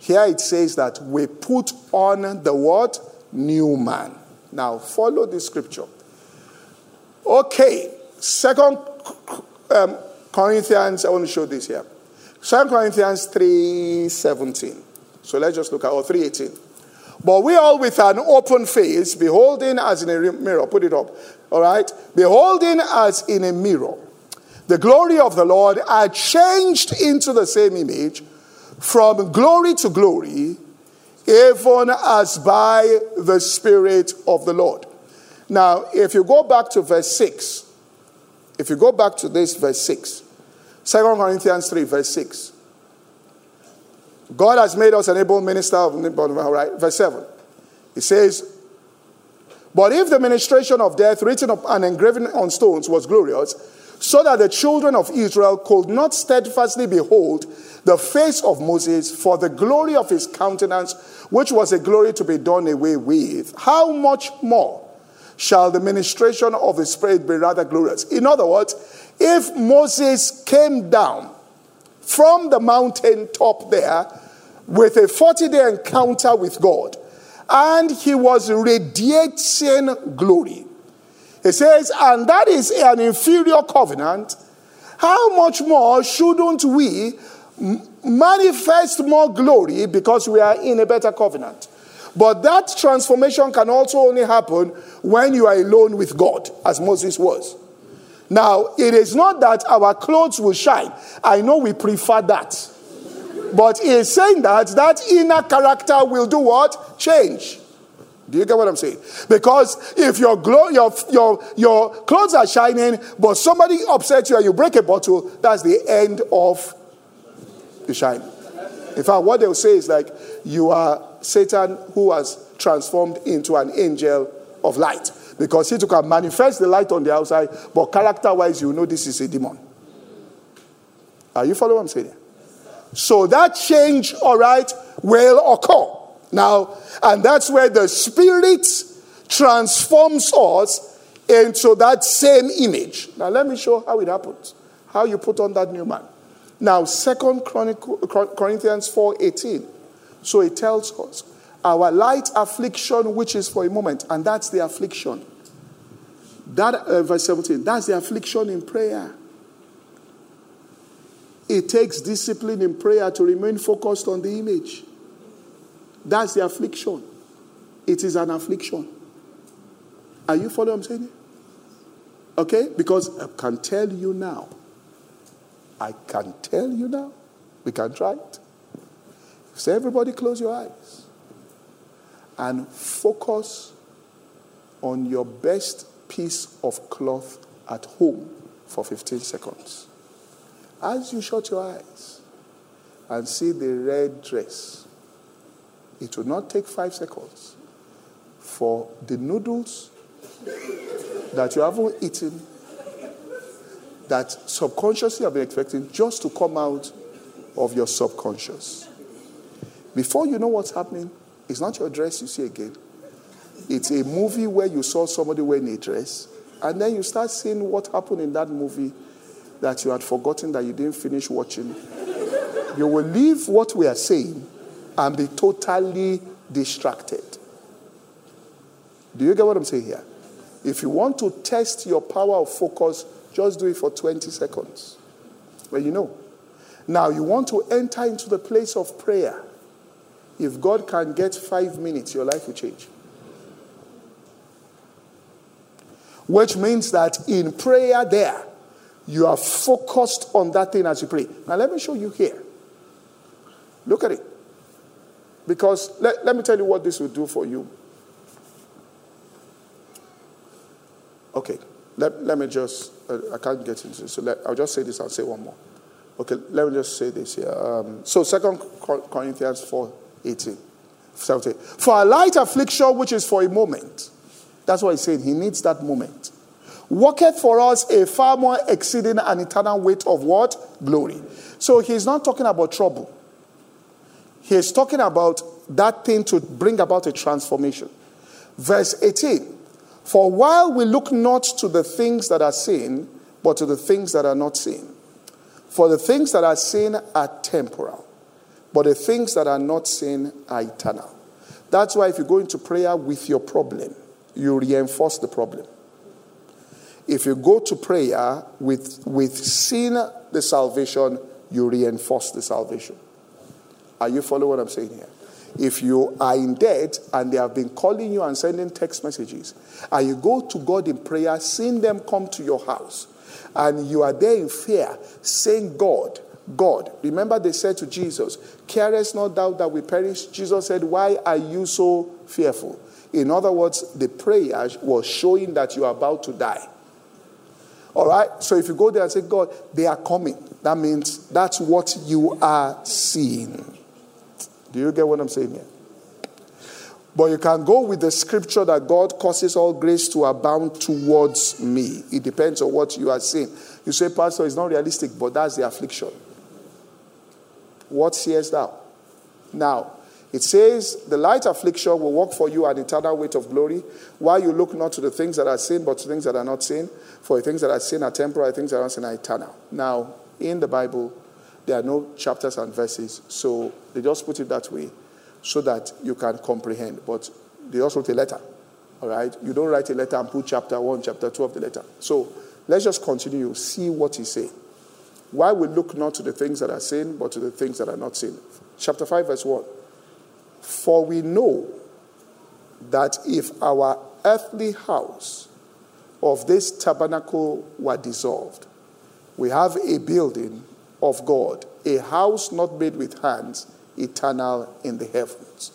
here 0.00 0.24
it 0.24 0.40
says 0.40 0.74
that 0.76 1.00
we 1.02 1.28
put 1.28 1.72
on 1.92 2.42
the 2.42 2.54
what? 2.54 2.98
New 3.32 3.76
man. 3.76 4.16
Now, 4.52 4.78
follow 4.78 5.26
the 5.26 5.40
scripture. 5.40 5.86
Okay, 7.24 7.94
Second 8.20 8.78
um, 9.70 9.96
Corinthians, 10.30 11.04
I 11.04 11.10
want 11.10 11.26
to 11.26 11.32
show 11.32 11.46
this 11.46 11.66
here. 11.66 11.84
Second 12.42 12.68
Corinthians 12.68 13.28
3:17. 13.28 14.76
So 15.22 15.38
let's 15.38 15.56
just 15.56 15.72
look 15.72 15.84
at 15.84 15.90
oh, 15.90 16.02
318. 16.02 16.58
But 17.24 17.42
we 17.42 17.54
all 17.56 17.78
with 17.78 17.98
an 17.98 18.18
open 18.18 18.66
face, 18.66 19.14
beholding 19.14 19.78
as 19.78 20.02
in 20.02 20.10
a 20.10 20.32
mirror, 20.32 20.66
put 20.66 20.84
it 20.84 20.92
up, 20.92 21.14
all 21.50 21.60
right? 21.60 21.90
Beholding 22.14 22.80
as 22.80 23.22
in 23.28 23.44
a 23.44 23.52
mirror, 23.52 23.94
the 24.68 24.78
glory 24.78 25.18
of 25.18 25.36
the 25.36 25.44
Lord 25.44 25.78
are 25.86 26.08
changed 26.08 27.00
into 27.00 27.32
the 27.32 27.46
same 27.46 27.76
image 27.76 28.22
from 28.78 29.32
glory 29.32 29.74
to 29.74 29.90
glory, 29.90 30.56
even 31.26 31.90
as 31.90 32.38
by 32.38 32.98
the 33.16 33.38
Spirit 33.38 34.12
of 34.26 34.44
the 34.44 34.52
Lord. 34.52 34.86
Now, 35.48 35.84
if 35.92 36.14
you 36.14 36.24
go 36.24 36.42
back 36.42 36.70
to 36.70 36.82
verse 36.82 37.16
6, 37.16 37.66
if 38.58 38.70
you 38.70 38.76
go 38.76 38.92
back 38.92 39.16
to 39.18 39.28
this 39.28 39.56
verse 39.56 39.80
6, 39.82 40.22
2 40.84 40.98
Corinthians 41.16 41.70
3, 41.70 41.84
verse 41.84 42.08
6. 42.10 42.52
God 44.36 44.58
has 44.58 44.76
made 44.76 44.94
us 44.94 45.08
an 45.08 45.16
able 45.16 45.40
minister 45.40 45.76
of 45.76 45.94
all 46.18 46.52
right, 46.52 46.72
verse 46.78 46.96
7. 46.96 47.24
He 47.94 48.00
says, 48.00 48.56
But 49.74 49.92
if 49.92 50.08
the 50.08 50.20
ministration 50.20 50.80
of 50.80 50.96
death 50.96 51.22
written 51.22 51.50
up 51.50 51.64
and 51.68 51.84
engraven 51.84 52.26
on 52.28 52.50
stones 52.50 52.88
was 52.88 53.06
glorious, 53.06 53.54
so 53.98 54.22
that 54.22 54.38
the 54.38 54.48
children 54.48 54.94
of 54.94 55.10
Israel 55.10 55.58
could 55.58 55.88
not 55.88 56.14
steadfastly 56.14 56.86
behold 56.86 57.46
the 57.84 57.96
face 57.96 58.42
of 58.42 58.60
Moses 58.60 59.10
for 59.14 59.38
the 59.38 59.48
glory 59.48 59.96
of 59.96 60.08
his 60.10 60.26
countenance, 60.26 60.94
which 61.30 61.52
was 61.52 61.72
a 61.72 61.78
glory 61.78 62.12
to 62.14 62.24
be 62.24 62.38
done 62.38 62.68
away 62.68 62.96
with, 62.96 63.54
how 63.58 63.92
much 63.92 64.30
more 64.42 64.86
shall 65.36 65.70
the 65.70 65.80
ministration 65.80 66.54
of 66.54 66.76
the 66.76 66.86
Spirit 66.86 67.26
be 67.26 67.34
rather 67.34 67.64
glorious? 67.64 68.04
In 68.04 68.26
other 68.26 68.46
words, 68.46 68.74
if 69.18 69.56
Moses 69.56 70.42
came 70.44 70.90
down 70.90 71.34
from 72.00 72.50
the 72.50 72.60
mountain 72.60 73.28
top 73.28 73.70
there 73.70 74.06
with 74.66 74.96
a 74.96 75.08
40 75.08 75.48
day 75.48 75.68
encounter 75.68 76.36
with 76.36 76.60
God, 76.60 76.96
and 77.48 77.90
he 77.90 78.14
was 78.14 78.50
radiating 78.50 80.14
glory. 80.14 80.64
He 81.42 81.52
says, 81.52 81.90
and 81.98 82.28
that 82.28 82.46
is 82.48 82.70
an 82.70 83.00
inferior 83.00 83.62
covenant. 83.62 84.36
How 84.98 85.34
much 85.36 85.60
more 85.62 86.04
shouldn't 86.04 86.62
we 86.64 87.14
manifest 88.04 89.04
more 89.04 89.32
glory 89.32 89.86
because 89.86 90.28
we 90.28 90.40
are 90.40 90.60
in 90.60 90.80
a 90.80 90.86
better 90.86 91.12
covenant? 91.12 91.68
But 92.16 92.42
that 92.42 92.74
transformation 92.76 93.52
can 93.52 93.70
also 93.70 93.98
only 93.98 94.22
happen 94.22 94.68
when 95.02 95.34
you 95.34 95.46
are 95.46 95.54
alone 95.54 95.96
with 95.96 96.16
God, 96.16 96.48
as 96.64 96.80
Moses 96.80 97.18
was. 97.18 97.56
Now, 98.28 98.74
it 98.78 98.94
is 98.94 99.14
not 99.14 99.40
that 99.40 99.64
our 99.68 99.94
clothes 99.94 100.40
will 100.40 100.52
shine. 100.52 100.92
I 101.22 101.40
know 101.40 101.58
we 101.58 101.72
prefer 101.72 102.22
that. 102.22 102.70
But 103.52 103.78
he 103.78 103.90
is 103.90 104.12
saying 104.12 104.42
that 104.42 104.68
that 104.68 105.02
inner 105.10 105.42
character 105.42 106.04
will 106.04 106.26
do 106.26 106.38
what? 106.38 106.98
Change. 106.98 107.58
Do 108.28 108.38
you 108.38 108.44
get 108.44 108.56
what 108.56 108.68
I'm 108.68 108.76
saying? 108.76 108.98
Because 109.28 109.92
if 109.96 110.20
your, 110.20 110.36
glow, 110.36 110.68
your, 110.68 110.94
your, 111.10 111.44
your 111.56 111.90
clothes 112.04 112.34
are 112.34 112.46
shining, 112.46 113.00
but 113.18 113.34
somebody 113.34 113.78
upsets 113.88 114.30
you 114.30 114.36
and 114.36 114.44
you 114.44 114.52
break 114.52 114.76
a 114.76 114.82
bottle, 114.82 115.22
that's 115.42 115.62
the 115.62 115.82
end 115.88 116.22
of 116.30 116.74
the 117.90 117.94
shine. 117.94 118.22
In 118.96 119.02
fact, 119.04 119.22
what 119.22 119.40
they'll 119.40 119.54
say 119.54 119.76
is 119.76 119.88
like, 119.88 120.08
you 120.44 120.70
are 120.70 121.02
Satan 121.20 121.76
who 121.94 122.12
has 122.12 122.38
transformed 122.58 123.18
into 123.26 123.56
an 123.56 123.70
angel 123.76 124.32
of 124.64 124.76
light. 124.76 125.12
Because 125.38 125.70
he 125.70 125.78
took 125.78 125.92
and 125.92 126.08
manifest 126.08 126.60
the 126.60 126.66
light 126.66 126.92
on 126.92 127.02
the 127.02 127.14
outside, 127.14 127.48
but 127.74 127.86
character 127.86 128.34
wise, 128.34 128.60
you 128.60 128.72
know 128.72 128.84
this 128.84 129.06
is 129.06 129.20
a 129.20 129.28
demon. 129.28 129.58
Are 131.34 131.44
you 131.44 131.54
following 131.54 131.76
what 131.76 131.82
I'm 131.82 131.88
saying? 131.88 132.12
So 132.92 133.26
that 133.26 133.54
change, 133.54 134.14
all 134.14 134.36
right, 134.36 134.70
will 135.02 135.54
occur. 135.54 135.98
Now, 136.32 136.76
and 137.02 137.22
that's 137.22 137.50
where 137.50 137.70
the 137.70 137.88
Spirit 137.88 138.66
transforms 139.28 140.32
us 140.32 140.98
into 141.28 141.74
that 141.76 142.04
same 142.04 142.50
image. 142.50 143.08
Now, 143.16 143.28
let 143.28 143.46
me 143.46 143.56
show 143.56 143.84
how 143.86 144.00
it 144.00 144.08
happens. 144.08 144.54
How 144.88 145.04
you 145.04 145.18
put 145.18 145.40
on 145.40 145.52
that 145.54 145.72
new 145.72 145.84
man. 145.84 146.02
Now, 146.60 146.84
Second 146.84 147.42
Corinthians 147.44 148.88
4:18. 148.88 149.66
So 150.22 150.40
it 150.42 150.56
tells 150.56 150.92
us 150.98 151.24
our 151.64 151.90
light 151.90 152.30
affliction, 152.36 153.14
which 153.14 153.34
is 153.34 153.48
for 153.48 153.64
a 153.64 153.70
moment, 153.70 154.04
and 154.10 154.24
that's 154.24 154.50
the 154.50 154.64
affliction. 154.64 155.24
That 156.46 156.74
uh, 156.74 157.02
verse 157.02 157.24
17, 157.26 157.64
that's 157.64 157.86
the 157.86 157.96
affliction 157.96 158.50
in 158.50 158.62
prayer. 158.62 159.14
It 161.48 161.68
takes 161.68 162.00
discipline 162.00 162.62
in 162.62 162.74
prayer 162.74 163.10
to 163.10 163.24
remain 163.24 163.58
focused 163.58 164.08
on 164.08 164.22
the 164.22 164.38
image. 164.38 164.84
That's 166.04 166.34
the 166.34 166.44
affliction. 166.44 167.02
It 167.86 168.04
is 168.04 168.16
an 168.16 168.30
affliction. 168.30 168.88
Are 170.28 170.36
you 170.36 170.48
following 170.48 170.80
what 170.80 170.90
I'm 170.90 170.98
saying? 170.98 171.08
Okay? 172.38 172.68
Because 172.76 173.18
I 173.18 173.26
can 173.36 173.58
tell 173.58 173.92
you 173.92 174.14
now. 174.14 174.48
I 175.80 175.92
can 176.06 176.34
tell 176.42 176.70
you 176.70 176.88
now. 176.88 177.12
We 177.64 177.72
can 177.72 177.92
try 177.94 178.12
it. 178.12 178.38
So, 179.54 179.74
everybody, 179.74 180.12
close 180.12 180.40
your 180.40 180.54
eyes 180.54 181.04
and 182.38 182.66
focus 182.68 183.72
on 184.82 185.06
your 185.06 185.24
best 185.24 185.86
piece 186.08 186.56
of 186.62 186.88
cloth 186.88 187.38
at 187.68 187.84
home 187.84 188.30
for 188.66 188.84
15 188.84 189.20
seconds. 189.20 189.86
As 190.82 191.12
you 191.12 191.20
shut 191.20 191.50
your 191.50 191.62
eyes 191.62 192.20
and 193.08 193.28
see 193.28 193.52
the 193.52 193.68
red 193.68 194.22
dress, 194.22 194.86
it 196.00 196.16
will 196.16 196.26
not 196.26 196.48
take 196.48 196.66
five 196.66 196.94
seconds 196.94 197.56
for 198.38 198.88
the 199.06 199.18
noodles 199.18 199.90
that 201.34 201.54
you 201.54 201.62
haven't 201.62 201.94
eaten, 202.00 202.40
that 204.10 204.32
subconsciously 204.32 205.24
have 205.24 205.34
been 205.34 205.44
expecting, 205.44 205.90
just 205.92 206.20
to 206.22 206.30
come 206.30 206.58
out 206.58 206.92
of 207.56 207.74
your 207.74 207.86
subconscious. 207.86 208.88
Before 209.94 210.26
you 210.26 210.38
know 210.38 210.48
what's 210.48 210.72
happening, 210.72 211.10
it's 211.48 211.60
not 211.60 211.78
your 211.78 211.88
dress 211.88 212.20
you 212.20 212.26
see 212.26 212.44
again. 212.44 212.76
It's 213.68 213.90
a 213.90 214.02
movie 214.02 214.48
where 214.48 214.66
you 214.66 214.82
saw 214.82 215.06
somebody 215.06 215.42
wearing 215.42 215.68
a 215.68 215.76
dress, 215.76 216.26
and 216.60 216.80
then 216.80 216.96
you 216.96 217.04
start 217.04 217.30
seeing 217.30 217.60
what 217.70 217.86
happened 217.86 218.20
in 218.20 218.32
that 218.32 218.48
movie 218.48 218.92
that 219.60 219.84
you 219.84 219.92
had 219.92 220.02
forgotten 220.02 220.50
that 220.52 220.64
you 220.64 220.72
didn't 220.72 220.96
finish 220.96 221.30
watching. 221.30 221.74
You 222.76 222.88
will 222.88 223.04
leave 223.04 223.46
what 223.46 223.76
we 223.76 223.86
are 223.86 223.94
saying 223.94 224.44
and 224.98 225.16
be 225.16 225.28
totally 225.28 226.20
distracted. 226.50 227.38
Do 229.16 229.24
you 229.24 229.34
get 229.36 229.46
what 229.46 229.56
I'm 229.56 229.64
saying 229.64 229.84
here? 229.84 230.02
If 230.64 230.82
you 230.82 230.88
want 230.88 231.18
to 231.18 231.30
test 231.44 231.86
your 231.86 232.02
power 232.02 232.36
of 232.36 232.48
focus, 232.48 233.04
just 233.40 233.58
do 233.58 233.66
it 233.66 233.76
for 233.76 233.90
20 233.90 234.30
seconds. 234.30 234.98
Well, 235.70 235.80
you 235.80 235.90
know. 235.90 236.14
Now, 236.86 237.08
you 237.08 237.22
want 237.22 237.48
to 237.48 237.62
enter 237.70 238.04
into 238.04 238.28
the 238.28 238.38
place 238.38 238.76
of 238.76 238.98
prayer. 238.98 239.42
If 240.38 240.60
God 240.60 240.86
can 240.86 241.14
get 241.14 241.34
five 241.34 241.78
minutes, 241.78 242.14
your 242.14 242.24
life 242.26 242.46
will 242.46 242.54
change. 242.54 242.86
Which 246.28 246.56
means 246.56 246.90
that 246.92 247.28
in 247.28 247.52
prayer, 247.52 248.04
there, 248.04 248.44
you 249.06 249.26
are 249.26 249.36
focused 249.36 250.30
on 250.34 250.50
that 250.52 250.72
thing 250.72 250.84
as 250.84 251.00
you 251.00 251.08
pray. 251.08 251.26
Now, 251.48 251.56
let 251.56 251.72
me 251.72 251.78
show 251.78 251.94
you 251.94 252.10
here. 252.10 252.42
Look 253.86 254.04
at 254.04 254.12
it. 254.12 254.22
Because 255.46 255.98
let, 256.00 256.24
let 256.24 256.36
me 256.36 256.42
tell 256.42 256.58
you 256.58 256.64
what 256.64 256.84
this 256.84 257.00
will 257.00 257.08
do 257.08 257.26
for 257.26 257.46
you. 257.46 257.68
Okay, 261.34 261.58
let, 261.96 262.22
let 262.24 262.38
me 262.38 262.46
just, 262.46 262.92
uh, 263.10 263.34
I 263.34 263.38
can't 263.38 263.64
get 263.64 263.84
into 263.84 264.02
this, 264.02 264.12
so 264.12 264.22
let, 264.22 264.38
I'll 264.46 264.54
just 264.54 264.74
say 264.74 264.82
this, 264.82 265.00
I'll 265.00 265.08
say 265.08 265.22
one 265.22 265.42
more. 265.42 265.54
Okay, 266.18 266.36
let 266.50 266.68
me 266.68 266.74
just 266.74 266.96
say 266.96 267.10
this 267.10 267.36
here. 267.36 267.50
Um, 267.50 268.04
so, 268.04 268.22
Second 268.22 268.60
Corinthians 268.80 269.62
4 269.62 269.92
18. 270.24 270.56
17. 271.14 271.54
For 271.54 272.00
a 272.00 272.04
light 272.04 272.36
affliction, 272.36 272.96
which 272.96 273.12
is 273.12 273.26
for 273.26 273.42
a 273.42 273.48
moment, 273.48 274.10
that's 274.66 274.82
what 274.82 274.90
he's 274.90 275.00
saying. 275.00 275.22
He 275.22 275.32
needs 275.32 275.62
that 275.62 275.82
moment. 275.82 276.30
Worketh 276.88 277.38
for 277.38 277.60
us 277.60 277.88
a 277.90 278.04
far 278.06 278.36
more 278.36 278.58
exceeding 278.68 279.18
and 279.18 279.40
eternal 279.40 279.80
weight 279.80 280.06
of 280.06 280.24
what? 280.24 280.56
Glory. 280.84 281.20
So 281.58 281.80
he's 281.80 282.04
not 282.04 282.24
talking 282.24 282.46
about 282.46 282.72
trouble. 282.72 283.14
He's 284.42 284.72
talking 284.72 285.00
about 285.00 285.40
that 285.68 286.04
thing 286.04 286.24
to 286.24 286.40
bring 286.40 286.80
about 286.80 287.06
a 287.06 287.12
transformation. 287.12 287.88
Verse 288.58 289.00
18 289.02 289.59
For 290.10 290.28
while 290.28 290.72
we 290.72 290.84
look 290.84 291.12
not 291.12 291.44
to 291.58 291.68
the 291.68 291.84
things 291.84 292.28
that 292.30 292.42
are 292.42 292.50
seen, 292.50 293.08
but 293.44 293.56
to 293.58 293.64
the 293.64 293.76
things 293.76 294.10
that 294.10 294.26
are 294.26 294.34
not 294.34 294.56
seen. 294.56 294.88
For 295.68 295.88
the 295.88 295.98
things 295.98 296.32
that 296.32 296.42
are 296.42 296.56
seen 296.56 296.96
are 297.14 297.30
temporal, 297.42 298.04
but 298.72 298.86
the 298.86 298.94
things 298.96 299.36
that 299.36 299.46
are 299.46 299.60
not 299.60 299.86
seen 299.86 300.32
are 300.48 300.62
eternal. 300.62 301.16
That's 301.70 301.94
why 301.94 302.08
if 302.08 302.18
you 302.18 302.24
go 302.24 302.38
into 302.38 302.58
prayer 302.58 302.96
with 302.96 303.28
your 303.28 303.38
problem, 303.38 303.94
you 304.34 304.58
reinforce 304.58 305.18
the 305.18 305.28
problem. 305.28 305.64
If 307.06 307.24
you 307.24 307.36
go 307.36 307.60
to 307.60 307.76
prayer 307.76 308.42
with, 308.58 309.06
with 309.06 309.36
seeing 309.36 309.94
the 309.94 310.42
salvation, 310.42 311.20
you 311.52 311.70
reinforce 311.70 312.32
the 312.32 312.42
salvation. 312.42 312.96
Are 314.00 314.08
you 314.08 314.22
following 314.22 314.48
what 314.48 314.58
I'm 314.58 314.68
saying 314.68 314.92
here? 314.92 315.08
If 315.60 315.82
you 315.82 316.16
are 316.18 316.34
in 316.34 316.54
debt 316.54 316.98
and 317.12 317.30
they 317.30 317.36
have 317.36 317.54
been 317.54 317.68
calling 317.68 318.10
you 318.12 318.22
and 318.22 318.36
sending 318.36 318.70
text 318.70 319.04
messages, 319.04 319.54
and 319.92 320.08
you 320.08 320.16
go 320.16 320.40
to 320.40 320.58
God 320.58 320.88
in 320.88 320.96
prayer, 320.96 321.38
seeing 321.38 321.82
them 321.82 322.00
come 322.00 322.28
to 322.28 322.42
your 322.42 322.64
house, 322.64 323.06
and 323.54 323.86
you 323.86 324.02
are 324.02 324.14
there 324.14 324.36
in 324.36 324.48
fear, 324.48 324.98
saying, 325.20 325.76
God, 325.76 326.18
God. 326.56 326.90
Remember, 327.02 327.38
they 327.38 327.52
said 327.52 327.76
to 327.78 327.86
Jesus, 327.86 328.38
Carest 328.66 329.14
not 329.14 329.34
thou 329.34 329.50
that 329.52 329.70
we 329.70 329.82
perish? 329.82 330.26
Jesus 330.26 330.66
said, 330.66 330.82
Why 330.82 331.16
are 331.26 331.36
you 331.36 331.66
so 331.66 332.04
fearful? 332.26 332.80
In 333.12 333.30
other 333.30 333.52
words, 333.52 333.92
the 333.94 334.08
prayer 334.08 334.66
was 334.82 335.06
showing 335.06 335.52
that 335.54 335.76
you 335.76 335.84
are 335.84 335.90
about 335.90 336.22
to 336.24 336.32
die. 336.32 336.66
All 337.92 338.06
right? 338.06 338.28
So 338.40 338.56
if 338.56 338.68
you 338.68 338.74
go 338.74 338.90
there 338.90 339.02
and 339.02 339.12
say, 339.12 339.20
God, 339.20 339.52
they 339.74 339.86
are 339.86 339.96
coming, 339.96 340.36
that 340.62 340.78
means 340.78 341.28
that's 341.28 341.60
what 341.60 341.94
you 342.06 342.38
are 342.40 342.78
seeing. 342.84 343.78
Do 344.72 344.78
you 344.78 344.92
get 344.92 345.06
what 345.06 345.20
I'm 345.20 345.28
saying 345.28 345.52
here? 345.52 345.64
But 347.14 347.26
you 347.26 347.38
can 347.38 347.64
go 347.64 347.80
with 347.80 348.00
the 348.00 348.10
scripture 348.10 348.64
that 348.64 348.86
God 348.86 349.18
causes 349.18 349.56
all 349.56 349.72
grace 349.72 350.08
to 350.10 350.24
abound 350.24 350.80
towards 350.80 351.60
me. 351.60 352.04
It 352.12 352.22
depends 352.22 352.62
on 352.62 352.72
what 352.72 352.96
you 352.96 353.10
are 353.10 353.18
saying. 353.18 353.48
You 353.84 353.92
say, 353.92 354.08
Pastor, 354.08 354.46
it's 354.46 354.54
not 354.54 354.70
realistic, 354.70 355.10
but 355.18 355.34
that's 355.34 355.56
the 355.56 355.66
affliction. 355.66 356.08
What 357.88 358.14
seest 358.14 358.52
thou? 358.52 358.72
Now, 359.52 359.92
it 360.32 360.42
says, 360.42 361.04
The 361.08 361.16
light 361.16 361.46
affliction 361.46 361.98
will 361.98 362.12
work 362.12 362.32
for 362.32 362.48
you 362.48 362.66
an 362.66 362.78
eternal 362.78 363.16
weight 363.16 363.34
of 363.34 363.50
glory, 363.50 363.82
while 364.20 364.40
you 364.40 364.52
look 364.52 364.74
not 364.74 364.92
to 364.92 365.00
the 365.00 365.10
things 365.10 365.36
that 365.36 365.48
are 365.48 365.58
seen, 365.58 365.84
but 365.84 365.98
to 365.98 366.08
things 366.08 366.24
that 366.24 366.36
are 366.36 366.44
not 366.44 366.62
seen. 366.62 366.88
For 367.22 367.38
the 367.38 367.42
things 367.42 367.60
that 367.62 367.70
are 367.70 367.80
seen 367.80 368.04
are 368.04 368.12
temporal, 368.12 368.46
the 368.46 368.52
things 368.52 368.70
that 368.70 368.78
are 368.78 368.82
not 368.82 368.92
seen 368.92 369.04
are 369.04 369.14
eternal. 369.14 369.54
Now, 369.72 370.14
in 370.38 370.60
the 370.60 370.68
Bible, 370.68 371.12
there 371.70 371.78
are 371.78 371.84
no 371.84 372.08
chapters 372.16 372.58
and 372.58 372.74
verses, 372.74 373.22
so 373.28 373.72
they 373.94 374.02
just 374.02 374.26
put 374.26 374.40
it 374.40 374.48
that 374.48 374.72
way 374.72 374.90
so 375.40 375.60
that 375.60 375.92
you 376.02 376.16
can 376.16 376.36
comprehend. 376.38 377.00
But 377.06 377.30
they 377.70 377.78
also 377.78 378.00
wrote 378.00 378.08
a 378.08 378.14
letter. 378.14 378.40
All 379.00 379.08
right? 379.08 379.32
You 379.40 379.52
don't 379.52 379.68
write 379.68 379.88
a 379.88 379.94
letter 379.94 380.16
and 380.16 380.28
put 380.28 380.48
chapter 380.48 380.80
1, 380.80 381.02
chapter 381.02 381.30
2 381.30 381.44
of 381.44 381.54
the 381.54 381.60
letter. 381.60 381.84
So 382.00 382.28
let's 382.66 382.82
just 382.82 383.04
continue, 383.04 383.54
see 383.54 383.88
what 383.88 384.16
he 384.16 384.24
says. 384.24 384.52
Why 385.30 385.52
we 385.52 385.68
look 385.68 385.96
not 385.96 386.14
to 386.14 386.24
the 386.24 386.32
things 386.32 386.58
that 386.58 386.70
are 386.70 386.80
seen, 386.80 387.16
but 387.16 387.30
to 387.32 387.38
the 387.38 387.52
things 387.52 387.78
that 387.78 387.88
are 387.88 387.96
not 387.96 388.16
seen. 388.16 388.36
Chapter 388.76 389.06
5, 389.06 389.28
verse 389.28 389.44
1. 389.44 389.62
For 390.62 391.06
we 391.06 391.22
know 391.22 391.68
that 392.90 393.16
if 393.28 393.62
our 393.62 393.96
earthly 394.24 394.72
house 394.72 395.46
of 396.20 396.48
this 396.48 396.72
tabernacle 396.82 397.64
were 397.78 397.96
dissolved, 397.96 398.66
we 399.36 399.50
have 399.50 399.76
a 399.76 399.98
building 399.98 400.64
of 401.02 401.24
God, 401.24 401.64
a 401.84 401.98
house 401.98 402.52
not 402.52 402.78
made 402.78 402.96
with 402.96 403.20
hands, 403.22 403.66
eternal 403.96 404.76
in 404.84 404.98
the 404.98 405.06
heavens. 405.06 405.72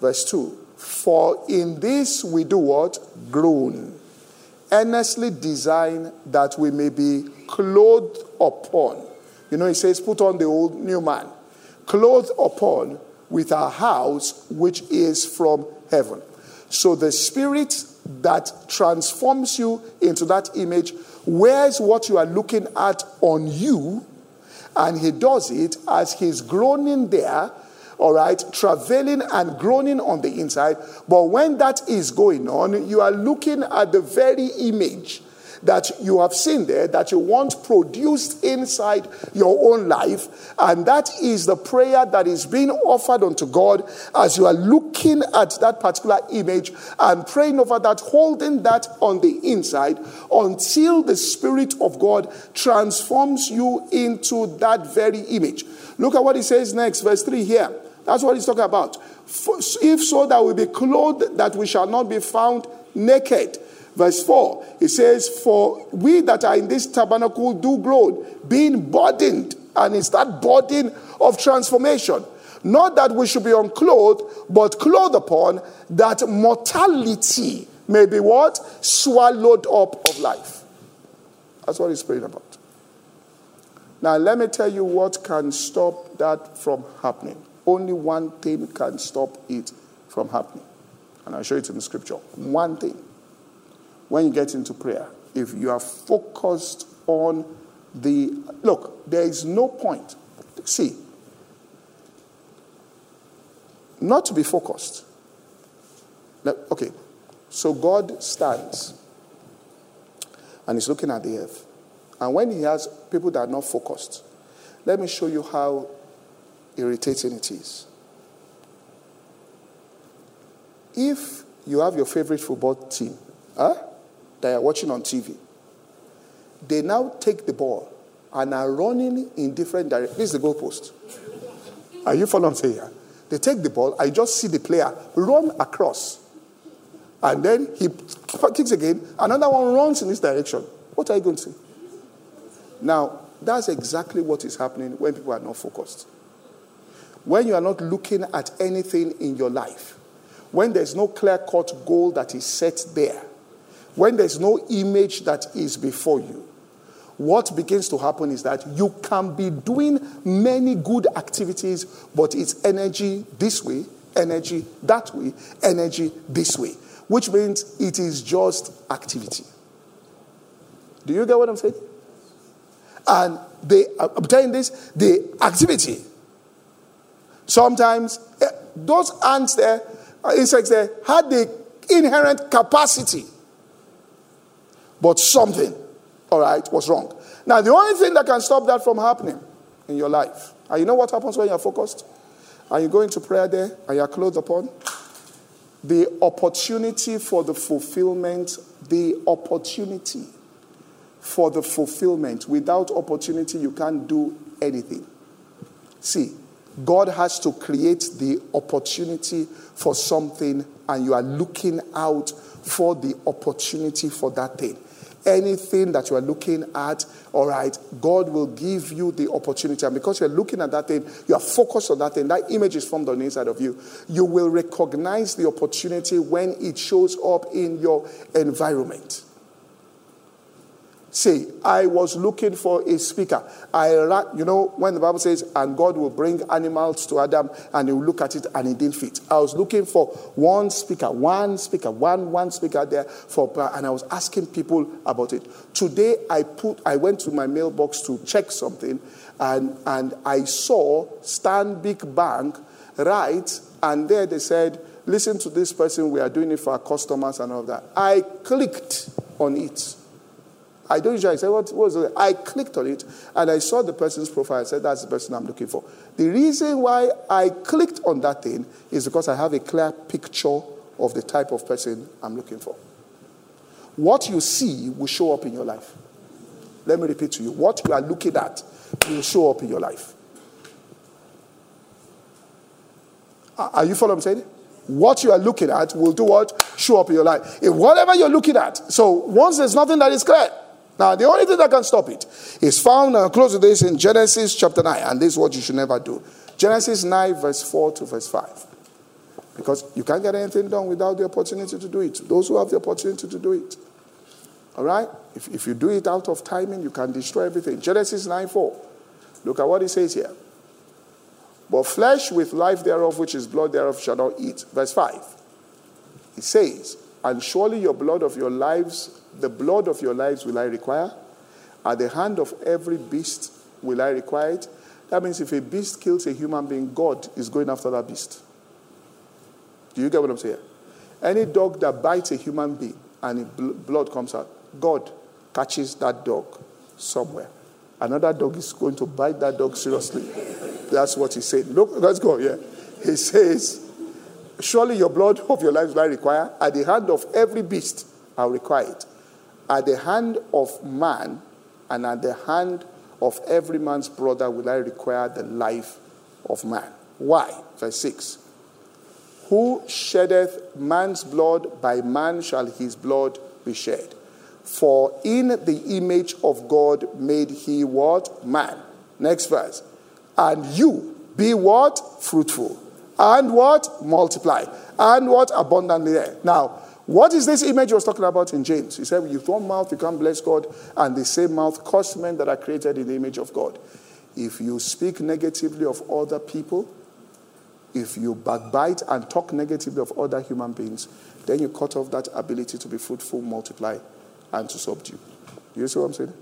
Verse 0.00 0.24
2 0.30 0.58
For 0.76 1.44
in 1.48 1.80
this 1.80 2.24
we 2.24 2.44
do 2.44 2.58
what? 2.58 2.98
Groan, 3.30 3.98
earnestly 4.70 5.30
design 5.30 6.12
that 6.26 6.58
we 6.58 6.70
may 6.70 6.88
be 6.88 7.24
clothed 7.46 8.18
upon. 8.40 9.04
You 9.50 9.58
know, 9.58 9.66
he 9.66 9.74
says, 9.74 10.00
Put 10.00 10.20
on 10.20 10.38
the 10.38 10.44
old 10.44 10.80
new 10.80 11.00
man, 11.00 11.26
clothed 11.86 12.30
upon 12.38 12.98
with 13.30 13.52
our 13.52 13.70
house 13.70 14.46
which 14.50 14.82
is 14.90 15.24
from 15.24 15.66
heaven. 15.90 16.20
So 16.68 16.94
the 16.94 17.12
spirit 17.12 17.84
that 18.22 18.50
transforms 18.68 19.58
you 19.58 19.82
into 20.00 20.24
that 20.26 20.50
image 20.56 20.92
wears 21.26 21.80
what 21.80 22.08
you 22.08 22.18
are 22.18 22.26
looking 22.26 22.66
at 22.76 23.02
on 23.20 23.46
you 23.46 24.06
and 24.76 24.98
he 24.98 25.10
does 25.10 25.50
it 25.50 25.76
as 25.88 26.14
he's 26.14 26.40
groaning 26.40 27.08
there, 27.08 27.50
all 27.98 28.12
right, 28.12 28.42
travailing 28.52 29.22
and 29.32 29.58
groaning 29.58 30.00
on 30.00 30.22
the 30.22 30.40
inside. 30.40 30.76
But 31.08 31.24
when 31.24 31.58
that 31.58 31.88
is 31.88 32.10
going 32.10 32.48
on, 32.48 32.88
you 32.88 33.00
are 33.00 33.12
looking 33.12 33.62
at 33.62 33.92
the 33.92 34.00
very 34.00 34.46
image 34.58 35.22
that 35.62 35.90
you 36.00 36.20
have 36.20 36.32
seen 36.32 36.66
there 36.66 36.88
that 36.88 37.12
you 37.12 37.18
want 37.18 37.54
produced 37.64 38.42
inside 38.44 39.06
your 39.32 39.72
own 39.72 39.88
life. 39.88 40.52
And 40.58 40.84
that 40.86 41.10
is 41.22 41.46
the 41.46 41.56
prayer 41.56 42.04
that 42.06 42.26
is 42.26 42.46
being 42.46 42.70
offered 42.70 43.22
unto 43.22 43.46
God 43.46 43.88
as 44.14 44.36
you 44.36 44.46
are 44.46 44.52
looking 44.52 45.22
at 45.34 45.58
that 45.60 45.78
particular 45.80 46.18
image 46.32 46.72
and 46.98 47.26
praying 47.26 47.60
over 47.60 47.78
that, 47.78 48.00
holding 48.00 48.62
that 48.64 48.88
on 49.00 49.20
the 49.20 49.38
inside 49.42 49.98
until 50.32 51.02
the 51.02 51.16
Spirit 51.16 51.74
of 51.80 51.98
God 51.98 52.32
transforms 52.54 53.48
you 53.50 53.86
into 53.92 54.58
that 54.58 54.92
very 54.94 55.20
image. 55.20 55.64
Look 55.98 56.14
at 56.14 56.24
what 56.24 56.36
he 56.36 56.42
says 56.42 56.74
next, 56.74 57.02
verse 57.02 57.22
3 57.22 57.44
here. 57.44 57.70
That's 58.04 58.22
what 58.22 58.34
he's 58.34 58.46
talking 58.46 58.64
about. 58.64 58.96
If 59.26 60.02
so, 60.02 60.26
that 60.26 60.44
we 60.44 60.54
be 60.54 60.66
clothed, 60.66 61.36
that 61.38 61.54
we 61.54 61.66
shall 61.66 61.86
not 61.86 62.08
be 62.08 62.18
found 62.18 62.66
naked. 62.94 63.58
Verse 63.94 64.24
4, 64.24 64.76
it 64.80 64.88
says, 64.88 65.28
For 65.28 65.86
we 65.92 66.22
that 66.22 66.44
are 66.44 66.56
in 66.56 66.68
this 66.68 66.86
tabernacle 66.86 67.52
do 67.54 67.78
grow, 67.78 68.26
being 68.48 68.90
burdened. 68.90 69.54
And 69.76 69.94
it's 69.94 70.08
that 70.10 70.40
burden 70.40 70.94
of 71.20 71.38
transformation. 71.38 72.24
Not 72.64 72.94
that 72.96 73.12
we 73.12 73.26
should 73.26 73.44
be 73.44 73.52
unclothed, 73.52 74.22
but 74.48 74.78
clothed 74.78 75.14
upon 75.14 75.60
that 75.90 76.26
mortality 76.28 77.66
may 77.88 78.06
be 78.06 78.20
what? 78.20 78.56
Swallowed 78.84 79.66
up 79.66 80.08
of 80.08 80.18
life. 80.20 80.62
That's 81.66 81.78
what 81.78 81.88
he's 81.88 82.02
praying 82.02 82.24
about. 82.24 82.56
Now, 84.00 84.16
let 84.16 84.38
me 84.38 84.46
tell 84.46 84.72
you 84.72 84.84
what 84.84 85.22
can 85.22 85.52
stop 85.52 86.18
that 86.18 86.58
from 86.58 86.84
happening. 87.02 87.40
Only 87.66 87.92
one 87.92 88.30
thing 88.40 88.66
can 88.68 88.98
stop 88.98 89.38
it 89.48 89.72
from 90.08 90.28
happening. 90.28 90.64
And 91.24 91.36
I'll 91.36 91.42
show 91.42 91.56
it 91.56 91.68
in 91.68 91.76
the 91.76 91.80
scripture. 91.80 92.16
One 92.36 92.76
thing. 92.76 92.96
When 94.12 94.26
you 94.26 94.30
get 94.34 94.52
into 94.52 94.74
prayer, 94.74 95.08
if 95.34 95.54
you 95.54 95.70
are 95.70 95.80
focused 95.80 96.86
on 97.06 97.46
the. 97.94 98.26
Look, 98.60 99.08
there 99.10 99.22
is 99.22 99.46
no 99.46 99.68
point. 99.68 100.16
See, 100.64 100.94
not 104.02 104.26
to 104.26 104.34
be 104.34 104.42
focused. 104.42 105.06
Okay, 106.46 106.90
so 107.48 107.72
God 107.72 108.22
stands 108.22 109.00
and 110.66 110.76
he's 110.76 110.90
looking 110.90 111.10
at 111.10 111.22
the 111.22 111.38
earth. 111.38 111.64
And 112.20 112.34
when 112.34 112.50
he 112.50 112.60
has 112.64 112.88
people 113.10 113.30
that 113.30 113.38
are 113.38 113.46
not 113.46 113.64
focused, 113.64 114.22
let 114.84 115.00
me 115.00 115.06
show 115.06 115.26
you 115.26 115.42
how 115.42 115.88
irritating 116.76 117.32
it 117.32 117.50
is. 117.50 117.86
If 120.94 121.44
you 121.66 121.78
have 121.78 121.96
your 121.96 122.04
favorite 122.04 122.42
football 122.42 122.74
team 122.74 123.16
huh, 123.56 123.74
that 124.42 124.50
you're 124.50 124.60
watching 124.60 124.90
on 124.90 125.02
TV, 125.02 125.34
they 126.68 126.82
now 126.82 127.14
take 127.20 127.46
the 127.46 127.52
ball 127.52 127.92
and 128.32 128.52
are 128.54 128.70
running 128.70 129.30
in 129.36 129.54
different 129.54 129.88
directions. 129.88 130.18
This 130.18 130.34
is 130.34 130.40
the 130.40 130.46
goalpost. 130.46 130.92
Are 132.06 132.14
you 132.14 132.26
following 132.26 132.56
me 132.62 132.74
here? 132.74 132.90
They 133.28 133.38
take 133.38 133.62
the 133.62 133.70
ball, 133.70 133.96
I 133.98 134.10
just 134.10 134.36
see 134.36 134.48
the 134.48 134.60
player 134.60 134.94
run 135.14 135.52
across. 135.58 136.20
And 137.22 137.42
then 137.42 137.68
he 137.76 137.88
kicks 138.54 138.72
again, 138.72 139.06
another 139.18 139.48
one 139.48 139.72
runs 139.72 140.02
in 140.02 140.08
this 140.08 140.20
direction. 140.20 140.60
What 140.94 141.08
are 141.08 141.16
you 141.16 141.22
going 141.22 141.36
to 141.36 141.42
see? 141.42 141.54
Now, 142.80 143.20
that's 143.40 143.68
exactly 143.68 144.22
what 144.22 144.44
is 144.44 144.56
happening 144.56 144.92
when 144.98 145.14
people 145.14 145.32
are 145.32 145.40
not 145.40 145.56
focused. 145.56 146.06
When 147.24 147.46
you 147.46 147.54
are 147.54 147.60
not 147.60 147.80
looking 147.80 148.24
at 148.34 148.50
anything 148.60 149.12
in 149.20 149.36
your 149.36 149.50
life, 149.50 149.96
when 150.50 150.72
there's 150.72 150.94
no 150.94 151.08
clear 151.08 151.38
cut 151.38 151.72
goal 151.86 152.10
that 152.12 152.34
is 152.34 152.44
set 152.44 152.84
there, 152.94 153.22
when 153.94 154.16
there's 154.16 154.40
no 154.40 154.58
image 154.70 155.24
that 155.24 155.46
is 155.54 155.76
before 155.76 156.20
you, 156.20 156.48
what 157.18 157.54
begins 157.54 157.88
to 157.90 157.98
happen 157.98 158.30
is 158.30 158.42
that 158.42 158.66
you 158.68 158.94
can 159.02 159.34
be 159.36 159.50
doing 159.50 160.00
many 160.24 160.74
good 160.74 161.06
activities, 161.14 161.84
but 162.14 162.34
it's 162.34 162.64
energy 162.64 163.24
this 163.38 163.62
way, 163.62 163.84
energy 164.16 164.64
that 164.82 165.14
way, 165.14 165.32
energy 165.62 166.10
this 166.28 166.58
way, 166.58 166.72
which 167.08 167.30
means 167.30 167.80
it 167.80 167.98
is 167.98 168.22
just 168.22 168.72
activity. 168.90 169.44
Do 171.04 171.14
you 171.14 171.26
get 171.26 171.38
what 171.38 171.48
I'm 171.48 171.56
saying? 171.56 171.74
And 173.06 173.38
they, 173.62 173.86
I'm 173.98 174.52
this, 174.52 174.70
the 174.96 175.36
activity. 175.40 175.98
Sometimes 177.46 178.18
eh, 178.40 178.46
those 178.76 179.12
ants 179.24 179.56
there, 179.56 179.82
insects 180.36 180.70
there, 180.70 180.90
had 181.06 181.28
the 181.28 181.50
inherent 181.90 182.50
capacity, 182.50 183.24
but 185.02 185.18
something 185.18 185.74
all 186.32 186.40
right, 186.40 186.66
was 186.72 186.88
wrong. 186.88 187.14
Now, 187.44 187.60
the 187.60 187.70
only 187.70 187.92
thing 188.00 188.14
that 188.14 188.24
can 188.24 188.40
stop 188.40 188.66
that 188.66 188.82
from 188.82 188.96
happening 188.96 189.38
in 189.86 189.98
your 189.98 190.08
life, 190.08 190.54
and 190.70 190.80
you 190.80 190.86
know 190.86 190.94
what 190.94 191.10
happens 191.10 191.36
when 191.36 191.46
you're 191.46 191.58
focused? 191.58 192.06
And 192.70 192.82
you 192.82 192.88
go 192.88 193.02
into 193.02 193.20
prayer 193.20 193.46
there 193.46 193.76
and 193.86 193.96
you're 193.98 194.08
clothed 194.08 194.38
upon? 194.38 194.70
The 195.84 196.06
opportunity 196.22 197.18
for 197.18 197.44
the 197.44 197.52
fulfillment, 197.52 198.56
the 198.88 199.22
opportunity 199.26 200.24
for 201.20 201.50
the 201.50 201.62
fulfillment. 201.62 202.48
Without 202.48 202.90
opportunity, 202.92 203.58
you 203.58 203.72
can't 203.72 204.08
do 204.08 204.34
anything. 204.62 205.06
See, 206.00 206.32
God 206.82 207.08
has 207.08 207.38
to 207.40 207.52
create 207.52 208.08
the 208.18 208.40
opportunity 208.54 209.44
for 209.44 209.94
something, 209.94 210.64
and 210.88 211.04
you 211.04 211.12
are 211.12 211.22
looking 211.22 211.80
out 211.94 212.30
for 212.30 212.94
the 212.94 213.14
opportunity 213.26 214.08
for 214.08 214.30
that 214.30 214.56
thing 214.56 214.78
anything 215.26 215.92
that 215.92 216.10
you 216.10 216.16
are 216.16 216.20
looking 216.20 216.64
at, 216.74 217.04
all 217.32 217.46
right, 217.46 217.76
God 218.00 218.28
will 218.28 218.48
give 218.48 218.92
you 218.92 219.12
the 219.12 219.30
opportunity. 219.32 219.84
And 219.86 219.94
because 219.94 220.20
you're 220.20 220.28
looking 220.28 220.60
at 220.60 220.70
that 220.70 220.88
thing, 220.88 221.06
you 221.28 221.34
are 221.34 221.40
focused 221.40 221.90
on 221.90 221.98
that 221.98 222.14
thing, 222.14 222.28
that 222.28 222.50
image 222.50 222.76
is 222.76 222.88
formed 222.88 223.08
on 223.08 223.18
the 223.18 223.24
inside 223.24 223.48
of 223.48 223.60
you. 223.60 223.78
You 224.08 224.24
will 224.24 224.48
recognize 224.48 225.34
the 225.34 225.46
opportunity 225.46 226.18
when 226.18 226.56
it 226.60 226.78
shows 226.78 227.16
up 227.24 227.46
in 227.52 227.80
your 227.80 228.08
environment. 228.34 229.22
Say, 231.14 231.44
I 231.62 231.84
was 231.84 232.16
looking 232.16 232.56
for 232.56 232.80
a 232.88 232.98
speaker. 232.98 233.46
I, 233.74 233.90
you 234.34 234.46
know, 234.46 234.72
when 234.76 234.94
the 234.94 235.00
Bible 235.00 235.18
says, 235.18 235.44
and 235.54 235.76
God 235.76 235.94
will 235.94 236.08
bring 236.08 236.40
animals 236.50 237.06
to 237.08 237.20
Adam 237.20 237.50
and 237.74 237.86
he 237.86 237.92
will 237.92 238.02
look 238.02 238.22
at 238.22 238.34
it 238.34 238.46
and 238.54 238.66
it 238.66 238.78
didn't 238.78 238.94
fit. 238.94 239.20
I 239.30 239.36
was 239.36 239.52
looking 239.52 239.84
for 239.84 240.06
one 240.36 240.70
speaker, 240.70 241.10
one 241.10 241.58
speaker, 241.58 241.90
one, 241.90 242.32
one 242.32 242.50
speaker 242.50 242.86
there 242.86 243.04
for, 243.04 243.52
and 243.74 243.86
I 243.86 243.90
was 243.90 244.04
asking 244.04 244.46
people 244.46 244.90
about 245.04 245.34
it. 245.34 245.46
Today, 245.74 246.16
I 246.30 246.44
put, 246.44 246.80
I 246.86 246.96
went 246.96 247.20
to 247.20 247.30
my 247.30 247.46
mailbox 247.46 248.00
to 248.06 248.18
check 248.24 248.50
something 248.50 248.98
and, 249.38 249.76
and 249.84 250.14
I 250.24 250.44
saw 250.44 251.04
Stanbic 251.20 252.14
Bank, 252.14 252.56
right? 252.96 253.60
And 253.82 254.08
there 254.08 254.24
they 254.24 254.38
said, 254.38 254.80
listen 255.04 255.38
to 255.40 255.50
this 255.50 255.74
person, 255.74 256.10
we 256.10 256.20
are 256.20 256.30
doing 256.30 256.52
it 256.52 256.60
for 256.60 256.72
our 256.72 256.78
customers 256.78 257.38
and 257.38 257.52
all 257.52 257.64
that. 257.64 257.84
I 257.94 258.22
clicked 258.44 259.10
on 259.38 259.58
it. 259.58 259.96
I 260.92 261.00
don't 261.00 261.14
usually 261.14 261.38
say, 261.38 261.48
what, 261.48 261.72
what 261.72 261.84
was 261.86 261.96
it? 261.96 262.12
I 262.14 262.34
clicked 262.34 262.76
on 262.76 262.86
it 262.86 263.02
and 263.34 263.50
I 263.50 263.60
saw 263.60 263.82
the 263.82 263.94
person's 263.94 264.28
profile. 264.28 264.60
I 264.60 264.64
said, 264.64 264.82
that's 264.82 265.00
the 265.00 265.08
person 265.08 265.34
I'm 265.34 265.46
looking 265.46 265.66
for. 265.66 265.82
The 266.18 266.28
reason 266.28 266.78
why 266.78 267.08
I 267.30 267.48
clicked 267.48 268.00
on 268.04 268.20
that 268.20 268.42
thing 268.42 268.66
is 268.90 269.06
because 269.06 269.26
I 269.26 269.34
have 269.34 269.54
a 269.54 269.58
clear 269.58 269.90
picture 269.90 270.60
of 270.98 271.14
the 271.14 271.22
type 271.22 271.50
of 271.50 271.66
person 271.66 272.06
I'm 272.22 272.36
looking 272.36 272.58
for. 272.58 272.76
What 273.96 274.28
you 274.28 274.40
see 274.42 274.90
will 274.90 275.06
show 275.06 275.32
up 275.32 275.46
in 275.46 275.54
your 275.54 275.64
life. 275.64 275.92
Let 276.84 277.00
me 277.00 277.06
repeat 277.06 277.32
to 277.32 277.42
you 277.42 277.52
what 277.52 277.80
you 277.86 277.94
are 277.94 278.02
looking 278.02 278.36
at 278.36 278.62
will 279.08 279.22
show 279.22 279.50
up 279.50 279.62
in 279.62 279.68
your 279.68 279.80
life. 279.80 280.12
Are 283.56 283.86
you 283.86 283.94
following 283.94 284.18
what 284.18 284.26
I'm 284.26 284.34
saying? 284.34 284.46
What 284.88 285.24
you 285.24 285.32
are 285.32 285.38
looking 285.38 285.70
at 285.70 285.96
will 285.96 286.12
do 286.12 286.24
what? 286.24 286.74
Show 286.76 287.00
up 287.00 287.08
in 287.08 287.14
your 287.14 287.24
life. 287.24 287.62
If 287.62 287.72
whatever 287.72 288.14
you're 288.14 288.28
looking 288.28 288.56
at, 288.58 288.76
so 288.92 289.10
once 289.10 289.56
there's 289.56 289.74
nothing 289.74 289.98
that 290.00 290.12
is 290.12 290.22
clear, 290.22 290.50
now, 291.02 291.16
the 291.16 291.24
only 291.24 291.46
thing 291.46 291.58
that 291.58 291.68
can 291.68 291.82
stop 291.82 292.08
it 292.10 292.24
is 292.60 292.78
found, 292.78 293.16
and 293.16 293.32
close 293.32 293.50
to 293.54 293.58
this, 293.58 293.82
in 293.82 293.98
Genesis 293.98 294.54
chapter 294.54 294.84
9. 294.84 295.02
And 295.02 295.20
this 295.20 295.32
is 295.32 295.38
what 295.38 295.52
you 295.52 295.60
should 295.60 295.74
never 295.74 295.98
do. 295.98 296.22
Genesis 296.56 297.02
9, 297.02 297.34
verse 297.40 297.68
4 297.68 297.90
to 297.90 298.04
verse 298.04 298.28
5. 298.28 298.66
Because 299.56 299.84
you 299.96 300.04
can't 300.04 300.22
get 300.22 300.36
anything 300.36 300.68
done 300.68 300.86
without 300.86 301.18
the 301.18 301.24
opportunity 301.24 301.76
to 301.76 301.88
do 301.88 302.00
it. 302.02 302.20
Those 302.28 302.46
who 302.46 302.56
have 302.56 302.70
the 302.70 302.76
opportunity 302.76 303.26
to 303.26 303.36
do 303.36 303.50
it. 303.50 303.74
All 304.76 304.84
right? 304.84 305.08
If, 305.34 305.48
if 305.48 305.66
you 305.66 305.74
do 305.74 305.88
it 305.88 306.06
out 306.06 306.28
of 306.28 306.44
timing, 306.44 306.82
you 306.82 306.90
can 306.90 307.10
destroy 307.10 307.46
everything. 307.46 307.80
Genesis 307.80 308.26
9, 308.26 308.46
4. 308.46 308.86
Look 309.44 309.58
at 309.58 309.66
what 309.66 309.82
he 309.82 309.88
says 309.88 310.14
here. 310.14 310.30
But 311.68 311.82
flesh 311.82 312.30
with 312.30 312.52
life 312.52 312.84
thereof, 312.84 313.18
which 313.18 313.34
is 313.34 313.48
blood 313.48 313.72
thereof, 313.72 314.00
shall 314.00 314.14
not 314.14 314.34
eat. 314.38 314.64
Verse 314.72 314.92
5. 314.92 315.16
He 316.36 316.42
says, 316.42 316.96
And 317.24 317.42
surely 317.42 317.80
your 317.80 317.94
blood 317.94 318.22
of 318.22 318.36
your 318.36 318.50
lives 318.50 319.22
the 319.40 319.48
blood 319.48 319.88
of 319.88 320.00
your 320.02 320.14
lives 320.14 320.44
will 320.44 320.58
I 320.58 320.64
require. 320.64 321.12
At 321.84 321.98
the 321.98 322.08
hand 322.08 322.38
of 322.38 322.54
every 322.64 322.96
beast 322.98 323.52
will 323.82 324.00
I 324.00 324.10
require 324.10 324.52
it. 324.52 324.68
That 325.10 325.22
means 325.22 325.40
if 325.40 325.52
a 325.52 325.60
beast 325.60 326.00
kills 326.00 326.26
a 326.26 326.32
human 326.32 326.66
being, 326.66 326.92
God 326.92 327.28
is 327.36 327.48
going 327.48 327.68
after 327.68 327.90
that 327.90 328.06
beast. 328.06 328.42
Do 329.94 330.02
you 330.02 330.10
get 330.10 330.20
what 330.20 330.30
I'm 330.30 330.38
saying? 330.38 330.58
Any 331.22 331.44
dog 331.44 331.80
that 331.80 332.02
bites 332.02 332.32
a 332.32 332.36
human 332.36 332.76
being 332.76 332.98
and 333.22 333.86
blood 333.86 334.10
comes 334.10 334.34
out, 334.34 334.48
God 334.80 335.10
catches 335.54 335.94
that 335.96 336.24
dog 336.24 336.46
somewhere. 336.96 337.48
Another 338.00 338.32
dog 338.32 338.56
is 338.56 338.72
going 338.72 338.96
to 338.96 339.06
bite 339.06 339.38
that 339.40 339.58
dog 339.58 339.76
seriously. 339.76 340.22
That's 340.90 341.16
what 341.16 341.34
he 341.34 341.40
said. 341.40 341.66
Look, 341.68 341.90
let's 341.92 342.18
go. 342.18 342.38
Yeah. 342.38 342.56
He 343.04 343.16
says, 343.16 343.81
Surely 344.62 344.96
your 344.96 345.10
blood 345.10 345.40
of 345.48 345.62
your 345.62 345.72
lives 345.72 345.94
will 345.94 346.02
I 346.02 346.06
require. 346.06 346.50
At 346.60 346.74
the 346.74 346.84
hand 346.84 347.10
of 347.10 347.24
every 347.34 347.62
beast, 347.62 348.06
I'll 348.36 348.50
require 348.50 348.90
it 348.90 349.04
at 349.72 349.86
the 349.86 349.96
hand 349.96 350.38
of 350.52 350.84
man 350.84 351.40
and 351.88 352.04
at 352.04 352.22
the 352.22 352.34
hand 352.46 352.84
of 353.20 353.40
every 353.46 353.78
man's 353.78 354.08
brother 354.08 354.50
will 354.50 354.68
I 354.68 354.74
require 354.74 355.28
the 355.28 355.42
life 355.44 355.98
of 356.48 356.64
man. 356.64 356.90
Why? 357.18 357.50
Verse 357.78 357.98
6. 358.00 358.38
Who 359.48 359.82
sheddeth 359.86 360.76
man's 360.76 361.24
blood, 361.24 361.80
by 361.80 362.00
man 362.00 362.42
shall 362.42 362.66
his 362.66 362.96
blood 362.96 363.38
be 363.64 363.74
shed. 363.74 364.14
For 364.64 365.18
in 365.24 365.48
the 365.48 365.82
image 365.88 366.34
of 366.42 366.68
God 366.68 367.18
made 367.18 367.50
he 367.50 367.84
what? 367.84 368.46
Man. 368.46 368.78
Next 369.18 369.46
verse. 369.46 369.82
And 370.36 370.66
you 370.66 371.16
be 371.36 371.54
what? 371.54 372.00
Fruitful. 372.22 372.81
And 373.22 373.54
what? 373.54 373.88
Multiply. 374.04 374.64
And 374.98 375.28
what? 375.28 375.50
Abundantly 375.54 376.12
there. 376.12 376.36
Now, 376.42 376.82
What 377.06 377.34
is 377.34 377.46
this 377.46 377.64
image 377.64 377.90
he 377.90 377.94
was 377.94 378.04
talking 378.04 378.24
about 378.24 378.52
in 378.52 378.62
James? 378.62 378.96
He 378.96 379.04
said, 379.04 379.22
With 379.22 379.48
one 379.48 379.66
mouth 379.66 379.90
you 379.90 379.98
can't 379.98 380.18
bless 380.18 380.40
God, 380.40 380.66
and 380.96 381.16
the 381.16 381.24
same 381.24 381.54
mouth 381.54 381.84
curse 381.84 382.16
men 382.16 382.36
that 382.38 382.48
are 382.48 382.56
created 382.56 382.96
in 382.96 383.08
the 383.08 383.16
image 383.16 383.38
of 383.38 383.52
God. 383.52 383.78
If 384.36 384.60
you 384.60 384.78
speak 384.78 385.20
negatively 385.20 385.84
of 385.84 386.08
other 386.08 386.38
people, 386.38 386.88
if 387.92 388.16
you 388.16 388.34
backbite 388.34 389.02
and 389.08 389.28
talk 389.28 389.52
negatively 389.52 390.00
of 390.00 390.16
other 390.16 390.40
human 390.40 390.72
beings, 390.72 391.08
then 391.44 391.58
you 391.58 391.68
cut 391.68 391.96
off 391.96 392.10
that 392.12 392.28
ability 392.32 392.78
to 392.78 392.88
be 392.88 392.98
fruitful, 392.98 393.42
multiply, 393.42 393.98
and 394.52 394.70
to 394.70 394.78
subdue. 394.78 395.18
Do 395.74 395.80
you 395.80 395.88
see 395.88 395.98
what 395.98 396.06
I'm 396.06 396.14
saying? 396.14 396.32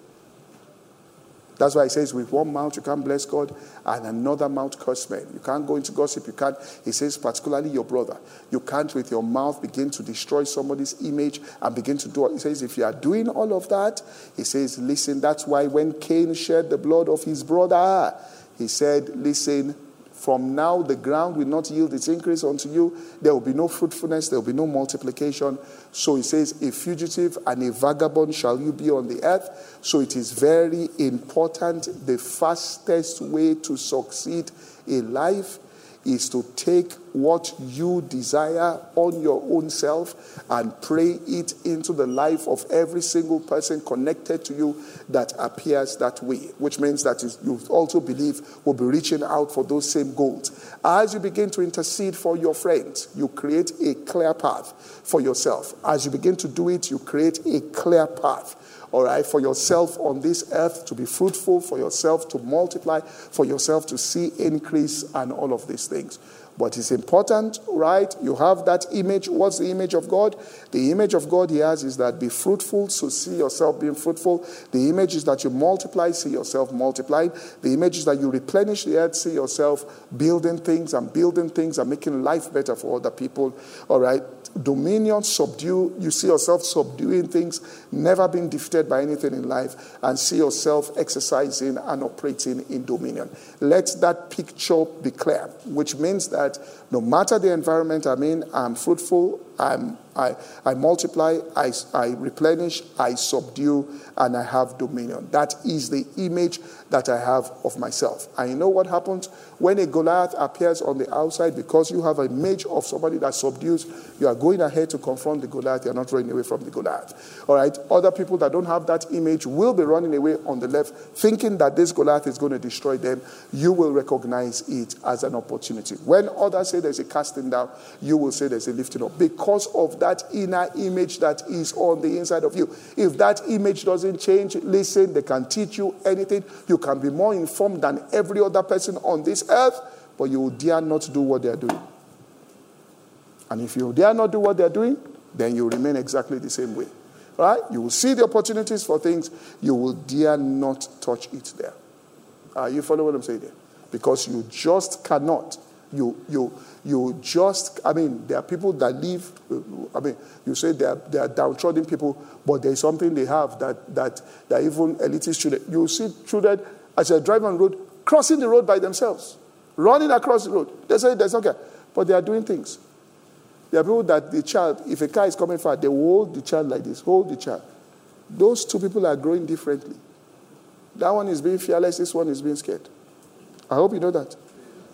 That's 1.60 1.74
why 1.74 1.84
he 1.84 1.90
says, 1.90 2.14
with 2.14 2.32
one 2.32 2.50
mouth 2.54 2.74
you 2.74 2.80
can't 2.80 3.04
bless 3.04 3.26
God, 3.26 3.54
and 3.84 4.06
another 4.06 4.48
mouth 4.48 4.78
curse 4.78 5.10
men. 5.10 5.26
You 5.34 5.40
can't 5.40 5.66
go 5.66 5.76
into 5.76 5.92
gossip. 5.92 6.26
You 6.26 6.32
can't, 6.32 6.56
he 6.86 6.90
says, 6.90 7.18
particularly 7.18 7.68
your 7.68 7.84
brother. 7.84 8.16
You 8.50 8.60
can't, 8.60 8.94
with 8.94 9.10
your 9.10 9.22
mouth, 9.22 9.60
begin 9.60 9.90
to 9.90 10.02
destroy 10.02 10.44
somebody's 10.44 11.02
image 11.04 11.42
and 11.60 11.74
begin 11.74 11.98
to 11.98 12.08
do 12.08 12.24
it. 12.24 12.32
He 12.32 12.38
says, 12.38 12.62
if 12.62 12.78
you 12.78 12.84
are 12.84 12.94
doing 12.94 13.28
all 13.28 13.52
of 13.52 13.68
that, 13.68 14.00
he 14.38 14.44
says, 14.44 14.78
listen, 14.78 15.20
that's 15.20 15.46
why 15.46 15.66
when 15.66 15.92
Cain 16.00 16.32
shed 16.32 16.70
the 16.70 16.78
blood 16.78 17.10
of 17.10 17.24
his 17.24 17.44
brother, 17.44 18.16
he 18.56 18.66
said, 18.66 19.10
listen, 19.10 19.74
from 20.20 20.54
now, 20.54 20.82
the 20.82 20.96
ground 20.96 21.38
will 21.38 21.46
not 21.46 21.70
yield 21.70 21.94
its 21.94 22.06
increase 22.06 22.44
unto 22.44 22.68
you. 22.68 22.94
There 23.22 23.32
will 23.32 23.40
be 23.40 23.54
no 23.54 23.68
fruitfulness, 23.68 24.28
there 24.28 24.38
will 24.38 24.46
be 24.46 24.52
no 24.52 24.66
multiplication. 24.66 25.58
So 25.92 26.16
he 26.16 26.22
says, 26.22 26.60
A 26.60 26.70
fugitive 26.70 27.38
and 27.46 27.62
a 27.62 27.72
vagabond 27.72 28.34
shall 28.34 28.60
you 28.60 28.70
be 28.70 28.90
on 28.90 29.08
the 29.08 29.24
earth. 29.24 29.78
So 29.80 30.00
it 30.00 30.16
is 30.16 30.32
very 30.32 30.90
important. 30.98 31.88
The 32.04 32.18
fastest 32.18 33.22
way 33.22 33.54
to 33.54 33.78
succeed 33.78 34.50
in 34.86 35.14
life 35.14 35.58
is 36.04 36.28
to 36.30 36.42
take 36.56 36.92
what 37.12 37.52
you 37.60 38.02
desire 38.08 38.80
on 38.94 39.20
your 39.20 39.42
own 39.50 39.68
self 39.68 40.42
and 40.48 40.72
pray 40.80 41.18
it 41.26 41.54
into 41.64 41.92
the 41.92 42.06
life 42.06 42.46
of 42.48 42.64
every 42.70 43.02
single 43.02 43.40
person 43.40 43.80
connected 43.82 44.44
to 44.44 44.54
you 44.54 44.82
that 45.08 45.32
appears 45.38 45.96
that 45.96 46.22
way, 46.22 46.38
which 46.58 46.78
means 46.78 47.02
that 47.02 47.22
you 47.44 47.60
also 47.68 48.00
believe 48.00 48.40
will 48.64 48.74
be 48.74 48.84
reaching 48.84 49.22
out 49.22 49.52
for 49.52 49.64
those 49.64 49.90
same 49.90 50.14
goals. 50.14 50.74
As 50.84 51.12
you 51.12 51.20
begin 51.20 51.50
to 51.50 51.62
intercede 51.62 52.16
for 52.16 52.36
your 52.36 52.54
friends, 52.54 53.08
you 53.14 53.28
create 53.28 53.72
a 53.84 53.94
clear 53.94 54.32
path 54.32 54.72
for 55.04 55.20
yourself. 55.20 55.74
As 55.84 56.04
you 56.04 56.10
begin 56.10 56.36
to 56.36 56.48
do 56.48 56.68
it, 56.68 56.90
you 56.90 56.98
create 56.98 57.40
a 57.46 57.60
clear 57.72 58.06
path 58.06 58.56
all 58.92 59.04
right, 59.04 59.24
for 59.24 59.40
yourself 59.40 59.98
on 59.98 60.20
this 60.20 60.50
earth 60.52 60.84
to 60.86 60.94
be 60.94 61.04
fruitful, 61.04 61.60
for 61.60 61.78
yourself 61.78 62.28
to 62.28 62.38
multiply, 62.38 63.00
for 63.00 63.44
yourself 63.44 63.86
to 63.86 63.98
see 63.98 64.30
increase, 64.38 65.04
and 65.14 65.32
all 65.32 65.52
of 65.52 65.66
these 65.68 65.86
things. 65.86 66.18
But 66.58 66.76
it's 66.76 66.90
important, 66.90 67.58
right? 67.68 68.14
You 68.22 68.36
have 68.36 68.66
that 68.66 68.84
image. 68.92 69.28
What's 69.28 69.58
the 69.58 69.70
image 69.70 69.94
of 69.94 70.08
God? 70.08 70.36
The 70.72 70.90
image 70.90 71.14
of 71.14 71.30
God 71.30 71.48
he 71.48 71.58
has 71.58 71.84
is 71.84 71.96
that 71.96 72.20
be 72.20 72.28
fruitful, 72.28 72.90
so 72.90 73.08
see 73.08 73.36
yourself 73.36 73.80
being 73.80 73.94
fruitful. 73.94 74.46
The 74.70 74.90
image 74.90 75.14
is 75.14 75.24
that 75.24 75.42
you 75.42 75.48
multiply, 75.48 76.10
see 76.10 76.30
yourself 76.30 76.70
multiplying. 76.70 77.32
The 77.62 77.72
image 77.72 77.96
is 77.96 78.04
that 78.04 78.18
you 78.18 78.30
replenish 78.30 78.84
the 78.84 78.98
earth, 78.98 79.14
see 79.14 79.32
yourself 79.32 80.06
building 80.14 80.58
things 80.58 80.92
and 80.92 81.10
building 81.10 81.48
things 81.48 81.78
and 81.78 81.88
making 81.88 82.22
life 82.22 82.52
better 82.52 82.76
for 82.76 82.96
other 82.96 83.10
people. 83.10 83.56
All 83.88 84.00
right? 84.00 84.22
Dominion, 84.62 85.22
subdue. 85.22 85.94
You 85.98 86.10
see 86.10 86.26
yourself 86.26 86.62
subduing 86.62 87.28
things, 87.28 87.60
never 87.92 88.28
being 88.28 88.48
defeated 88.48 88.88
by 88.88 89.02
anything 89.02 89.32
in 89.34 89.48
life, 89.48 89.98
and 90.02 90.18
see 90.18 90.36
yourself 90.36 90.90
exercising 90.96 91.78
and 91.78 92.02
operating 92.02 92.64
in 92.70 92.84
dominion. 92.84 93.30
Let 93.60 93.90
that 94.00 94.30
picture 94.30 94.84
be 94.84 95.10
clear, 95.10 95.50
which 95.66 95.96
means 95.96 96.28
that 96.28 96.58
no 96.90 97.00
matter 97.00 97.38
the 97.38 97.52
environment 97.52 98.06
I'm 98.06 98.22
in, 98.22 98.44
I'm 98.52 98.74
fruitful, 98.74 99.40
I'm, 99.58 99.98
I, 100.16 100.36
I 100.64 100.74
multiply, 100.74 101.38
I, 101.54 101.72
I 101.92 102.08
replenish, 102.08 102.82
I 102.98 103.14
subdue, 103.14 104.00
and 104.16 104.36
I 104.36 104.42
have 104.42 104.78
dominion. 104.78 105.28
That 105.30 105.54
is 105.64 105.90
the 105.90 106.06
image 106.16 106.60
that 106.88 107.08
I 107.08 107.20
have 107.20 107.52
of 107.62 107.78
myself. 107.78 108.28
And 108.38 108.50
you 108.50 108.56
know 108.56 108.68
what 108.68 108.86
happens 108.86 109.28
when 109.60 109.78
a 109.78 109.86
Goliath 109.86 110.34
appears 110.36 110.82
on 110.82 110.98
the 110.98 111.14
outside? 111.14 111.54
Because 111.54 111.90
you 111.90 112.02
have 112.02 112.18
an 112.18 112.32
image 112.32 112.64
of 112.64 112.86
somebody 112.86 113.18
that 113.18 113.34
subdues, 113.34 113.86
you 114.18 114.26
are 114.26 114.34
going 114.34 114.62
ahead 114.62 114.90
to 114.90 114.98
confront 114.98 115.42
the 115.42 115.46
Goliath, 115.46 115.84
you're 115.84 115.94
not 115.94 116.10
running 116.10 116.32
away 116.32 116.42
from 116.42 116.64
the 116.64 116.70
Goliath. 116.70 117.44
All 117.46 117.56
right? 117.56 117.76
Other 117.90 118.10
people 118.10 118.38
that 118.38 118.52
don't 118.52 118.64
have 118.64 118.86
that 118.86 119.04
image 119.12 119.46
will 119.46 119.74
be 119.74 119.82
running 119.82 120.14
away 120.14 120.36
on 120.46 120.60
the 120.60 120.66
left, 120.66 120.94
thinking 120.94 121.58
that 121.58 121.76
this 121.76 121.92
Goliath 121.92 122.26
is 122.26 122.38
going 122.38 122.52
to 122.52 122.58
destroy 122.58 122.96
them. 122.96 123.20
You 123.52 123.72
will 123.72 123.92
recognize 123.92 124.66
it 124.68 124.94
as 125.04 125.24
an 125.24 125.34
opportunity. 125.34 125.96
When 126.06 126.30
others 126.38 126.70
say 126.70 126.80
there's 126.80 126.98
a 126.98 127.04
casting 127.04 127.50
down, 127.50 127.68
you 128.00 128.16
will 128.16 128.32
say 128.32 128.48
there's 128.48 128.66
a 128.66 128.72
lifting 128.72 129.02
up. 129.02 129.18
Because 129.18 129.66
of 129.74 130.00
that 130.00 130.24
inner 130.32 130.68
image 130.78 131.18
that 131.18 131.42
is 131.50 131.74
on 131.74 132.00
the 132.00 132.16
inside 132.16 132.44
of 132.44 132.56
you. 132.56 132.74
If 132.96 133.18
that 133.18 133.42
image 133.46 133.84
doesn't 133.84 134.20
change, 134.20 134.54
listen, 134.56 135.12
they 135.12 135.22
can 135.22 135.46
teach 135.46 135.76
you 135.76 135.94
anything. 136.06 136.44
You 136.66 136.78
can 136.78 136.98
be 136.98 137.10
more 137.10 137.34
informed 137.34 137.82
than 137.82 138.02
every 138.10 138.40
other 138.40 138.62
person 138.62 138.96
on 138.98 139.22
this 139.22 139.49
earth, 139.50 139.80
but 140.16 140.24
you 140.24 140.40
will 140.40 140.50
dare 140.50 140.80
not 140.80 141.08
do 141.12 141.20
what 141.20 141.42
they 141.42 141.48
are 141.48 141.56
doing. 141.56 141.80
And 143.50 143.60
if 143.62 143.76
you 143.76 143.92
dare 143.92 144.14
not 144.14 144.30
do 144.30 144.40
what 144.40 144.56
they're 144.56 144.68
doing, 144.68 144.96
then 145.34 145.56
you 145.56 145.68
remain 145.68 145.96
exactly 145.96 146.38
the 146.38 146.50
same 146.50 146.74
way. 146.74 146.86
Right? 147.36 147.60
You 147.70 147.82
will 147.82 147.90
see 147.90 148.14
the 148.14 148.24
opportunities 148.24 148.84
for 148.84 148.98
things, 148.98 149.30
you 149.62 149.74
will 149.74 149.94
dare 149.94 150.36
not 150.36 150.86
touch 151.00 151.32
it 151.32 151.52
there. 151.56 151.72
Are 152.54 152.68
you 152.68 152.82
following 152.82 153.06
what 153.06 153.14
I'm 153.14 153.22
saying 153.22 153.40
there? 153.40 153.52
Because 153.90 154.28
you 154.28 154.44
just 154.50 155.02
cannot. 155.04 155.56
You, 155.92 156.24
you, 156.28 156.52
you 156.84 157.18
just, 157.20 157.80
I 157.84 157.92
mean, 157.92 158.26
there 158.26 158.38
are 158.38 158.42
people 158.42 158.72
that 158.74 158.92
live, 158.94 159.32
I 159.94 160.00
mean, 160.00 160.16
you 160.46 160.54
say 160.54 160.72
they 160.72 160.84
are, 160.84 160.96
they 160.96 161.18
are 161.18 161.28
downtrodden 161.28 161.84
people, 161.84 162.22
but 162.46 162.62
there's 162.62 162.80
something 162.80 163.14
they 163.14 163.26
have 163.26 163.58
that, 163.58 163.92
that, 163.94 164.20
that 164.48 164.62
even 164.62 164.96
elitist 164.96 165.40
children, 165.40 165.62
you 165.68 165.88
see 165.88 166.08
children 166.26 166.60
as 166.96 167.08
they're 167.08 167.20
driving 167.20 167.48
on 167.48 167.58
road, 167.58 167.76
crossing 168.10 168.40
the 168.40 168.48
road 168.48 168.66
by 168.66 168.80
themselves, 168.80 169.36
running 169.76 170.10
across 170.10 170.42
the 170.42 170.50
road. 170.50 170.68
They 170.88 170.98
say 170.98 171.14
there's 171.14 171.32
okay, 171.32 171.52
but 171.94 172.08
they 172.08 172.12
are 172.12 172.20
doing 172.20 172.42
things. 172.42 172.76
There 173.70 173.80
are 173.80 173.84
people 173.84 174.02
that 174.02 174.32
the 174.32 174.42
child, 174.42 174.82
if 174.88 175.00
a 175.00 175.06
car 175.06 175.28
is 175.28 175.36
coming 175.36 175.58
fast, 175.58 175.80
they 175.80 175.86
hold 175.86 176.34
the 176.34 176.42
child 176.42 176.70
like 176.70 176.82
this, 176.82 177.02
hold 177.02 177.28
the 177.28 177.36
child. 177.36 177.62
Those 178.28 178.64
two 178.64 178.80
people 178.80 179.06
are 179.06 179.14
growing 179.14 179.46
differently. 179.46 179.94
That 180.96 181.10
one 181.10 181.28
is 181.28 181.40
being 181.40 181.58
fearless, 181.58 181.98
this 181.98 182.12
one 182.12 182.26
is 182.26 182.42
being 182.42 182.56
scared. 182.56 182.88
I 183.70 183.76
hope 183.76 183.92
you 183.92 184.00
know 184.00 184.10
that. 184.10 184.34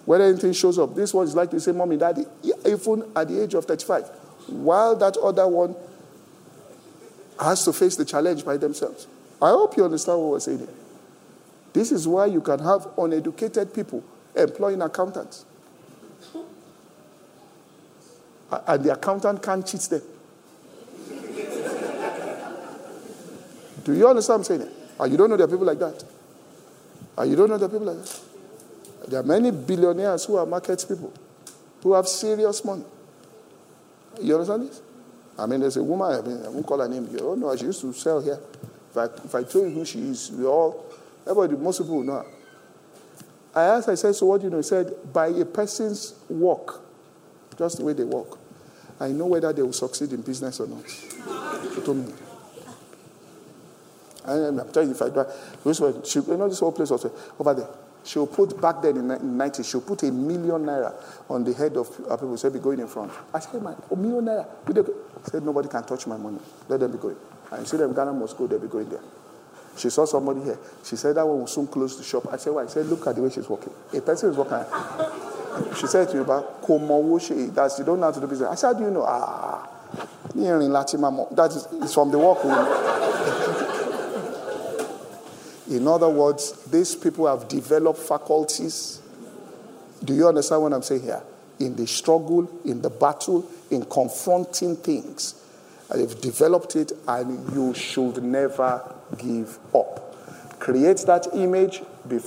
Whether 0.04 0.24
anything 0.24 0.52
shows 0.52 0.78
up, 0.78 0.94
this 0.94 1.14
one 1.14 1.26
is 1.26 1.34
like 1.34 1.50
to 1.52 1.58
say, 1.58 1.72
Mommy, 1.72 1.96
Daddy, 1.96 2.26
even 2.66 3.10
at 3.16 3.28
the 3.28 3.42
age 3.42 3.54
of 3.54 3.64
35, 3.64 4.08
while 4.48 4.94
that 4.94 5.16
other 5.16 5.48
one 5.48 5.74
has 7.40 7.64
to 7.64 7.72
face 7.72 7.96
the 7.96 8.04
challenge 8.04 8.44
by 8.44 8.58
themselves. 8.58 9.06
I 9.40 9.48
hope 9.48 9.74
you 9.78 9.86
understand 9.86 10.20
what 10.20 10.32
we're 10.32 10.40
saying 10.40 10.58
here. 10.58 10.68
This 11.76 11.92
is 11.92 12.08
why 12.08 12.24
you 12.24 12.40
can 12.40 12.58
have 12.60 12.88
uneducated 12.96 13.74
people 13.74 14.02
employing 14.34 14.80
accountants. 14.80 15.44
And 18.66 18.82
the 18.82 18.94
accountant 18.94 19.42
can't 19.42 19.66
cheat 19.66 19.82
them. 19.82 20.00
Do 23.84 23.92
you 23.92 24.08
understand 24.08 24.40
what 24.40 24.50
I'm 24.50 24.58
saying? 24.58 24.70
Or 24.98 25.06
you 25.06 25.18
don't 25.18 25.28
know 25.28 25.36
there 25.36 25.44
are 25.44 25.50
people 25.50 25.66
like 25.66 25.78
that? 25.80 26.02
Or 27.14 27.26
you 27.26 27.36
don't 27.36 27.50
know 27.50 27.58
there 27.58 27.68
are 27.68 27.70
people 27.70 27.88
like 27.88 28.02
that? 28.02 28.20
There 29.08 29.20
are 29.20 29.22
many 29.22 29.50
billionaires 29.50 30.24
who 30.24 30.36
are 30.36 30.46
market 30.46 30.82
people, 30.88 31.12
who 31.82 31.92
have 31.92 32.08
serious 32.08 32.64
money. 32.64 32.84
You 34.22 34.36
understand 34.36 34.70
this? 34.70 34.80
I 35.38 35.44
mean, 35.44 35.60
there's 35.60 35.76
a 35.76 35.84
woman, 35.84 36.10
I, 36.10 36.26
mean, 36.26 36.42
I 36.42 36.48
won't 36.48 36.64
call 36.64 36.78
her 36.78 36.88
name 36.88 37.06
here. 37.06 37.20
Oh, 37.20 37.34
no, 37.34 37.54
she 37.54 37.66
used 37.66 37.82
to 37.82 37.92
sell 37.92 38.22
here. 38.22 38.40
If 38.90 38.96
I, 38.96 39.04
if 39.04 39.34
I 39.34 39.42
told 39.42 39.68
you 39.68 39.74
who 39.74 39.84
she 39.84 39.98
is, 39.98 40.32
we 40.32 40.46
all, 40.46 40.85
everybody, 41.28 41.56
most 41.56 41.78
people 41.80 42.02
know. 42.02 42.24
I 43.54 43.62
asked, 43.64 43.88
I 43.88 43.94
said, 43.94 44.14
so 44.14 44.26
what 44.26 44.40
do 44.40 44.44
you 44.44 44.50
know? 44.50 44.58
He 44.58 44.62
said, 44.62 44.94
by 45.12 45.28
a 45.28 45.44
person's 45.44 46.14
work, 46.28 46.82
just 47.58 47.78
the 47.78 47.84
way 47.84 47.94
they 47.94 48.04
walk, 48.04 48.38
I 49.00 49.08
know 49.08 49.26
whether 49.26 49.52
they 49.52 49.62
will 49.62 49.72
succeed 49.72 50.12
in 50.12 50.22
business 50.22 50.60
or 50.60 50.66
not. 50.66 50.88
She 50.88 51.80
told 51.80 51.96
me. 51.98 52.12
And 54.26 54.60
I'm 54.60 54.68
telling 54.70 54.88
you, 54.88 54.94
if 54.94 55.02
I 55.02 55.08
do, 55.08 56.02
she, 56.04 56.18
you 56.20 56.36
know, 56.36 56.48
this 56.48 56.58
whole 56.60 56.72
place 56.72 56.90
was 56.90 57.06
over 57.38 57.54
there. 57.54 57.68
She'll 58.04 58.26
put, 58.26 58.60
back 58.60 58.82
then 58.82 58.96
in 58.96 59.08
the 59.08 59.16
90s, 59.16 59.70
she'll 59.70 59.80
put 59.80 60.02
a 60.02 60.12
million 60.12 60.64
naira 60.64 60.94
on 61.28 61.44
the 61.44 61.52
head 61.52 61.76
of 61.76 61.96
people. 61.96 62.36
Say, 62.36 62.50
be 62.50 62.58
going 62.58 62.80
in 62.80 62.88
front. 62.88 63.12
I 63.32 63.40
said, 63.40 63.62
man, 63.62 63.76
a 63.90 63.96
million 63.96 64.24
naira. 64.24 64.46
Said, 65.30 65.42
nobody 65.44 65.68
can 65.68 65.82
touch 65.84 66.06
my 66.06 66.16
money. 66.16 66.38
Let 66.68 66.80
them 66.80 66.92
be 66.92 66.98
going. 66.98 67.16
And 67.50 67.60
you 67.60 67.66
see 67.66 67.76
them, 67.76 67.94
Ghana 67.94 68.12
must 68.12 68.36
go, 68.36 68.46
they'll 68.46 68.58
be 68.58 68.68
going 68.68 68.88
there. 68.88 69.00
She 69.76 69.90
saw 69.90 70.04
somebody 70.06 70.42
here. 70.42 70.58
She 70.84 70.96
said 70.96 71.16
that 71.16 71.26
one 71.26 71.40
will 71.40 71.46
soon 71.46 71.66
close 71.66 71.96
the 71.96 72.02
shop. 72.04 72.26
I 72.32 72.36
said, 72.36 72.52
why? 72.52 72.64
I 72.64 72.66
said, 72.66 72.86
look 72.86 73.06
at 73.06 73.14
the 73.14 73.22
way 73.22 73.30
she's 73.30 73.48
walking. 73.48 73.72
A 73.92 74.00
person 74.00 74.30
is 74.30 74.36
walking. 74.36 74.64
She 75.76 75.86
said 75.86 76.08
to 76.08 76.14
me 76.16 76.20
about 76.22 76.62
Komowo 76.62 77.54
That's 77.54 77.78
you 77.78 77.84
don't 77.84 78.00
know 78.00 78.06
how 78.06 78.12
to 78.12 78.20
do 78.20 78.26
business. 78.26 78.50
I 78.50 78.54
said, 78.54 78.78
do 78.78 78.84
you 78.84 78.90
know? 78.90 79.04
Ah, 79.06 79.68
that 80.34 81.52
is 81.54 81.68
it's 81.82 81.94
from 81.94 82.10
the 82.10 82.18
walk. 82.18 82.44
In 85.70 85.88
other 85.88 86.08
words, 86.08 86.52
these 86.66 86.94
people 86.94 87.26
have 87.26 87.48
developed 87.48 87.98
faculties. 87.98 89.00
Do 90.04 90.14
you 90.14 90.28
understand 90.28 90.62
what 90.62 90.72
I'm 90.72 90.82
saying 90.82 91.02
here? 91.02 91.22
In 91.58 91.74
the 91.74 91.86
struggle, 91.86 92.48
in 92.64 92.82
the 92.82 92.90
battle, 92.90 93.50
in 93.70 93.84
confronting 93.86 94.76
things. 94.76 95.42
you've 95.96 96.20
developed 96.20 96.76
it, 96.76 96.92
and 97.08 97.52
you 97.54 97.74
should 97.74 98.22
never 98.22 98.94
give 99.18 99.58
up. 99.74 100.14
Create 100.58 100.98
that 101.06 101.28
image. 101.34 101.82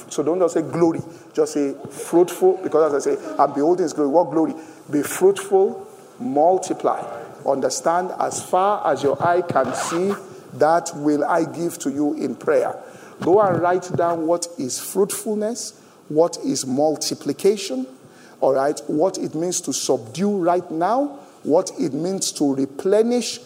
So 0.10 0.24
don't 0.24 0.40
just 0.40 0.54
say 0.54 0.62
glory, 0.62 1.02
just 1.34 1.54
say 1.54 1.74
fruitful, 1.90 2.60
because 2.62 2.94
as 2.94 3.08
I 3.08 3.16
say, 3.16 3.36
I'm 3.40 3.54
beholding 3.54 3.84
his 3.84 3.94
glory. 3.94 4.10
What 4.10 4.32
glory? 4.32 4.54
Be 4.92 5.02
fruitful, 5.04 5.88
multiply. 6.20 7.02
Understand 7.46 8.12
as 8.20 8.44
far 8.44 8.86
as 8.92 9.02
your 9.04 9.22
eye 9.24 9.42
can 9.42 9.74
see, 9.74 10.14
that 10.54 10.92
will 10.96 11.24
I 11.24 11.46
give 11.46 11.80
to 11.80 11.92
you 11.92 12.14
in 12.16 12.36
prayer. 12.36 12.76
Go 13.22 13.42
and 13.42 13.62
write 13.62 13.96
down 13.96 14.28
what 14.28 14.48
is 14.58 14.80
fruitfulness, 14.80 15.80
what 16.10 16.38
is 16.44 16.66
multiplication, 16.66 17.88
all 18.42 18.54
right, 18.56 18.80
what 18.88 19.18
it 19.18 19.36
means 19.36 19.62
to 19.62 19.74
subdue 19.74 20.38
right 20.38 20.70
now, 20.72 21.20
what 21.44 21.72
it 21.80 21.94
means 21.94 22.32
to 22.34 22.56
replenish. 22.56 23.40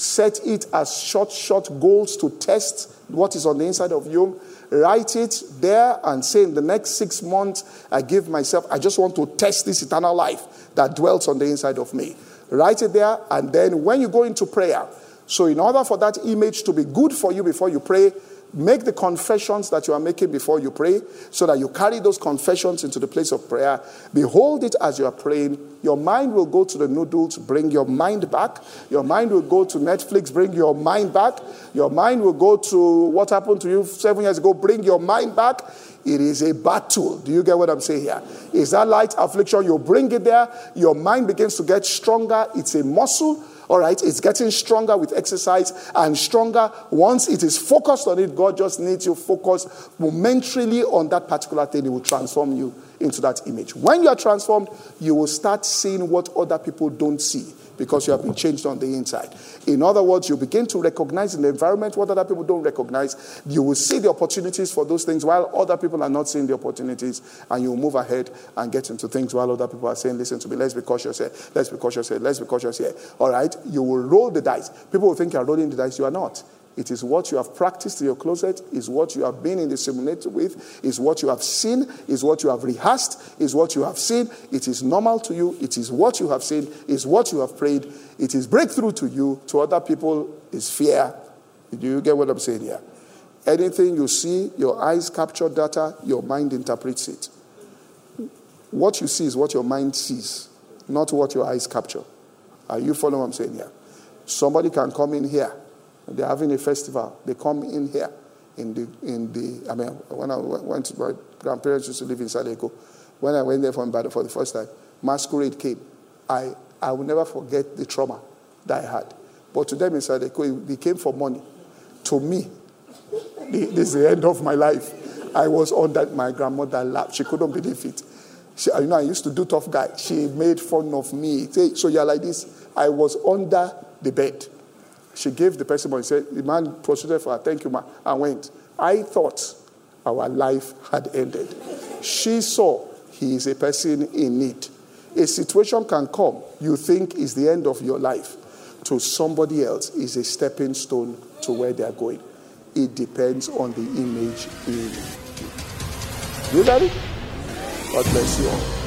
Set 0.00 0.40
it 0.46 0.64
as 0.72 0.96
short, 0.96 1.30
short 1.30 1.68
goals 1.78 2.16
to 2.16 2.30
test 2.30 2.90
what 3.08 3.36
is 3.36 3.44
on 3.44 3.58
the 3.58 3.66
inside 3.66 3.92
of 3.92 4.10
you. 4.10 4.40
Write 4.70 5.14
it 5.14 5.42
there 5.60 6.00
and 6.02 6.24
say, 6.24 6.44
in 6.44 6.54
the 6.54 6.62
next 6.62 6.92
six 6.92 7.20
months, 7.20 7.86
I 7.92 8.00
give 8.00 8.26
myself, 8.26 8.64
I 8.70 8.78
just 8.78 8.98
want 8.98 9.14
to 9.16 9.26
test 9.36 9.66
this 9.66 9.82
eternal 9.82 10.14
life 10.14 10.70
that 10.74 10.96
dwells 10.96 11.28
on 11.28 11.38
the 11.38 11.44
inside 11.44 11.76
of 11.76 11.92
me. 11.92 12.16
Write 12.48 12.80
it 12.80 12.94
there, 12.94 13.18
and 13.30 13.52
then 13.52 13.84
when 13.84 14.00
you 14.00 14.08
go 14.08 14.22
into 14.22 14.46
prayer, 14.46 14.86
so 15.26 15.44
in 15.44 15.60
order 15.60 15.84
for 15.84 15.98
that 15.98 16.16
image 16.24 16.62
to 16.62 16.72
be 16.72 16.84
good 16.84 17.12
for 17.12 17.30
you 17.30 17.44
before 17.44 17.68
you 17.68 17.78
pray, 17.78 18.10
Make 18.52 18.84
the 18.84 18.92
confessions 18.92 19.70
that 19.70 19.86
you 19.86 19.94
are 19.94 20.00
making 20.00 20.32
before 20.32 20.58
you 20.58 20.72
pray 20.72 21.00
so 21.30 21.46
that 21.46 21.58
you 21.58 21.68
carry 21.68 22.00
those 22.00 22.18
confessions 22.18 22.82
into 22.82 22.98
the 22.98 23.06
place 23.06 23.30
of 23.30 23.48
prayer. 23.48 23.80
Behold 24.12 24.64
it 24.64 24.74
as 24.80 24.98
you 24.98 25.06
are 25.06 25.12
praying. 25.12 25.58
Your 25.82 25.96
mind 25.96 26.34
will 26.34 26.46
go 26.46 26.64
to 26.64 26.76
the 26.76 26.88
noodles, 26.88 27.38
bring 27.38 27.70
your 27.70 27.84
mind 27.86 28.28
back. 28.30 28.58
Your 28.90 29.04
mind 29.04 29.30
will 29.30 29.42
go 29.42 29.64
to 29.64 29.78
Netflix, 29.78 30.32
bring 30.32 30.52
your 30.52 30.74
mind 30.74 31.12
back. 31.12 31.38
Your 31.74 31.90
mind 31.90 32.22
will 32.22 32.32
go 32.32 32.56
to 32.56 33.04
what 33.06 33.30
happened 33.30 33.60
to 33.60 33.70
you 33.70 33.84
seven 33.84 34.24
years 34.24 34.38
ago, 34.38 34.52
bring 34.52 34.82
your 34.82 34.98
mind 34.98 35.36
back. 35.36 35.62
It 36.04 36.20
is 36.20 36.42
a 36.42 36.52
battle. 36.52 37.18
Do 37.18 37.30
you 37.30 37.42
get 37.42 37.56
what 37.56 37.70
I'm 37.70 37.80
saying 37.80 38.02
here? 38.02 38.22
Is 38.52 38.72
that 38.72 38.88
light 38.88 39.14
affliction? 39.16 39.64
You 39.64 39.78
bring 39.78 40.10
it 40.10 40.24
there, 40.24 40.48
your 40.74 40.94
mind 40.94 41.28
begins 41.28 41.54
to 41.56 41.62
get 41.62 41.86
stronger. 41.86 42.46
It's 42.56 42.74
a 42.74 42.82
muscle 42.82 43.44
all 43.70 43.78
right, 43.78 44.02
it's 44.02 44.18
getting 44.18 44.50
stronger 44.50 44.96
with 44.96 45.16
exercise 45.16 45.92
and 45.94 46.18
stronger. 46.18 46.72
Once 46.90 47.28
it 47.28 47.44
is 47.44 47.56
focused 47.56 48.08
on 48.08 48.18
it, 48.18 48.34
God 48.34 48.56
just 48.56 48.80
needs 48.80 49.06
you 49.06 49.14
focused 49.14 49.68
momentarily 50.00 50.82
on 50.82 51.08
that 51.10 51.28
particular 51.28 51.66
thing. 51.66 51.86
It 51.86 51.88
will 51.88 52.00
transform 52.00 52.56
you 52.56 52.74
into 52.98 53.20
that 53.20 53.42
image. 53.46 53.76
When 53.76 54.02
you 54.02 54.08
are 54.08 54.16
transformed, 54.16 54.70
you 54.98 55.14
will 55.14 55.28
start 55.28 55.64
seeing 55.64 56.10
what 56.10 56.28
other 56.36 56.58
people 56.58 56.90
don't 56.90 57.20
see 57.20 57.46
because 57.80 58.06
you 58.06 58.12
have 58.12 58.22
been 58.22 58.34
changed 58.34 58.66
on 58.66 58.78
the 58.78 58.84
inside. 58.84 59.34
In 59.66 59.82
other 59.82 60.02
words, 60.02 60.28
you 60.28 60.36
begin 60.36 60.66
to 60.66 60.82
recognize 60.82 61.34
in 61.34 61.40
the 61.40 61.48
environment 61.48 61.96
what 61.96 62.10
other 62.10 62.26
people 62.26 62.44
don't 62.44 62.62
recognize. 62.62 63.40
You 63.46 63.62
will 63.62 63.74
see 63.74 63.98
the 63.98 64.10
opportunities 64.10 64.70
for 64.70 64.84
those 64.84 65.04
things 65.04 65.24
while 65.24 65.50
other 65.56 65.78
people 65.78 66.02
are 66.02 66.10
not 66.10 66.28
seeing 66.28 66.46
the 66.46 66.52
opportunities, 66.52 67.22
and 67.50 67.62
you 67.62 67.74
move 67.74 67.94
ahead 67.94 68.30
and 68.58 68.70
get 68.70 68.90
into 68.90 69.08
things 69.08 69.32
while 69.32 69.50
other 69.50 69.66
people 69.66 69.88
are 69.88 69.96
saying, 69.96 70.18
Listen 70.18 70.38
to 70.40 70.48
me, 70.48 70.56
let's 70.56 70.74
be 70.74 70.82
cautious 70.82 71.16
here, 71.16 71.32
let's 71.54 71.70
be 71.70 71.78
cautious 71.78 72.10
here, 72.10 72.18
let's 72.18 72.38
be 72.38 72.44
cautious 72.44 72.76
here. 72.76 72.92
All 73.18 73.30
right? 73.30 73.56
You 73.64 73.82
will 73.82 74.02
roll 74.02 74.30
the 74.30 74.42
dice. 74.42 74.68
People 74.92 75.08
will 75.08 75.14
think 75.14 75.32
you 75.32 75.38
are 75.38 75.44
rolling 75.46 75.70
the 75.70 75.76
dice, 75.76 75.98
you 75.98 76.04
are 76.04 76.10
not. 76.10 76.42
It 76.76 76.90
is 76.90 77.02
what 77.02 77.30
you 77.30 77.36
have 77.36 77.54
practiced 77.54 78.00
in 78.00 78.06
your 78.06 78.16
closet, 78.16 78.60
is 78.72 78.88
what 78.88 79.16
you 79.16 79.24
have 79.24 79.42
been 79.42 79.58
in 79.58 79.68
the 79.68 79.76
simulator 79.76 80.28
with, 80.28 80.82
is 80.84 81.00
what 81.00 81.20
you 81.20 81.28
have 81.28 81.42
seen, 81.42 81.86
is 82.06 82.22
what 82.22 82.42
you 82.42 82.48
have 82.48 82.64
rehearsed, 82.64 83.20
is 83.40 83.54
what 83.54 83.74
you 83.74 83.82
have 83.82 83.98
seen. 83.98 84.30
It 84.52 84.68
is 84.68 84.82
normal 84.82 85.18
to 85.20 85.34
you, 85.34 85.56
it 85.60 85.76
is 85.76 85.90
what 85.90 86.20
you 86.20 86.30
have 86.30 86.42
seen, 86.42 86.72
is 86.86 87.06
what 87.06 87.32
you 87.32 87.40
have 87.40 87.58
prayed. 87.58 87.92
It 88.18 88.34
is 88.34 88.46
breakthrough 88.46 88.92
to 88.92 89.08
you, 89.08 89.40
to 89.48 89.60
other 89.60 89.80
people 89.80 90.34
is 90.52 90.70
fear. 90.70 91.14
Do 91.76 91.86
you 91.86 92.00
get 92.00 92.16
what 92.16 92.30
I'm 92.30 92.38
saying 92.38 92.62
here? 92.62 92.80
Anything 93.46 93.96
you 93.96 94.06
see, 94.06 94.50
your 94.56 94.80
eyes 94.80 95.10
capture 95.10 95.48
data, 95.48 95.96
your 96.04 96.22
mind 96.22 96.52
interprets 96.52 97.08
it. 97.08 97.28
What 98.70 99.00
you 99.00 99.08
see 99.08 99.26
is 99.26 99.36
what 99.36 99.54
your 99.54 99.64
mind 99.64 99.96
sees, 99.96 100.48
not 100.86 101.12
what 101.12 101.34
your 101.34 101.46
eyes 101.46 101.66
capture. 101.66 102.04
Are 102.68 102.78
you 102.78 102.94
following 102.94 103.20
what 103.20 103.26
I'm 103.26 103.32
saying 103.32 103.54
here? 103.54 103.70
Somebody 104.24 104.70
can 104.70 104.92
come 104.92 105.14
in 105.14 105.28
here 105.28 105.52
they're 106.16 106.26
having 106.26 106.52
a 106.52 106.58
festival. 106.58 107.20
They 107.24 107.34
come 107.34 107.62
in 107.62 107.88
here. 107.90 108.10
In 108.56 108.74
the, 108.74 108.88
in 109.02 109.32
the, 109.32 109.70
I 109.70 109.74
mean, 109.74 109.88
when 110.08 110.30
I 110.30 110.36
went 110.36 110.86
to 110.86 110.98
my 110.98 111.12
grandparents 111.38 111.86
used 111.86 112.00
to 112.00 112.04
live 112.04 112.20
in 112.20 112.26
Saleko, 112.26 112.70
when 113.20 113.34
I 113.34 113.42
went 113.42 113.62
there 113.62 113.72
for, 113.72 113.90
for 114.10 114.22
the 114.22 114.28
first 114.28 114.54
time, 114.54 114.66
masquerade 115.02 115.58
came. 115.58 115.80
I, 116.28 116.52
I 116.82 116.92
will 116.92 117.04
never 117.04 117.24
forget 117.24 117.76
the 117.76 117.86
trauma 117.86 118.20
that 118.66 118.84
I 118.84 118.90
had. 118.90 119.14
But 119.52 119.68
to 119.68 119.76
them 119.76 119.94
in 119.94 120.00
Saleko, 120.00 120.66
they 120.66 120.76
came 120.76 120.96
for 120.96 121.12
money. 121.12 121.40
To 122.04 122.20
me, 122.20 122.48
this 123.50 123.78
is 123.78 123.92
the 123.94 124.10
end 124.10 124.24
of 124.24 124.42
my 124.42 124.54
life. 124.54 124.92
I 125.34 125.48
was 125.48 125.72
on 125.72 125.92
that 125.94 126.14
my 126.14 126.32
grandmother 126.32 126.84
lap. 126.84 127.12
She 127.12 127.24
couldn't 127.24 127.52
believe 127.52 127.84
it. 127.84 128.02
She, 128.56 128.70
you 128.78 128.86
know, 128.86 128.96
I 128.96 129.02
used 129.02 129.24
to 129.24 129.30
do 129.30 129.44
tough 129.44 129.70
guy. 129.70 129.88
She 129.96 130.26
made 130.26 130.60
fun 130.60 130.92
of 130.92 131.12
me. 131.12 131.46
So 131.74 131.88
you're 131.88 132.04
like 132.04 132.22
this. 132.22 132.66
I 132.76 132.88
was 132.88 133.16
under 133.24 133.72
the 134.02 134.12
bed. 134.12 134.46
She 135.20 135.30
gave 135.30 135.58
the 135.58 135.66
person 135.66 135.90
money, 135.90 136.02
said, 136.02 136.28
The 136.32 136.42
man 136.42 136.76
prostrated 136.82 137.20
for 137.20 137.34
her, 137.34 137.38
thank 137.38 137.62
you, 137.62 137.68
ma, 137.68 137.82
and 138.06 138.20
went. 138.20 138.50
I 138.78 139.02
thought 139.02 139.54
our 140.06 140.30
life 140.30 140.72
had 140.90 141.14
ended. 141.14 141.54
She 142.00 142.40
saw 142.40 142.88
he 143.10 143.34
is 143.34 143.46
a 143.46 143.54
person 143.54 144.08
in 144.14 144.38
need. 144.38 144.66
A 145.14 145.26
situation 145.26 145.84
can 145.84 146.06
come 146.06 146.38
you 146.58 146.74
think 146.74 147.16
is 147.16 147.34
the 147.34 147.50
end 147.50 147.66
of 147.66 147.82
your 147.82 147.98
life 147.98 148.36
to 148.84 148.98
somebody 148.98 149.62
else 149.62 149.90
is 149.90 150.16
a 150.16 150.24
stepping 150.24 150.72
stone 150.72 151.20
to 151.42 151.52
where 151.52 151.74
they 151.74 151.82
are 151.84 151.92
going. 151.92 152.22
It 152.74 152.94
depends 152.94 153.50
on 153.50 153.72
the 153.72 153.82
image 154.00 154.48
in 154.68 154.88
you. 156.54 156.60
You? 156.60 156.64
God 156.64 158.04
bless 158.06 158.40
you 158.40 158.48
all. 158.48 158.79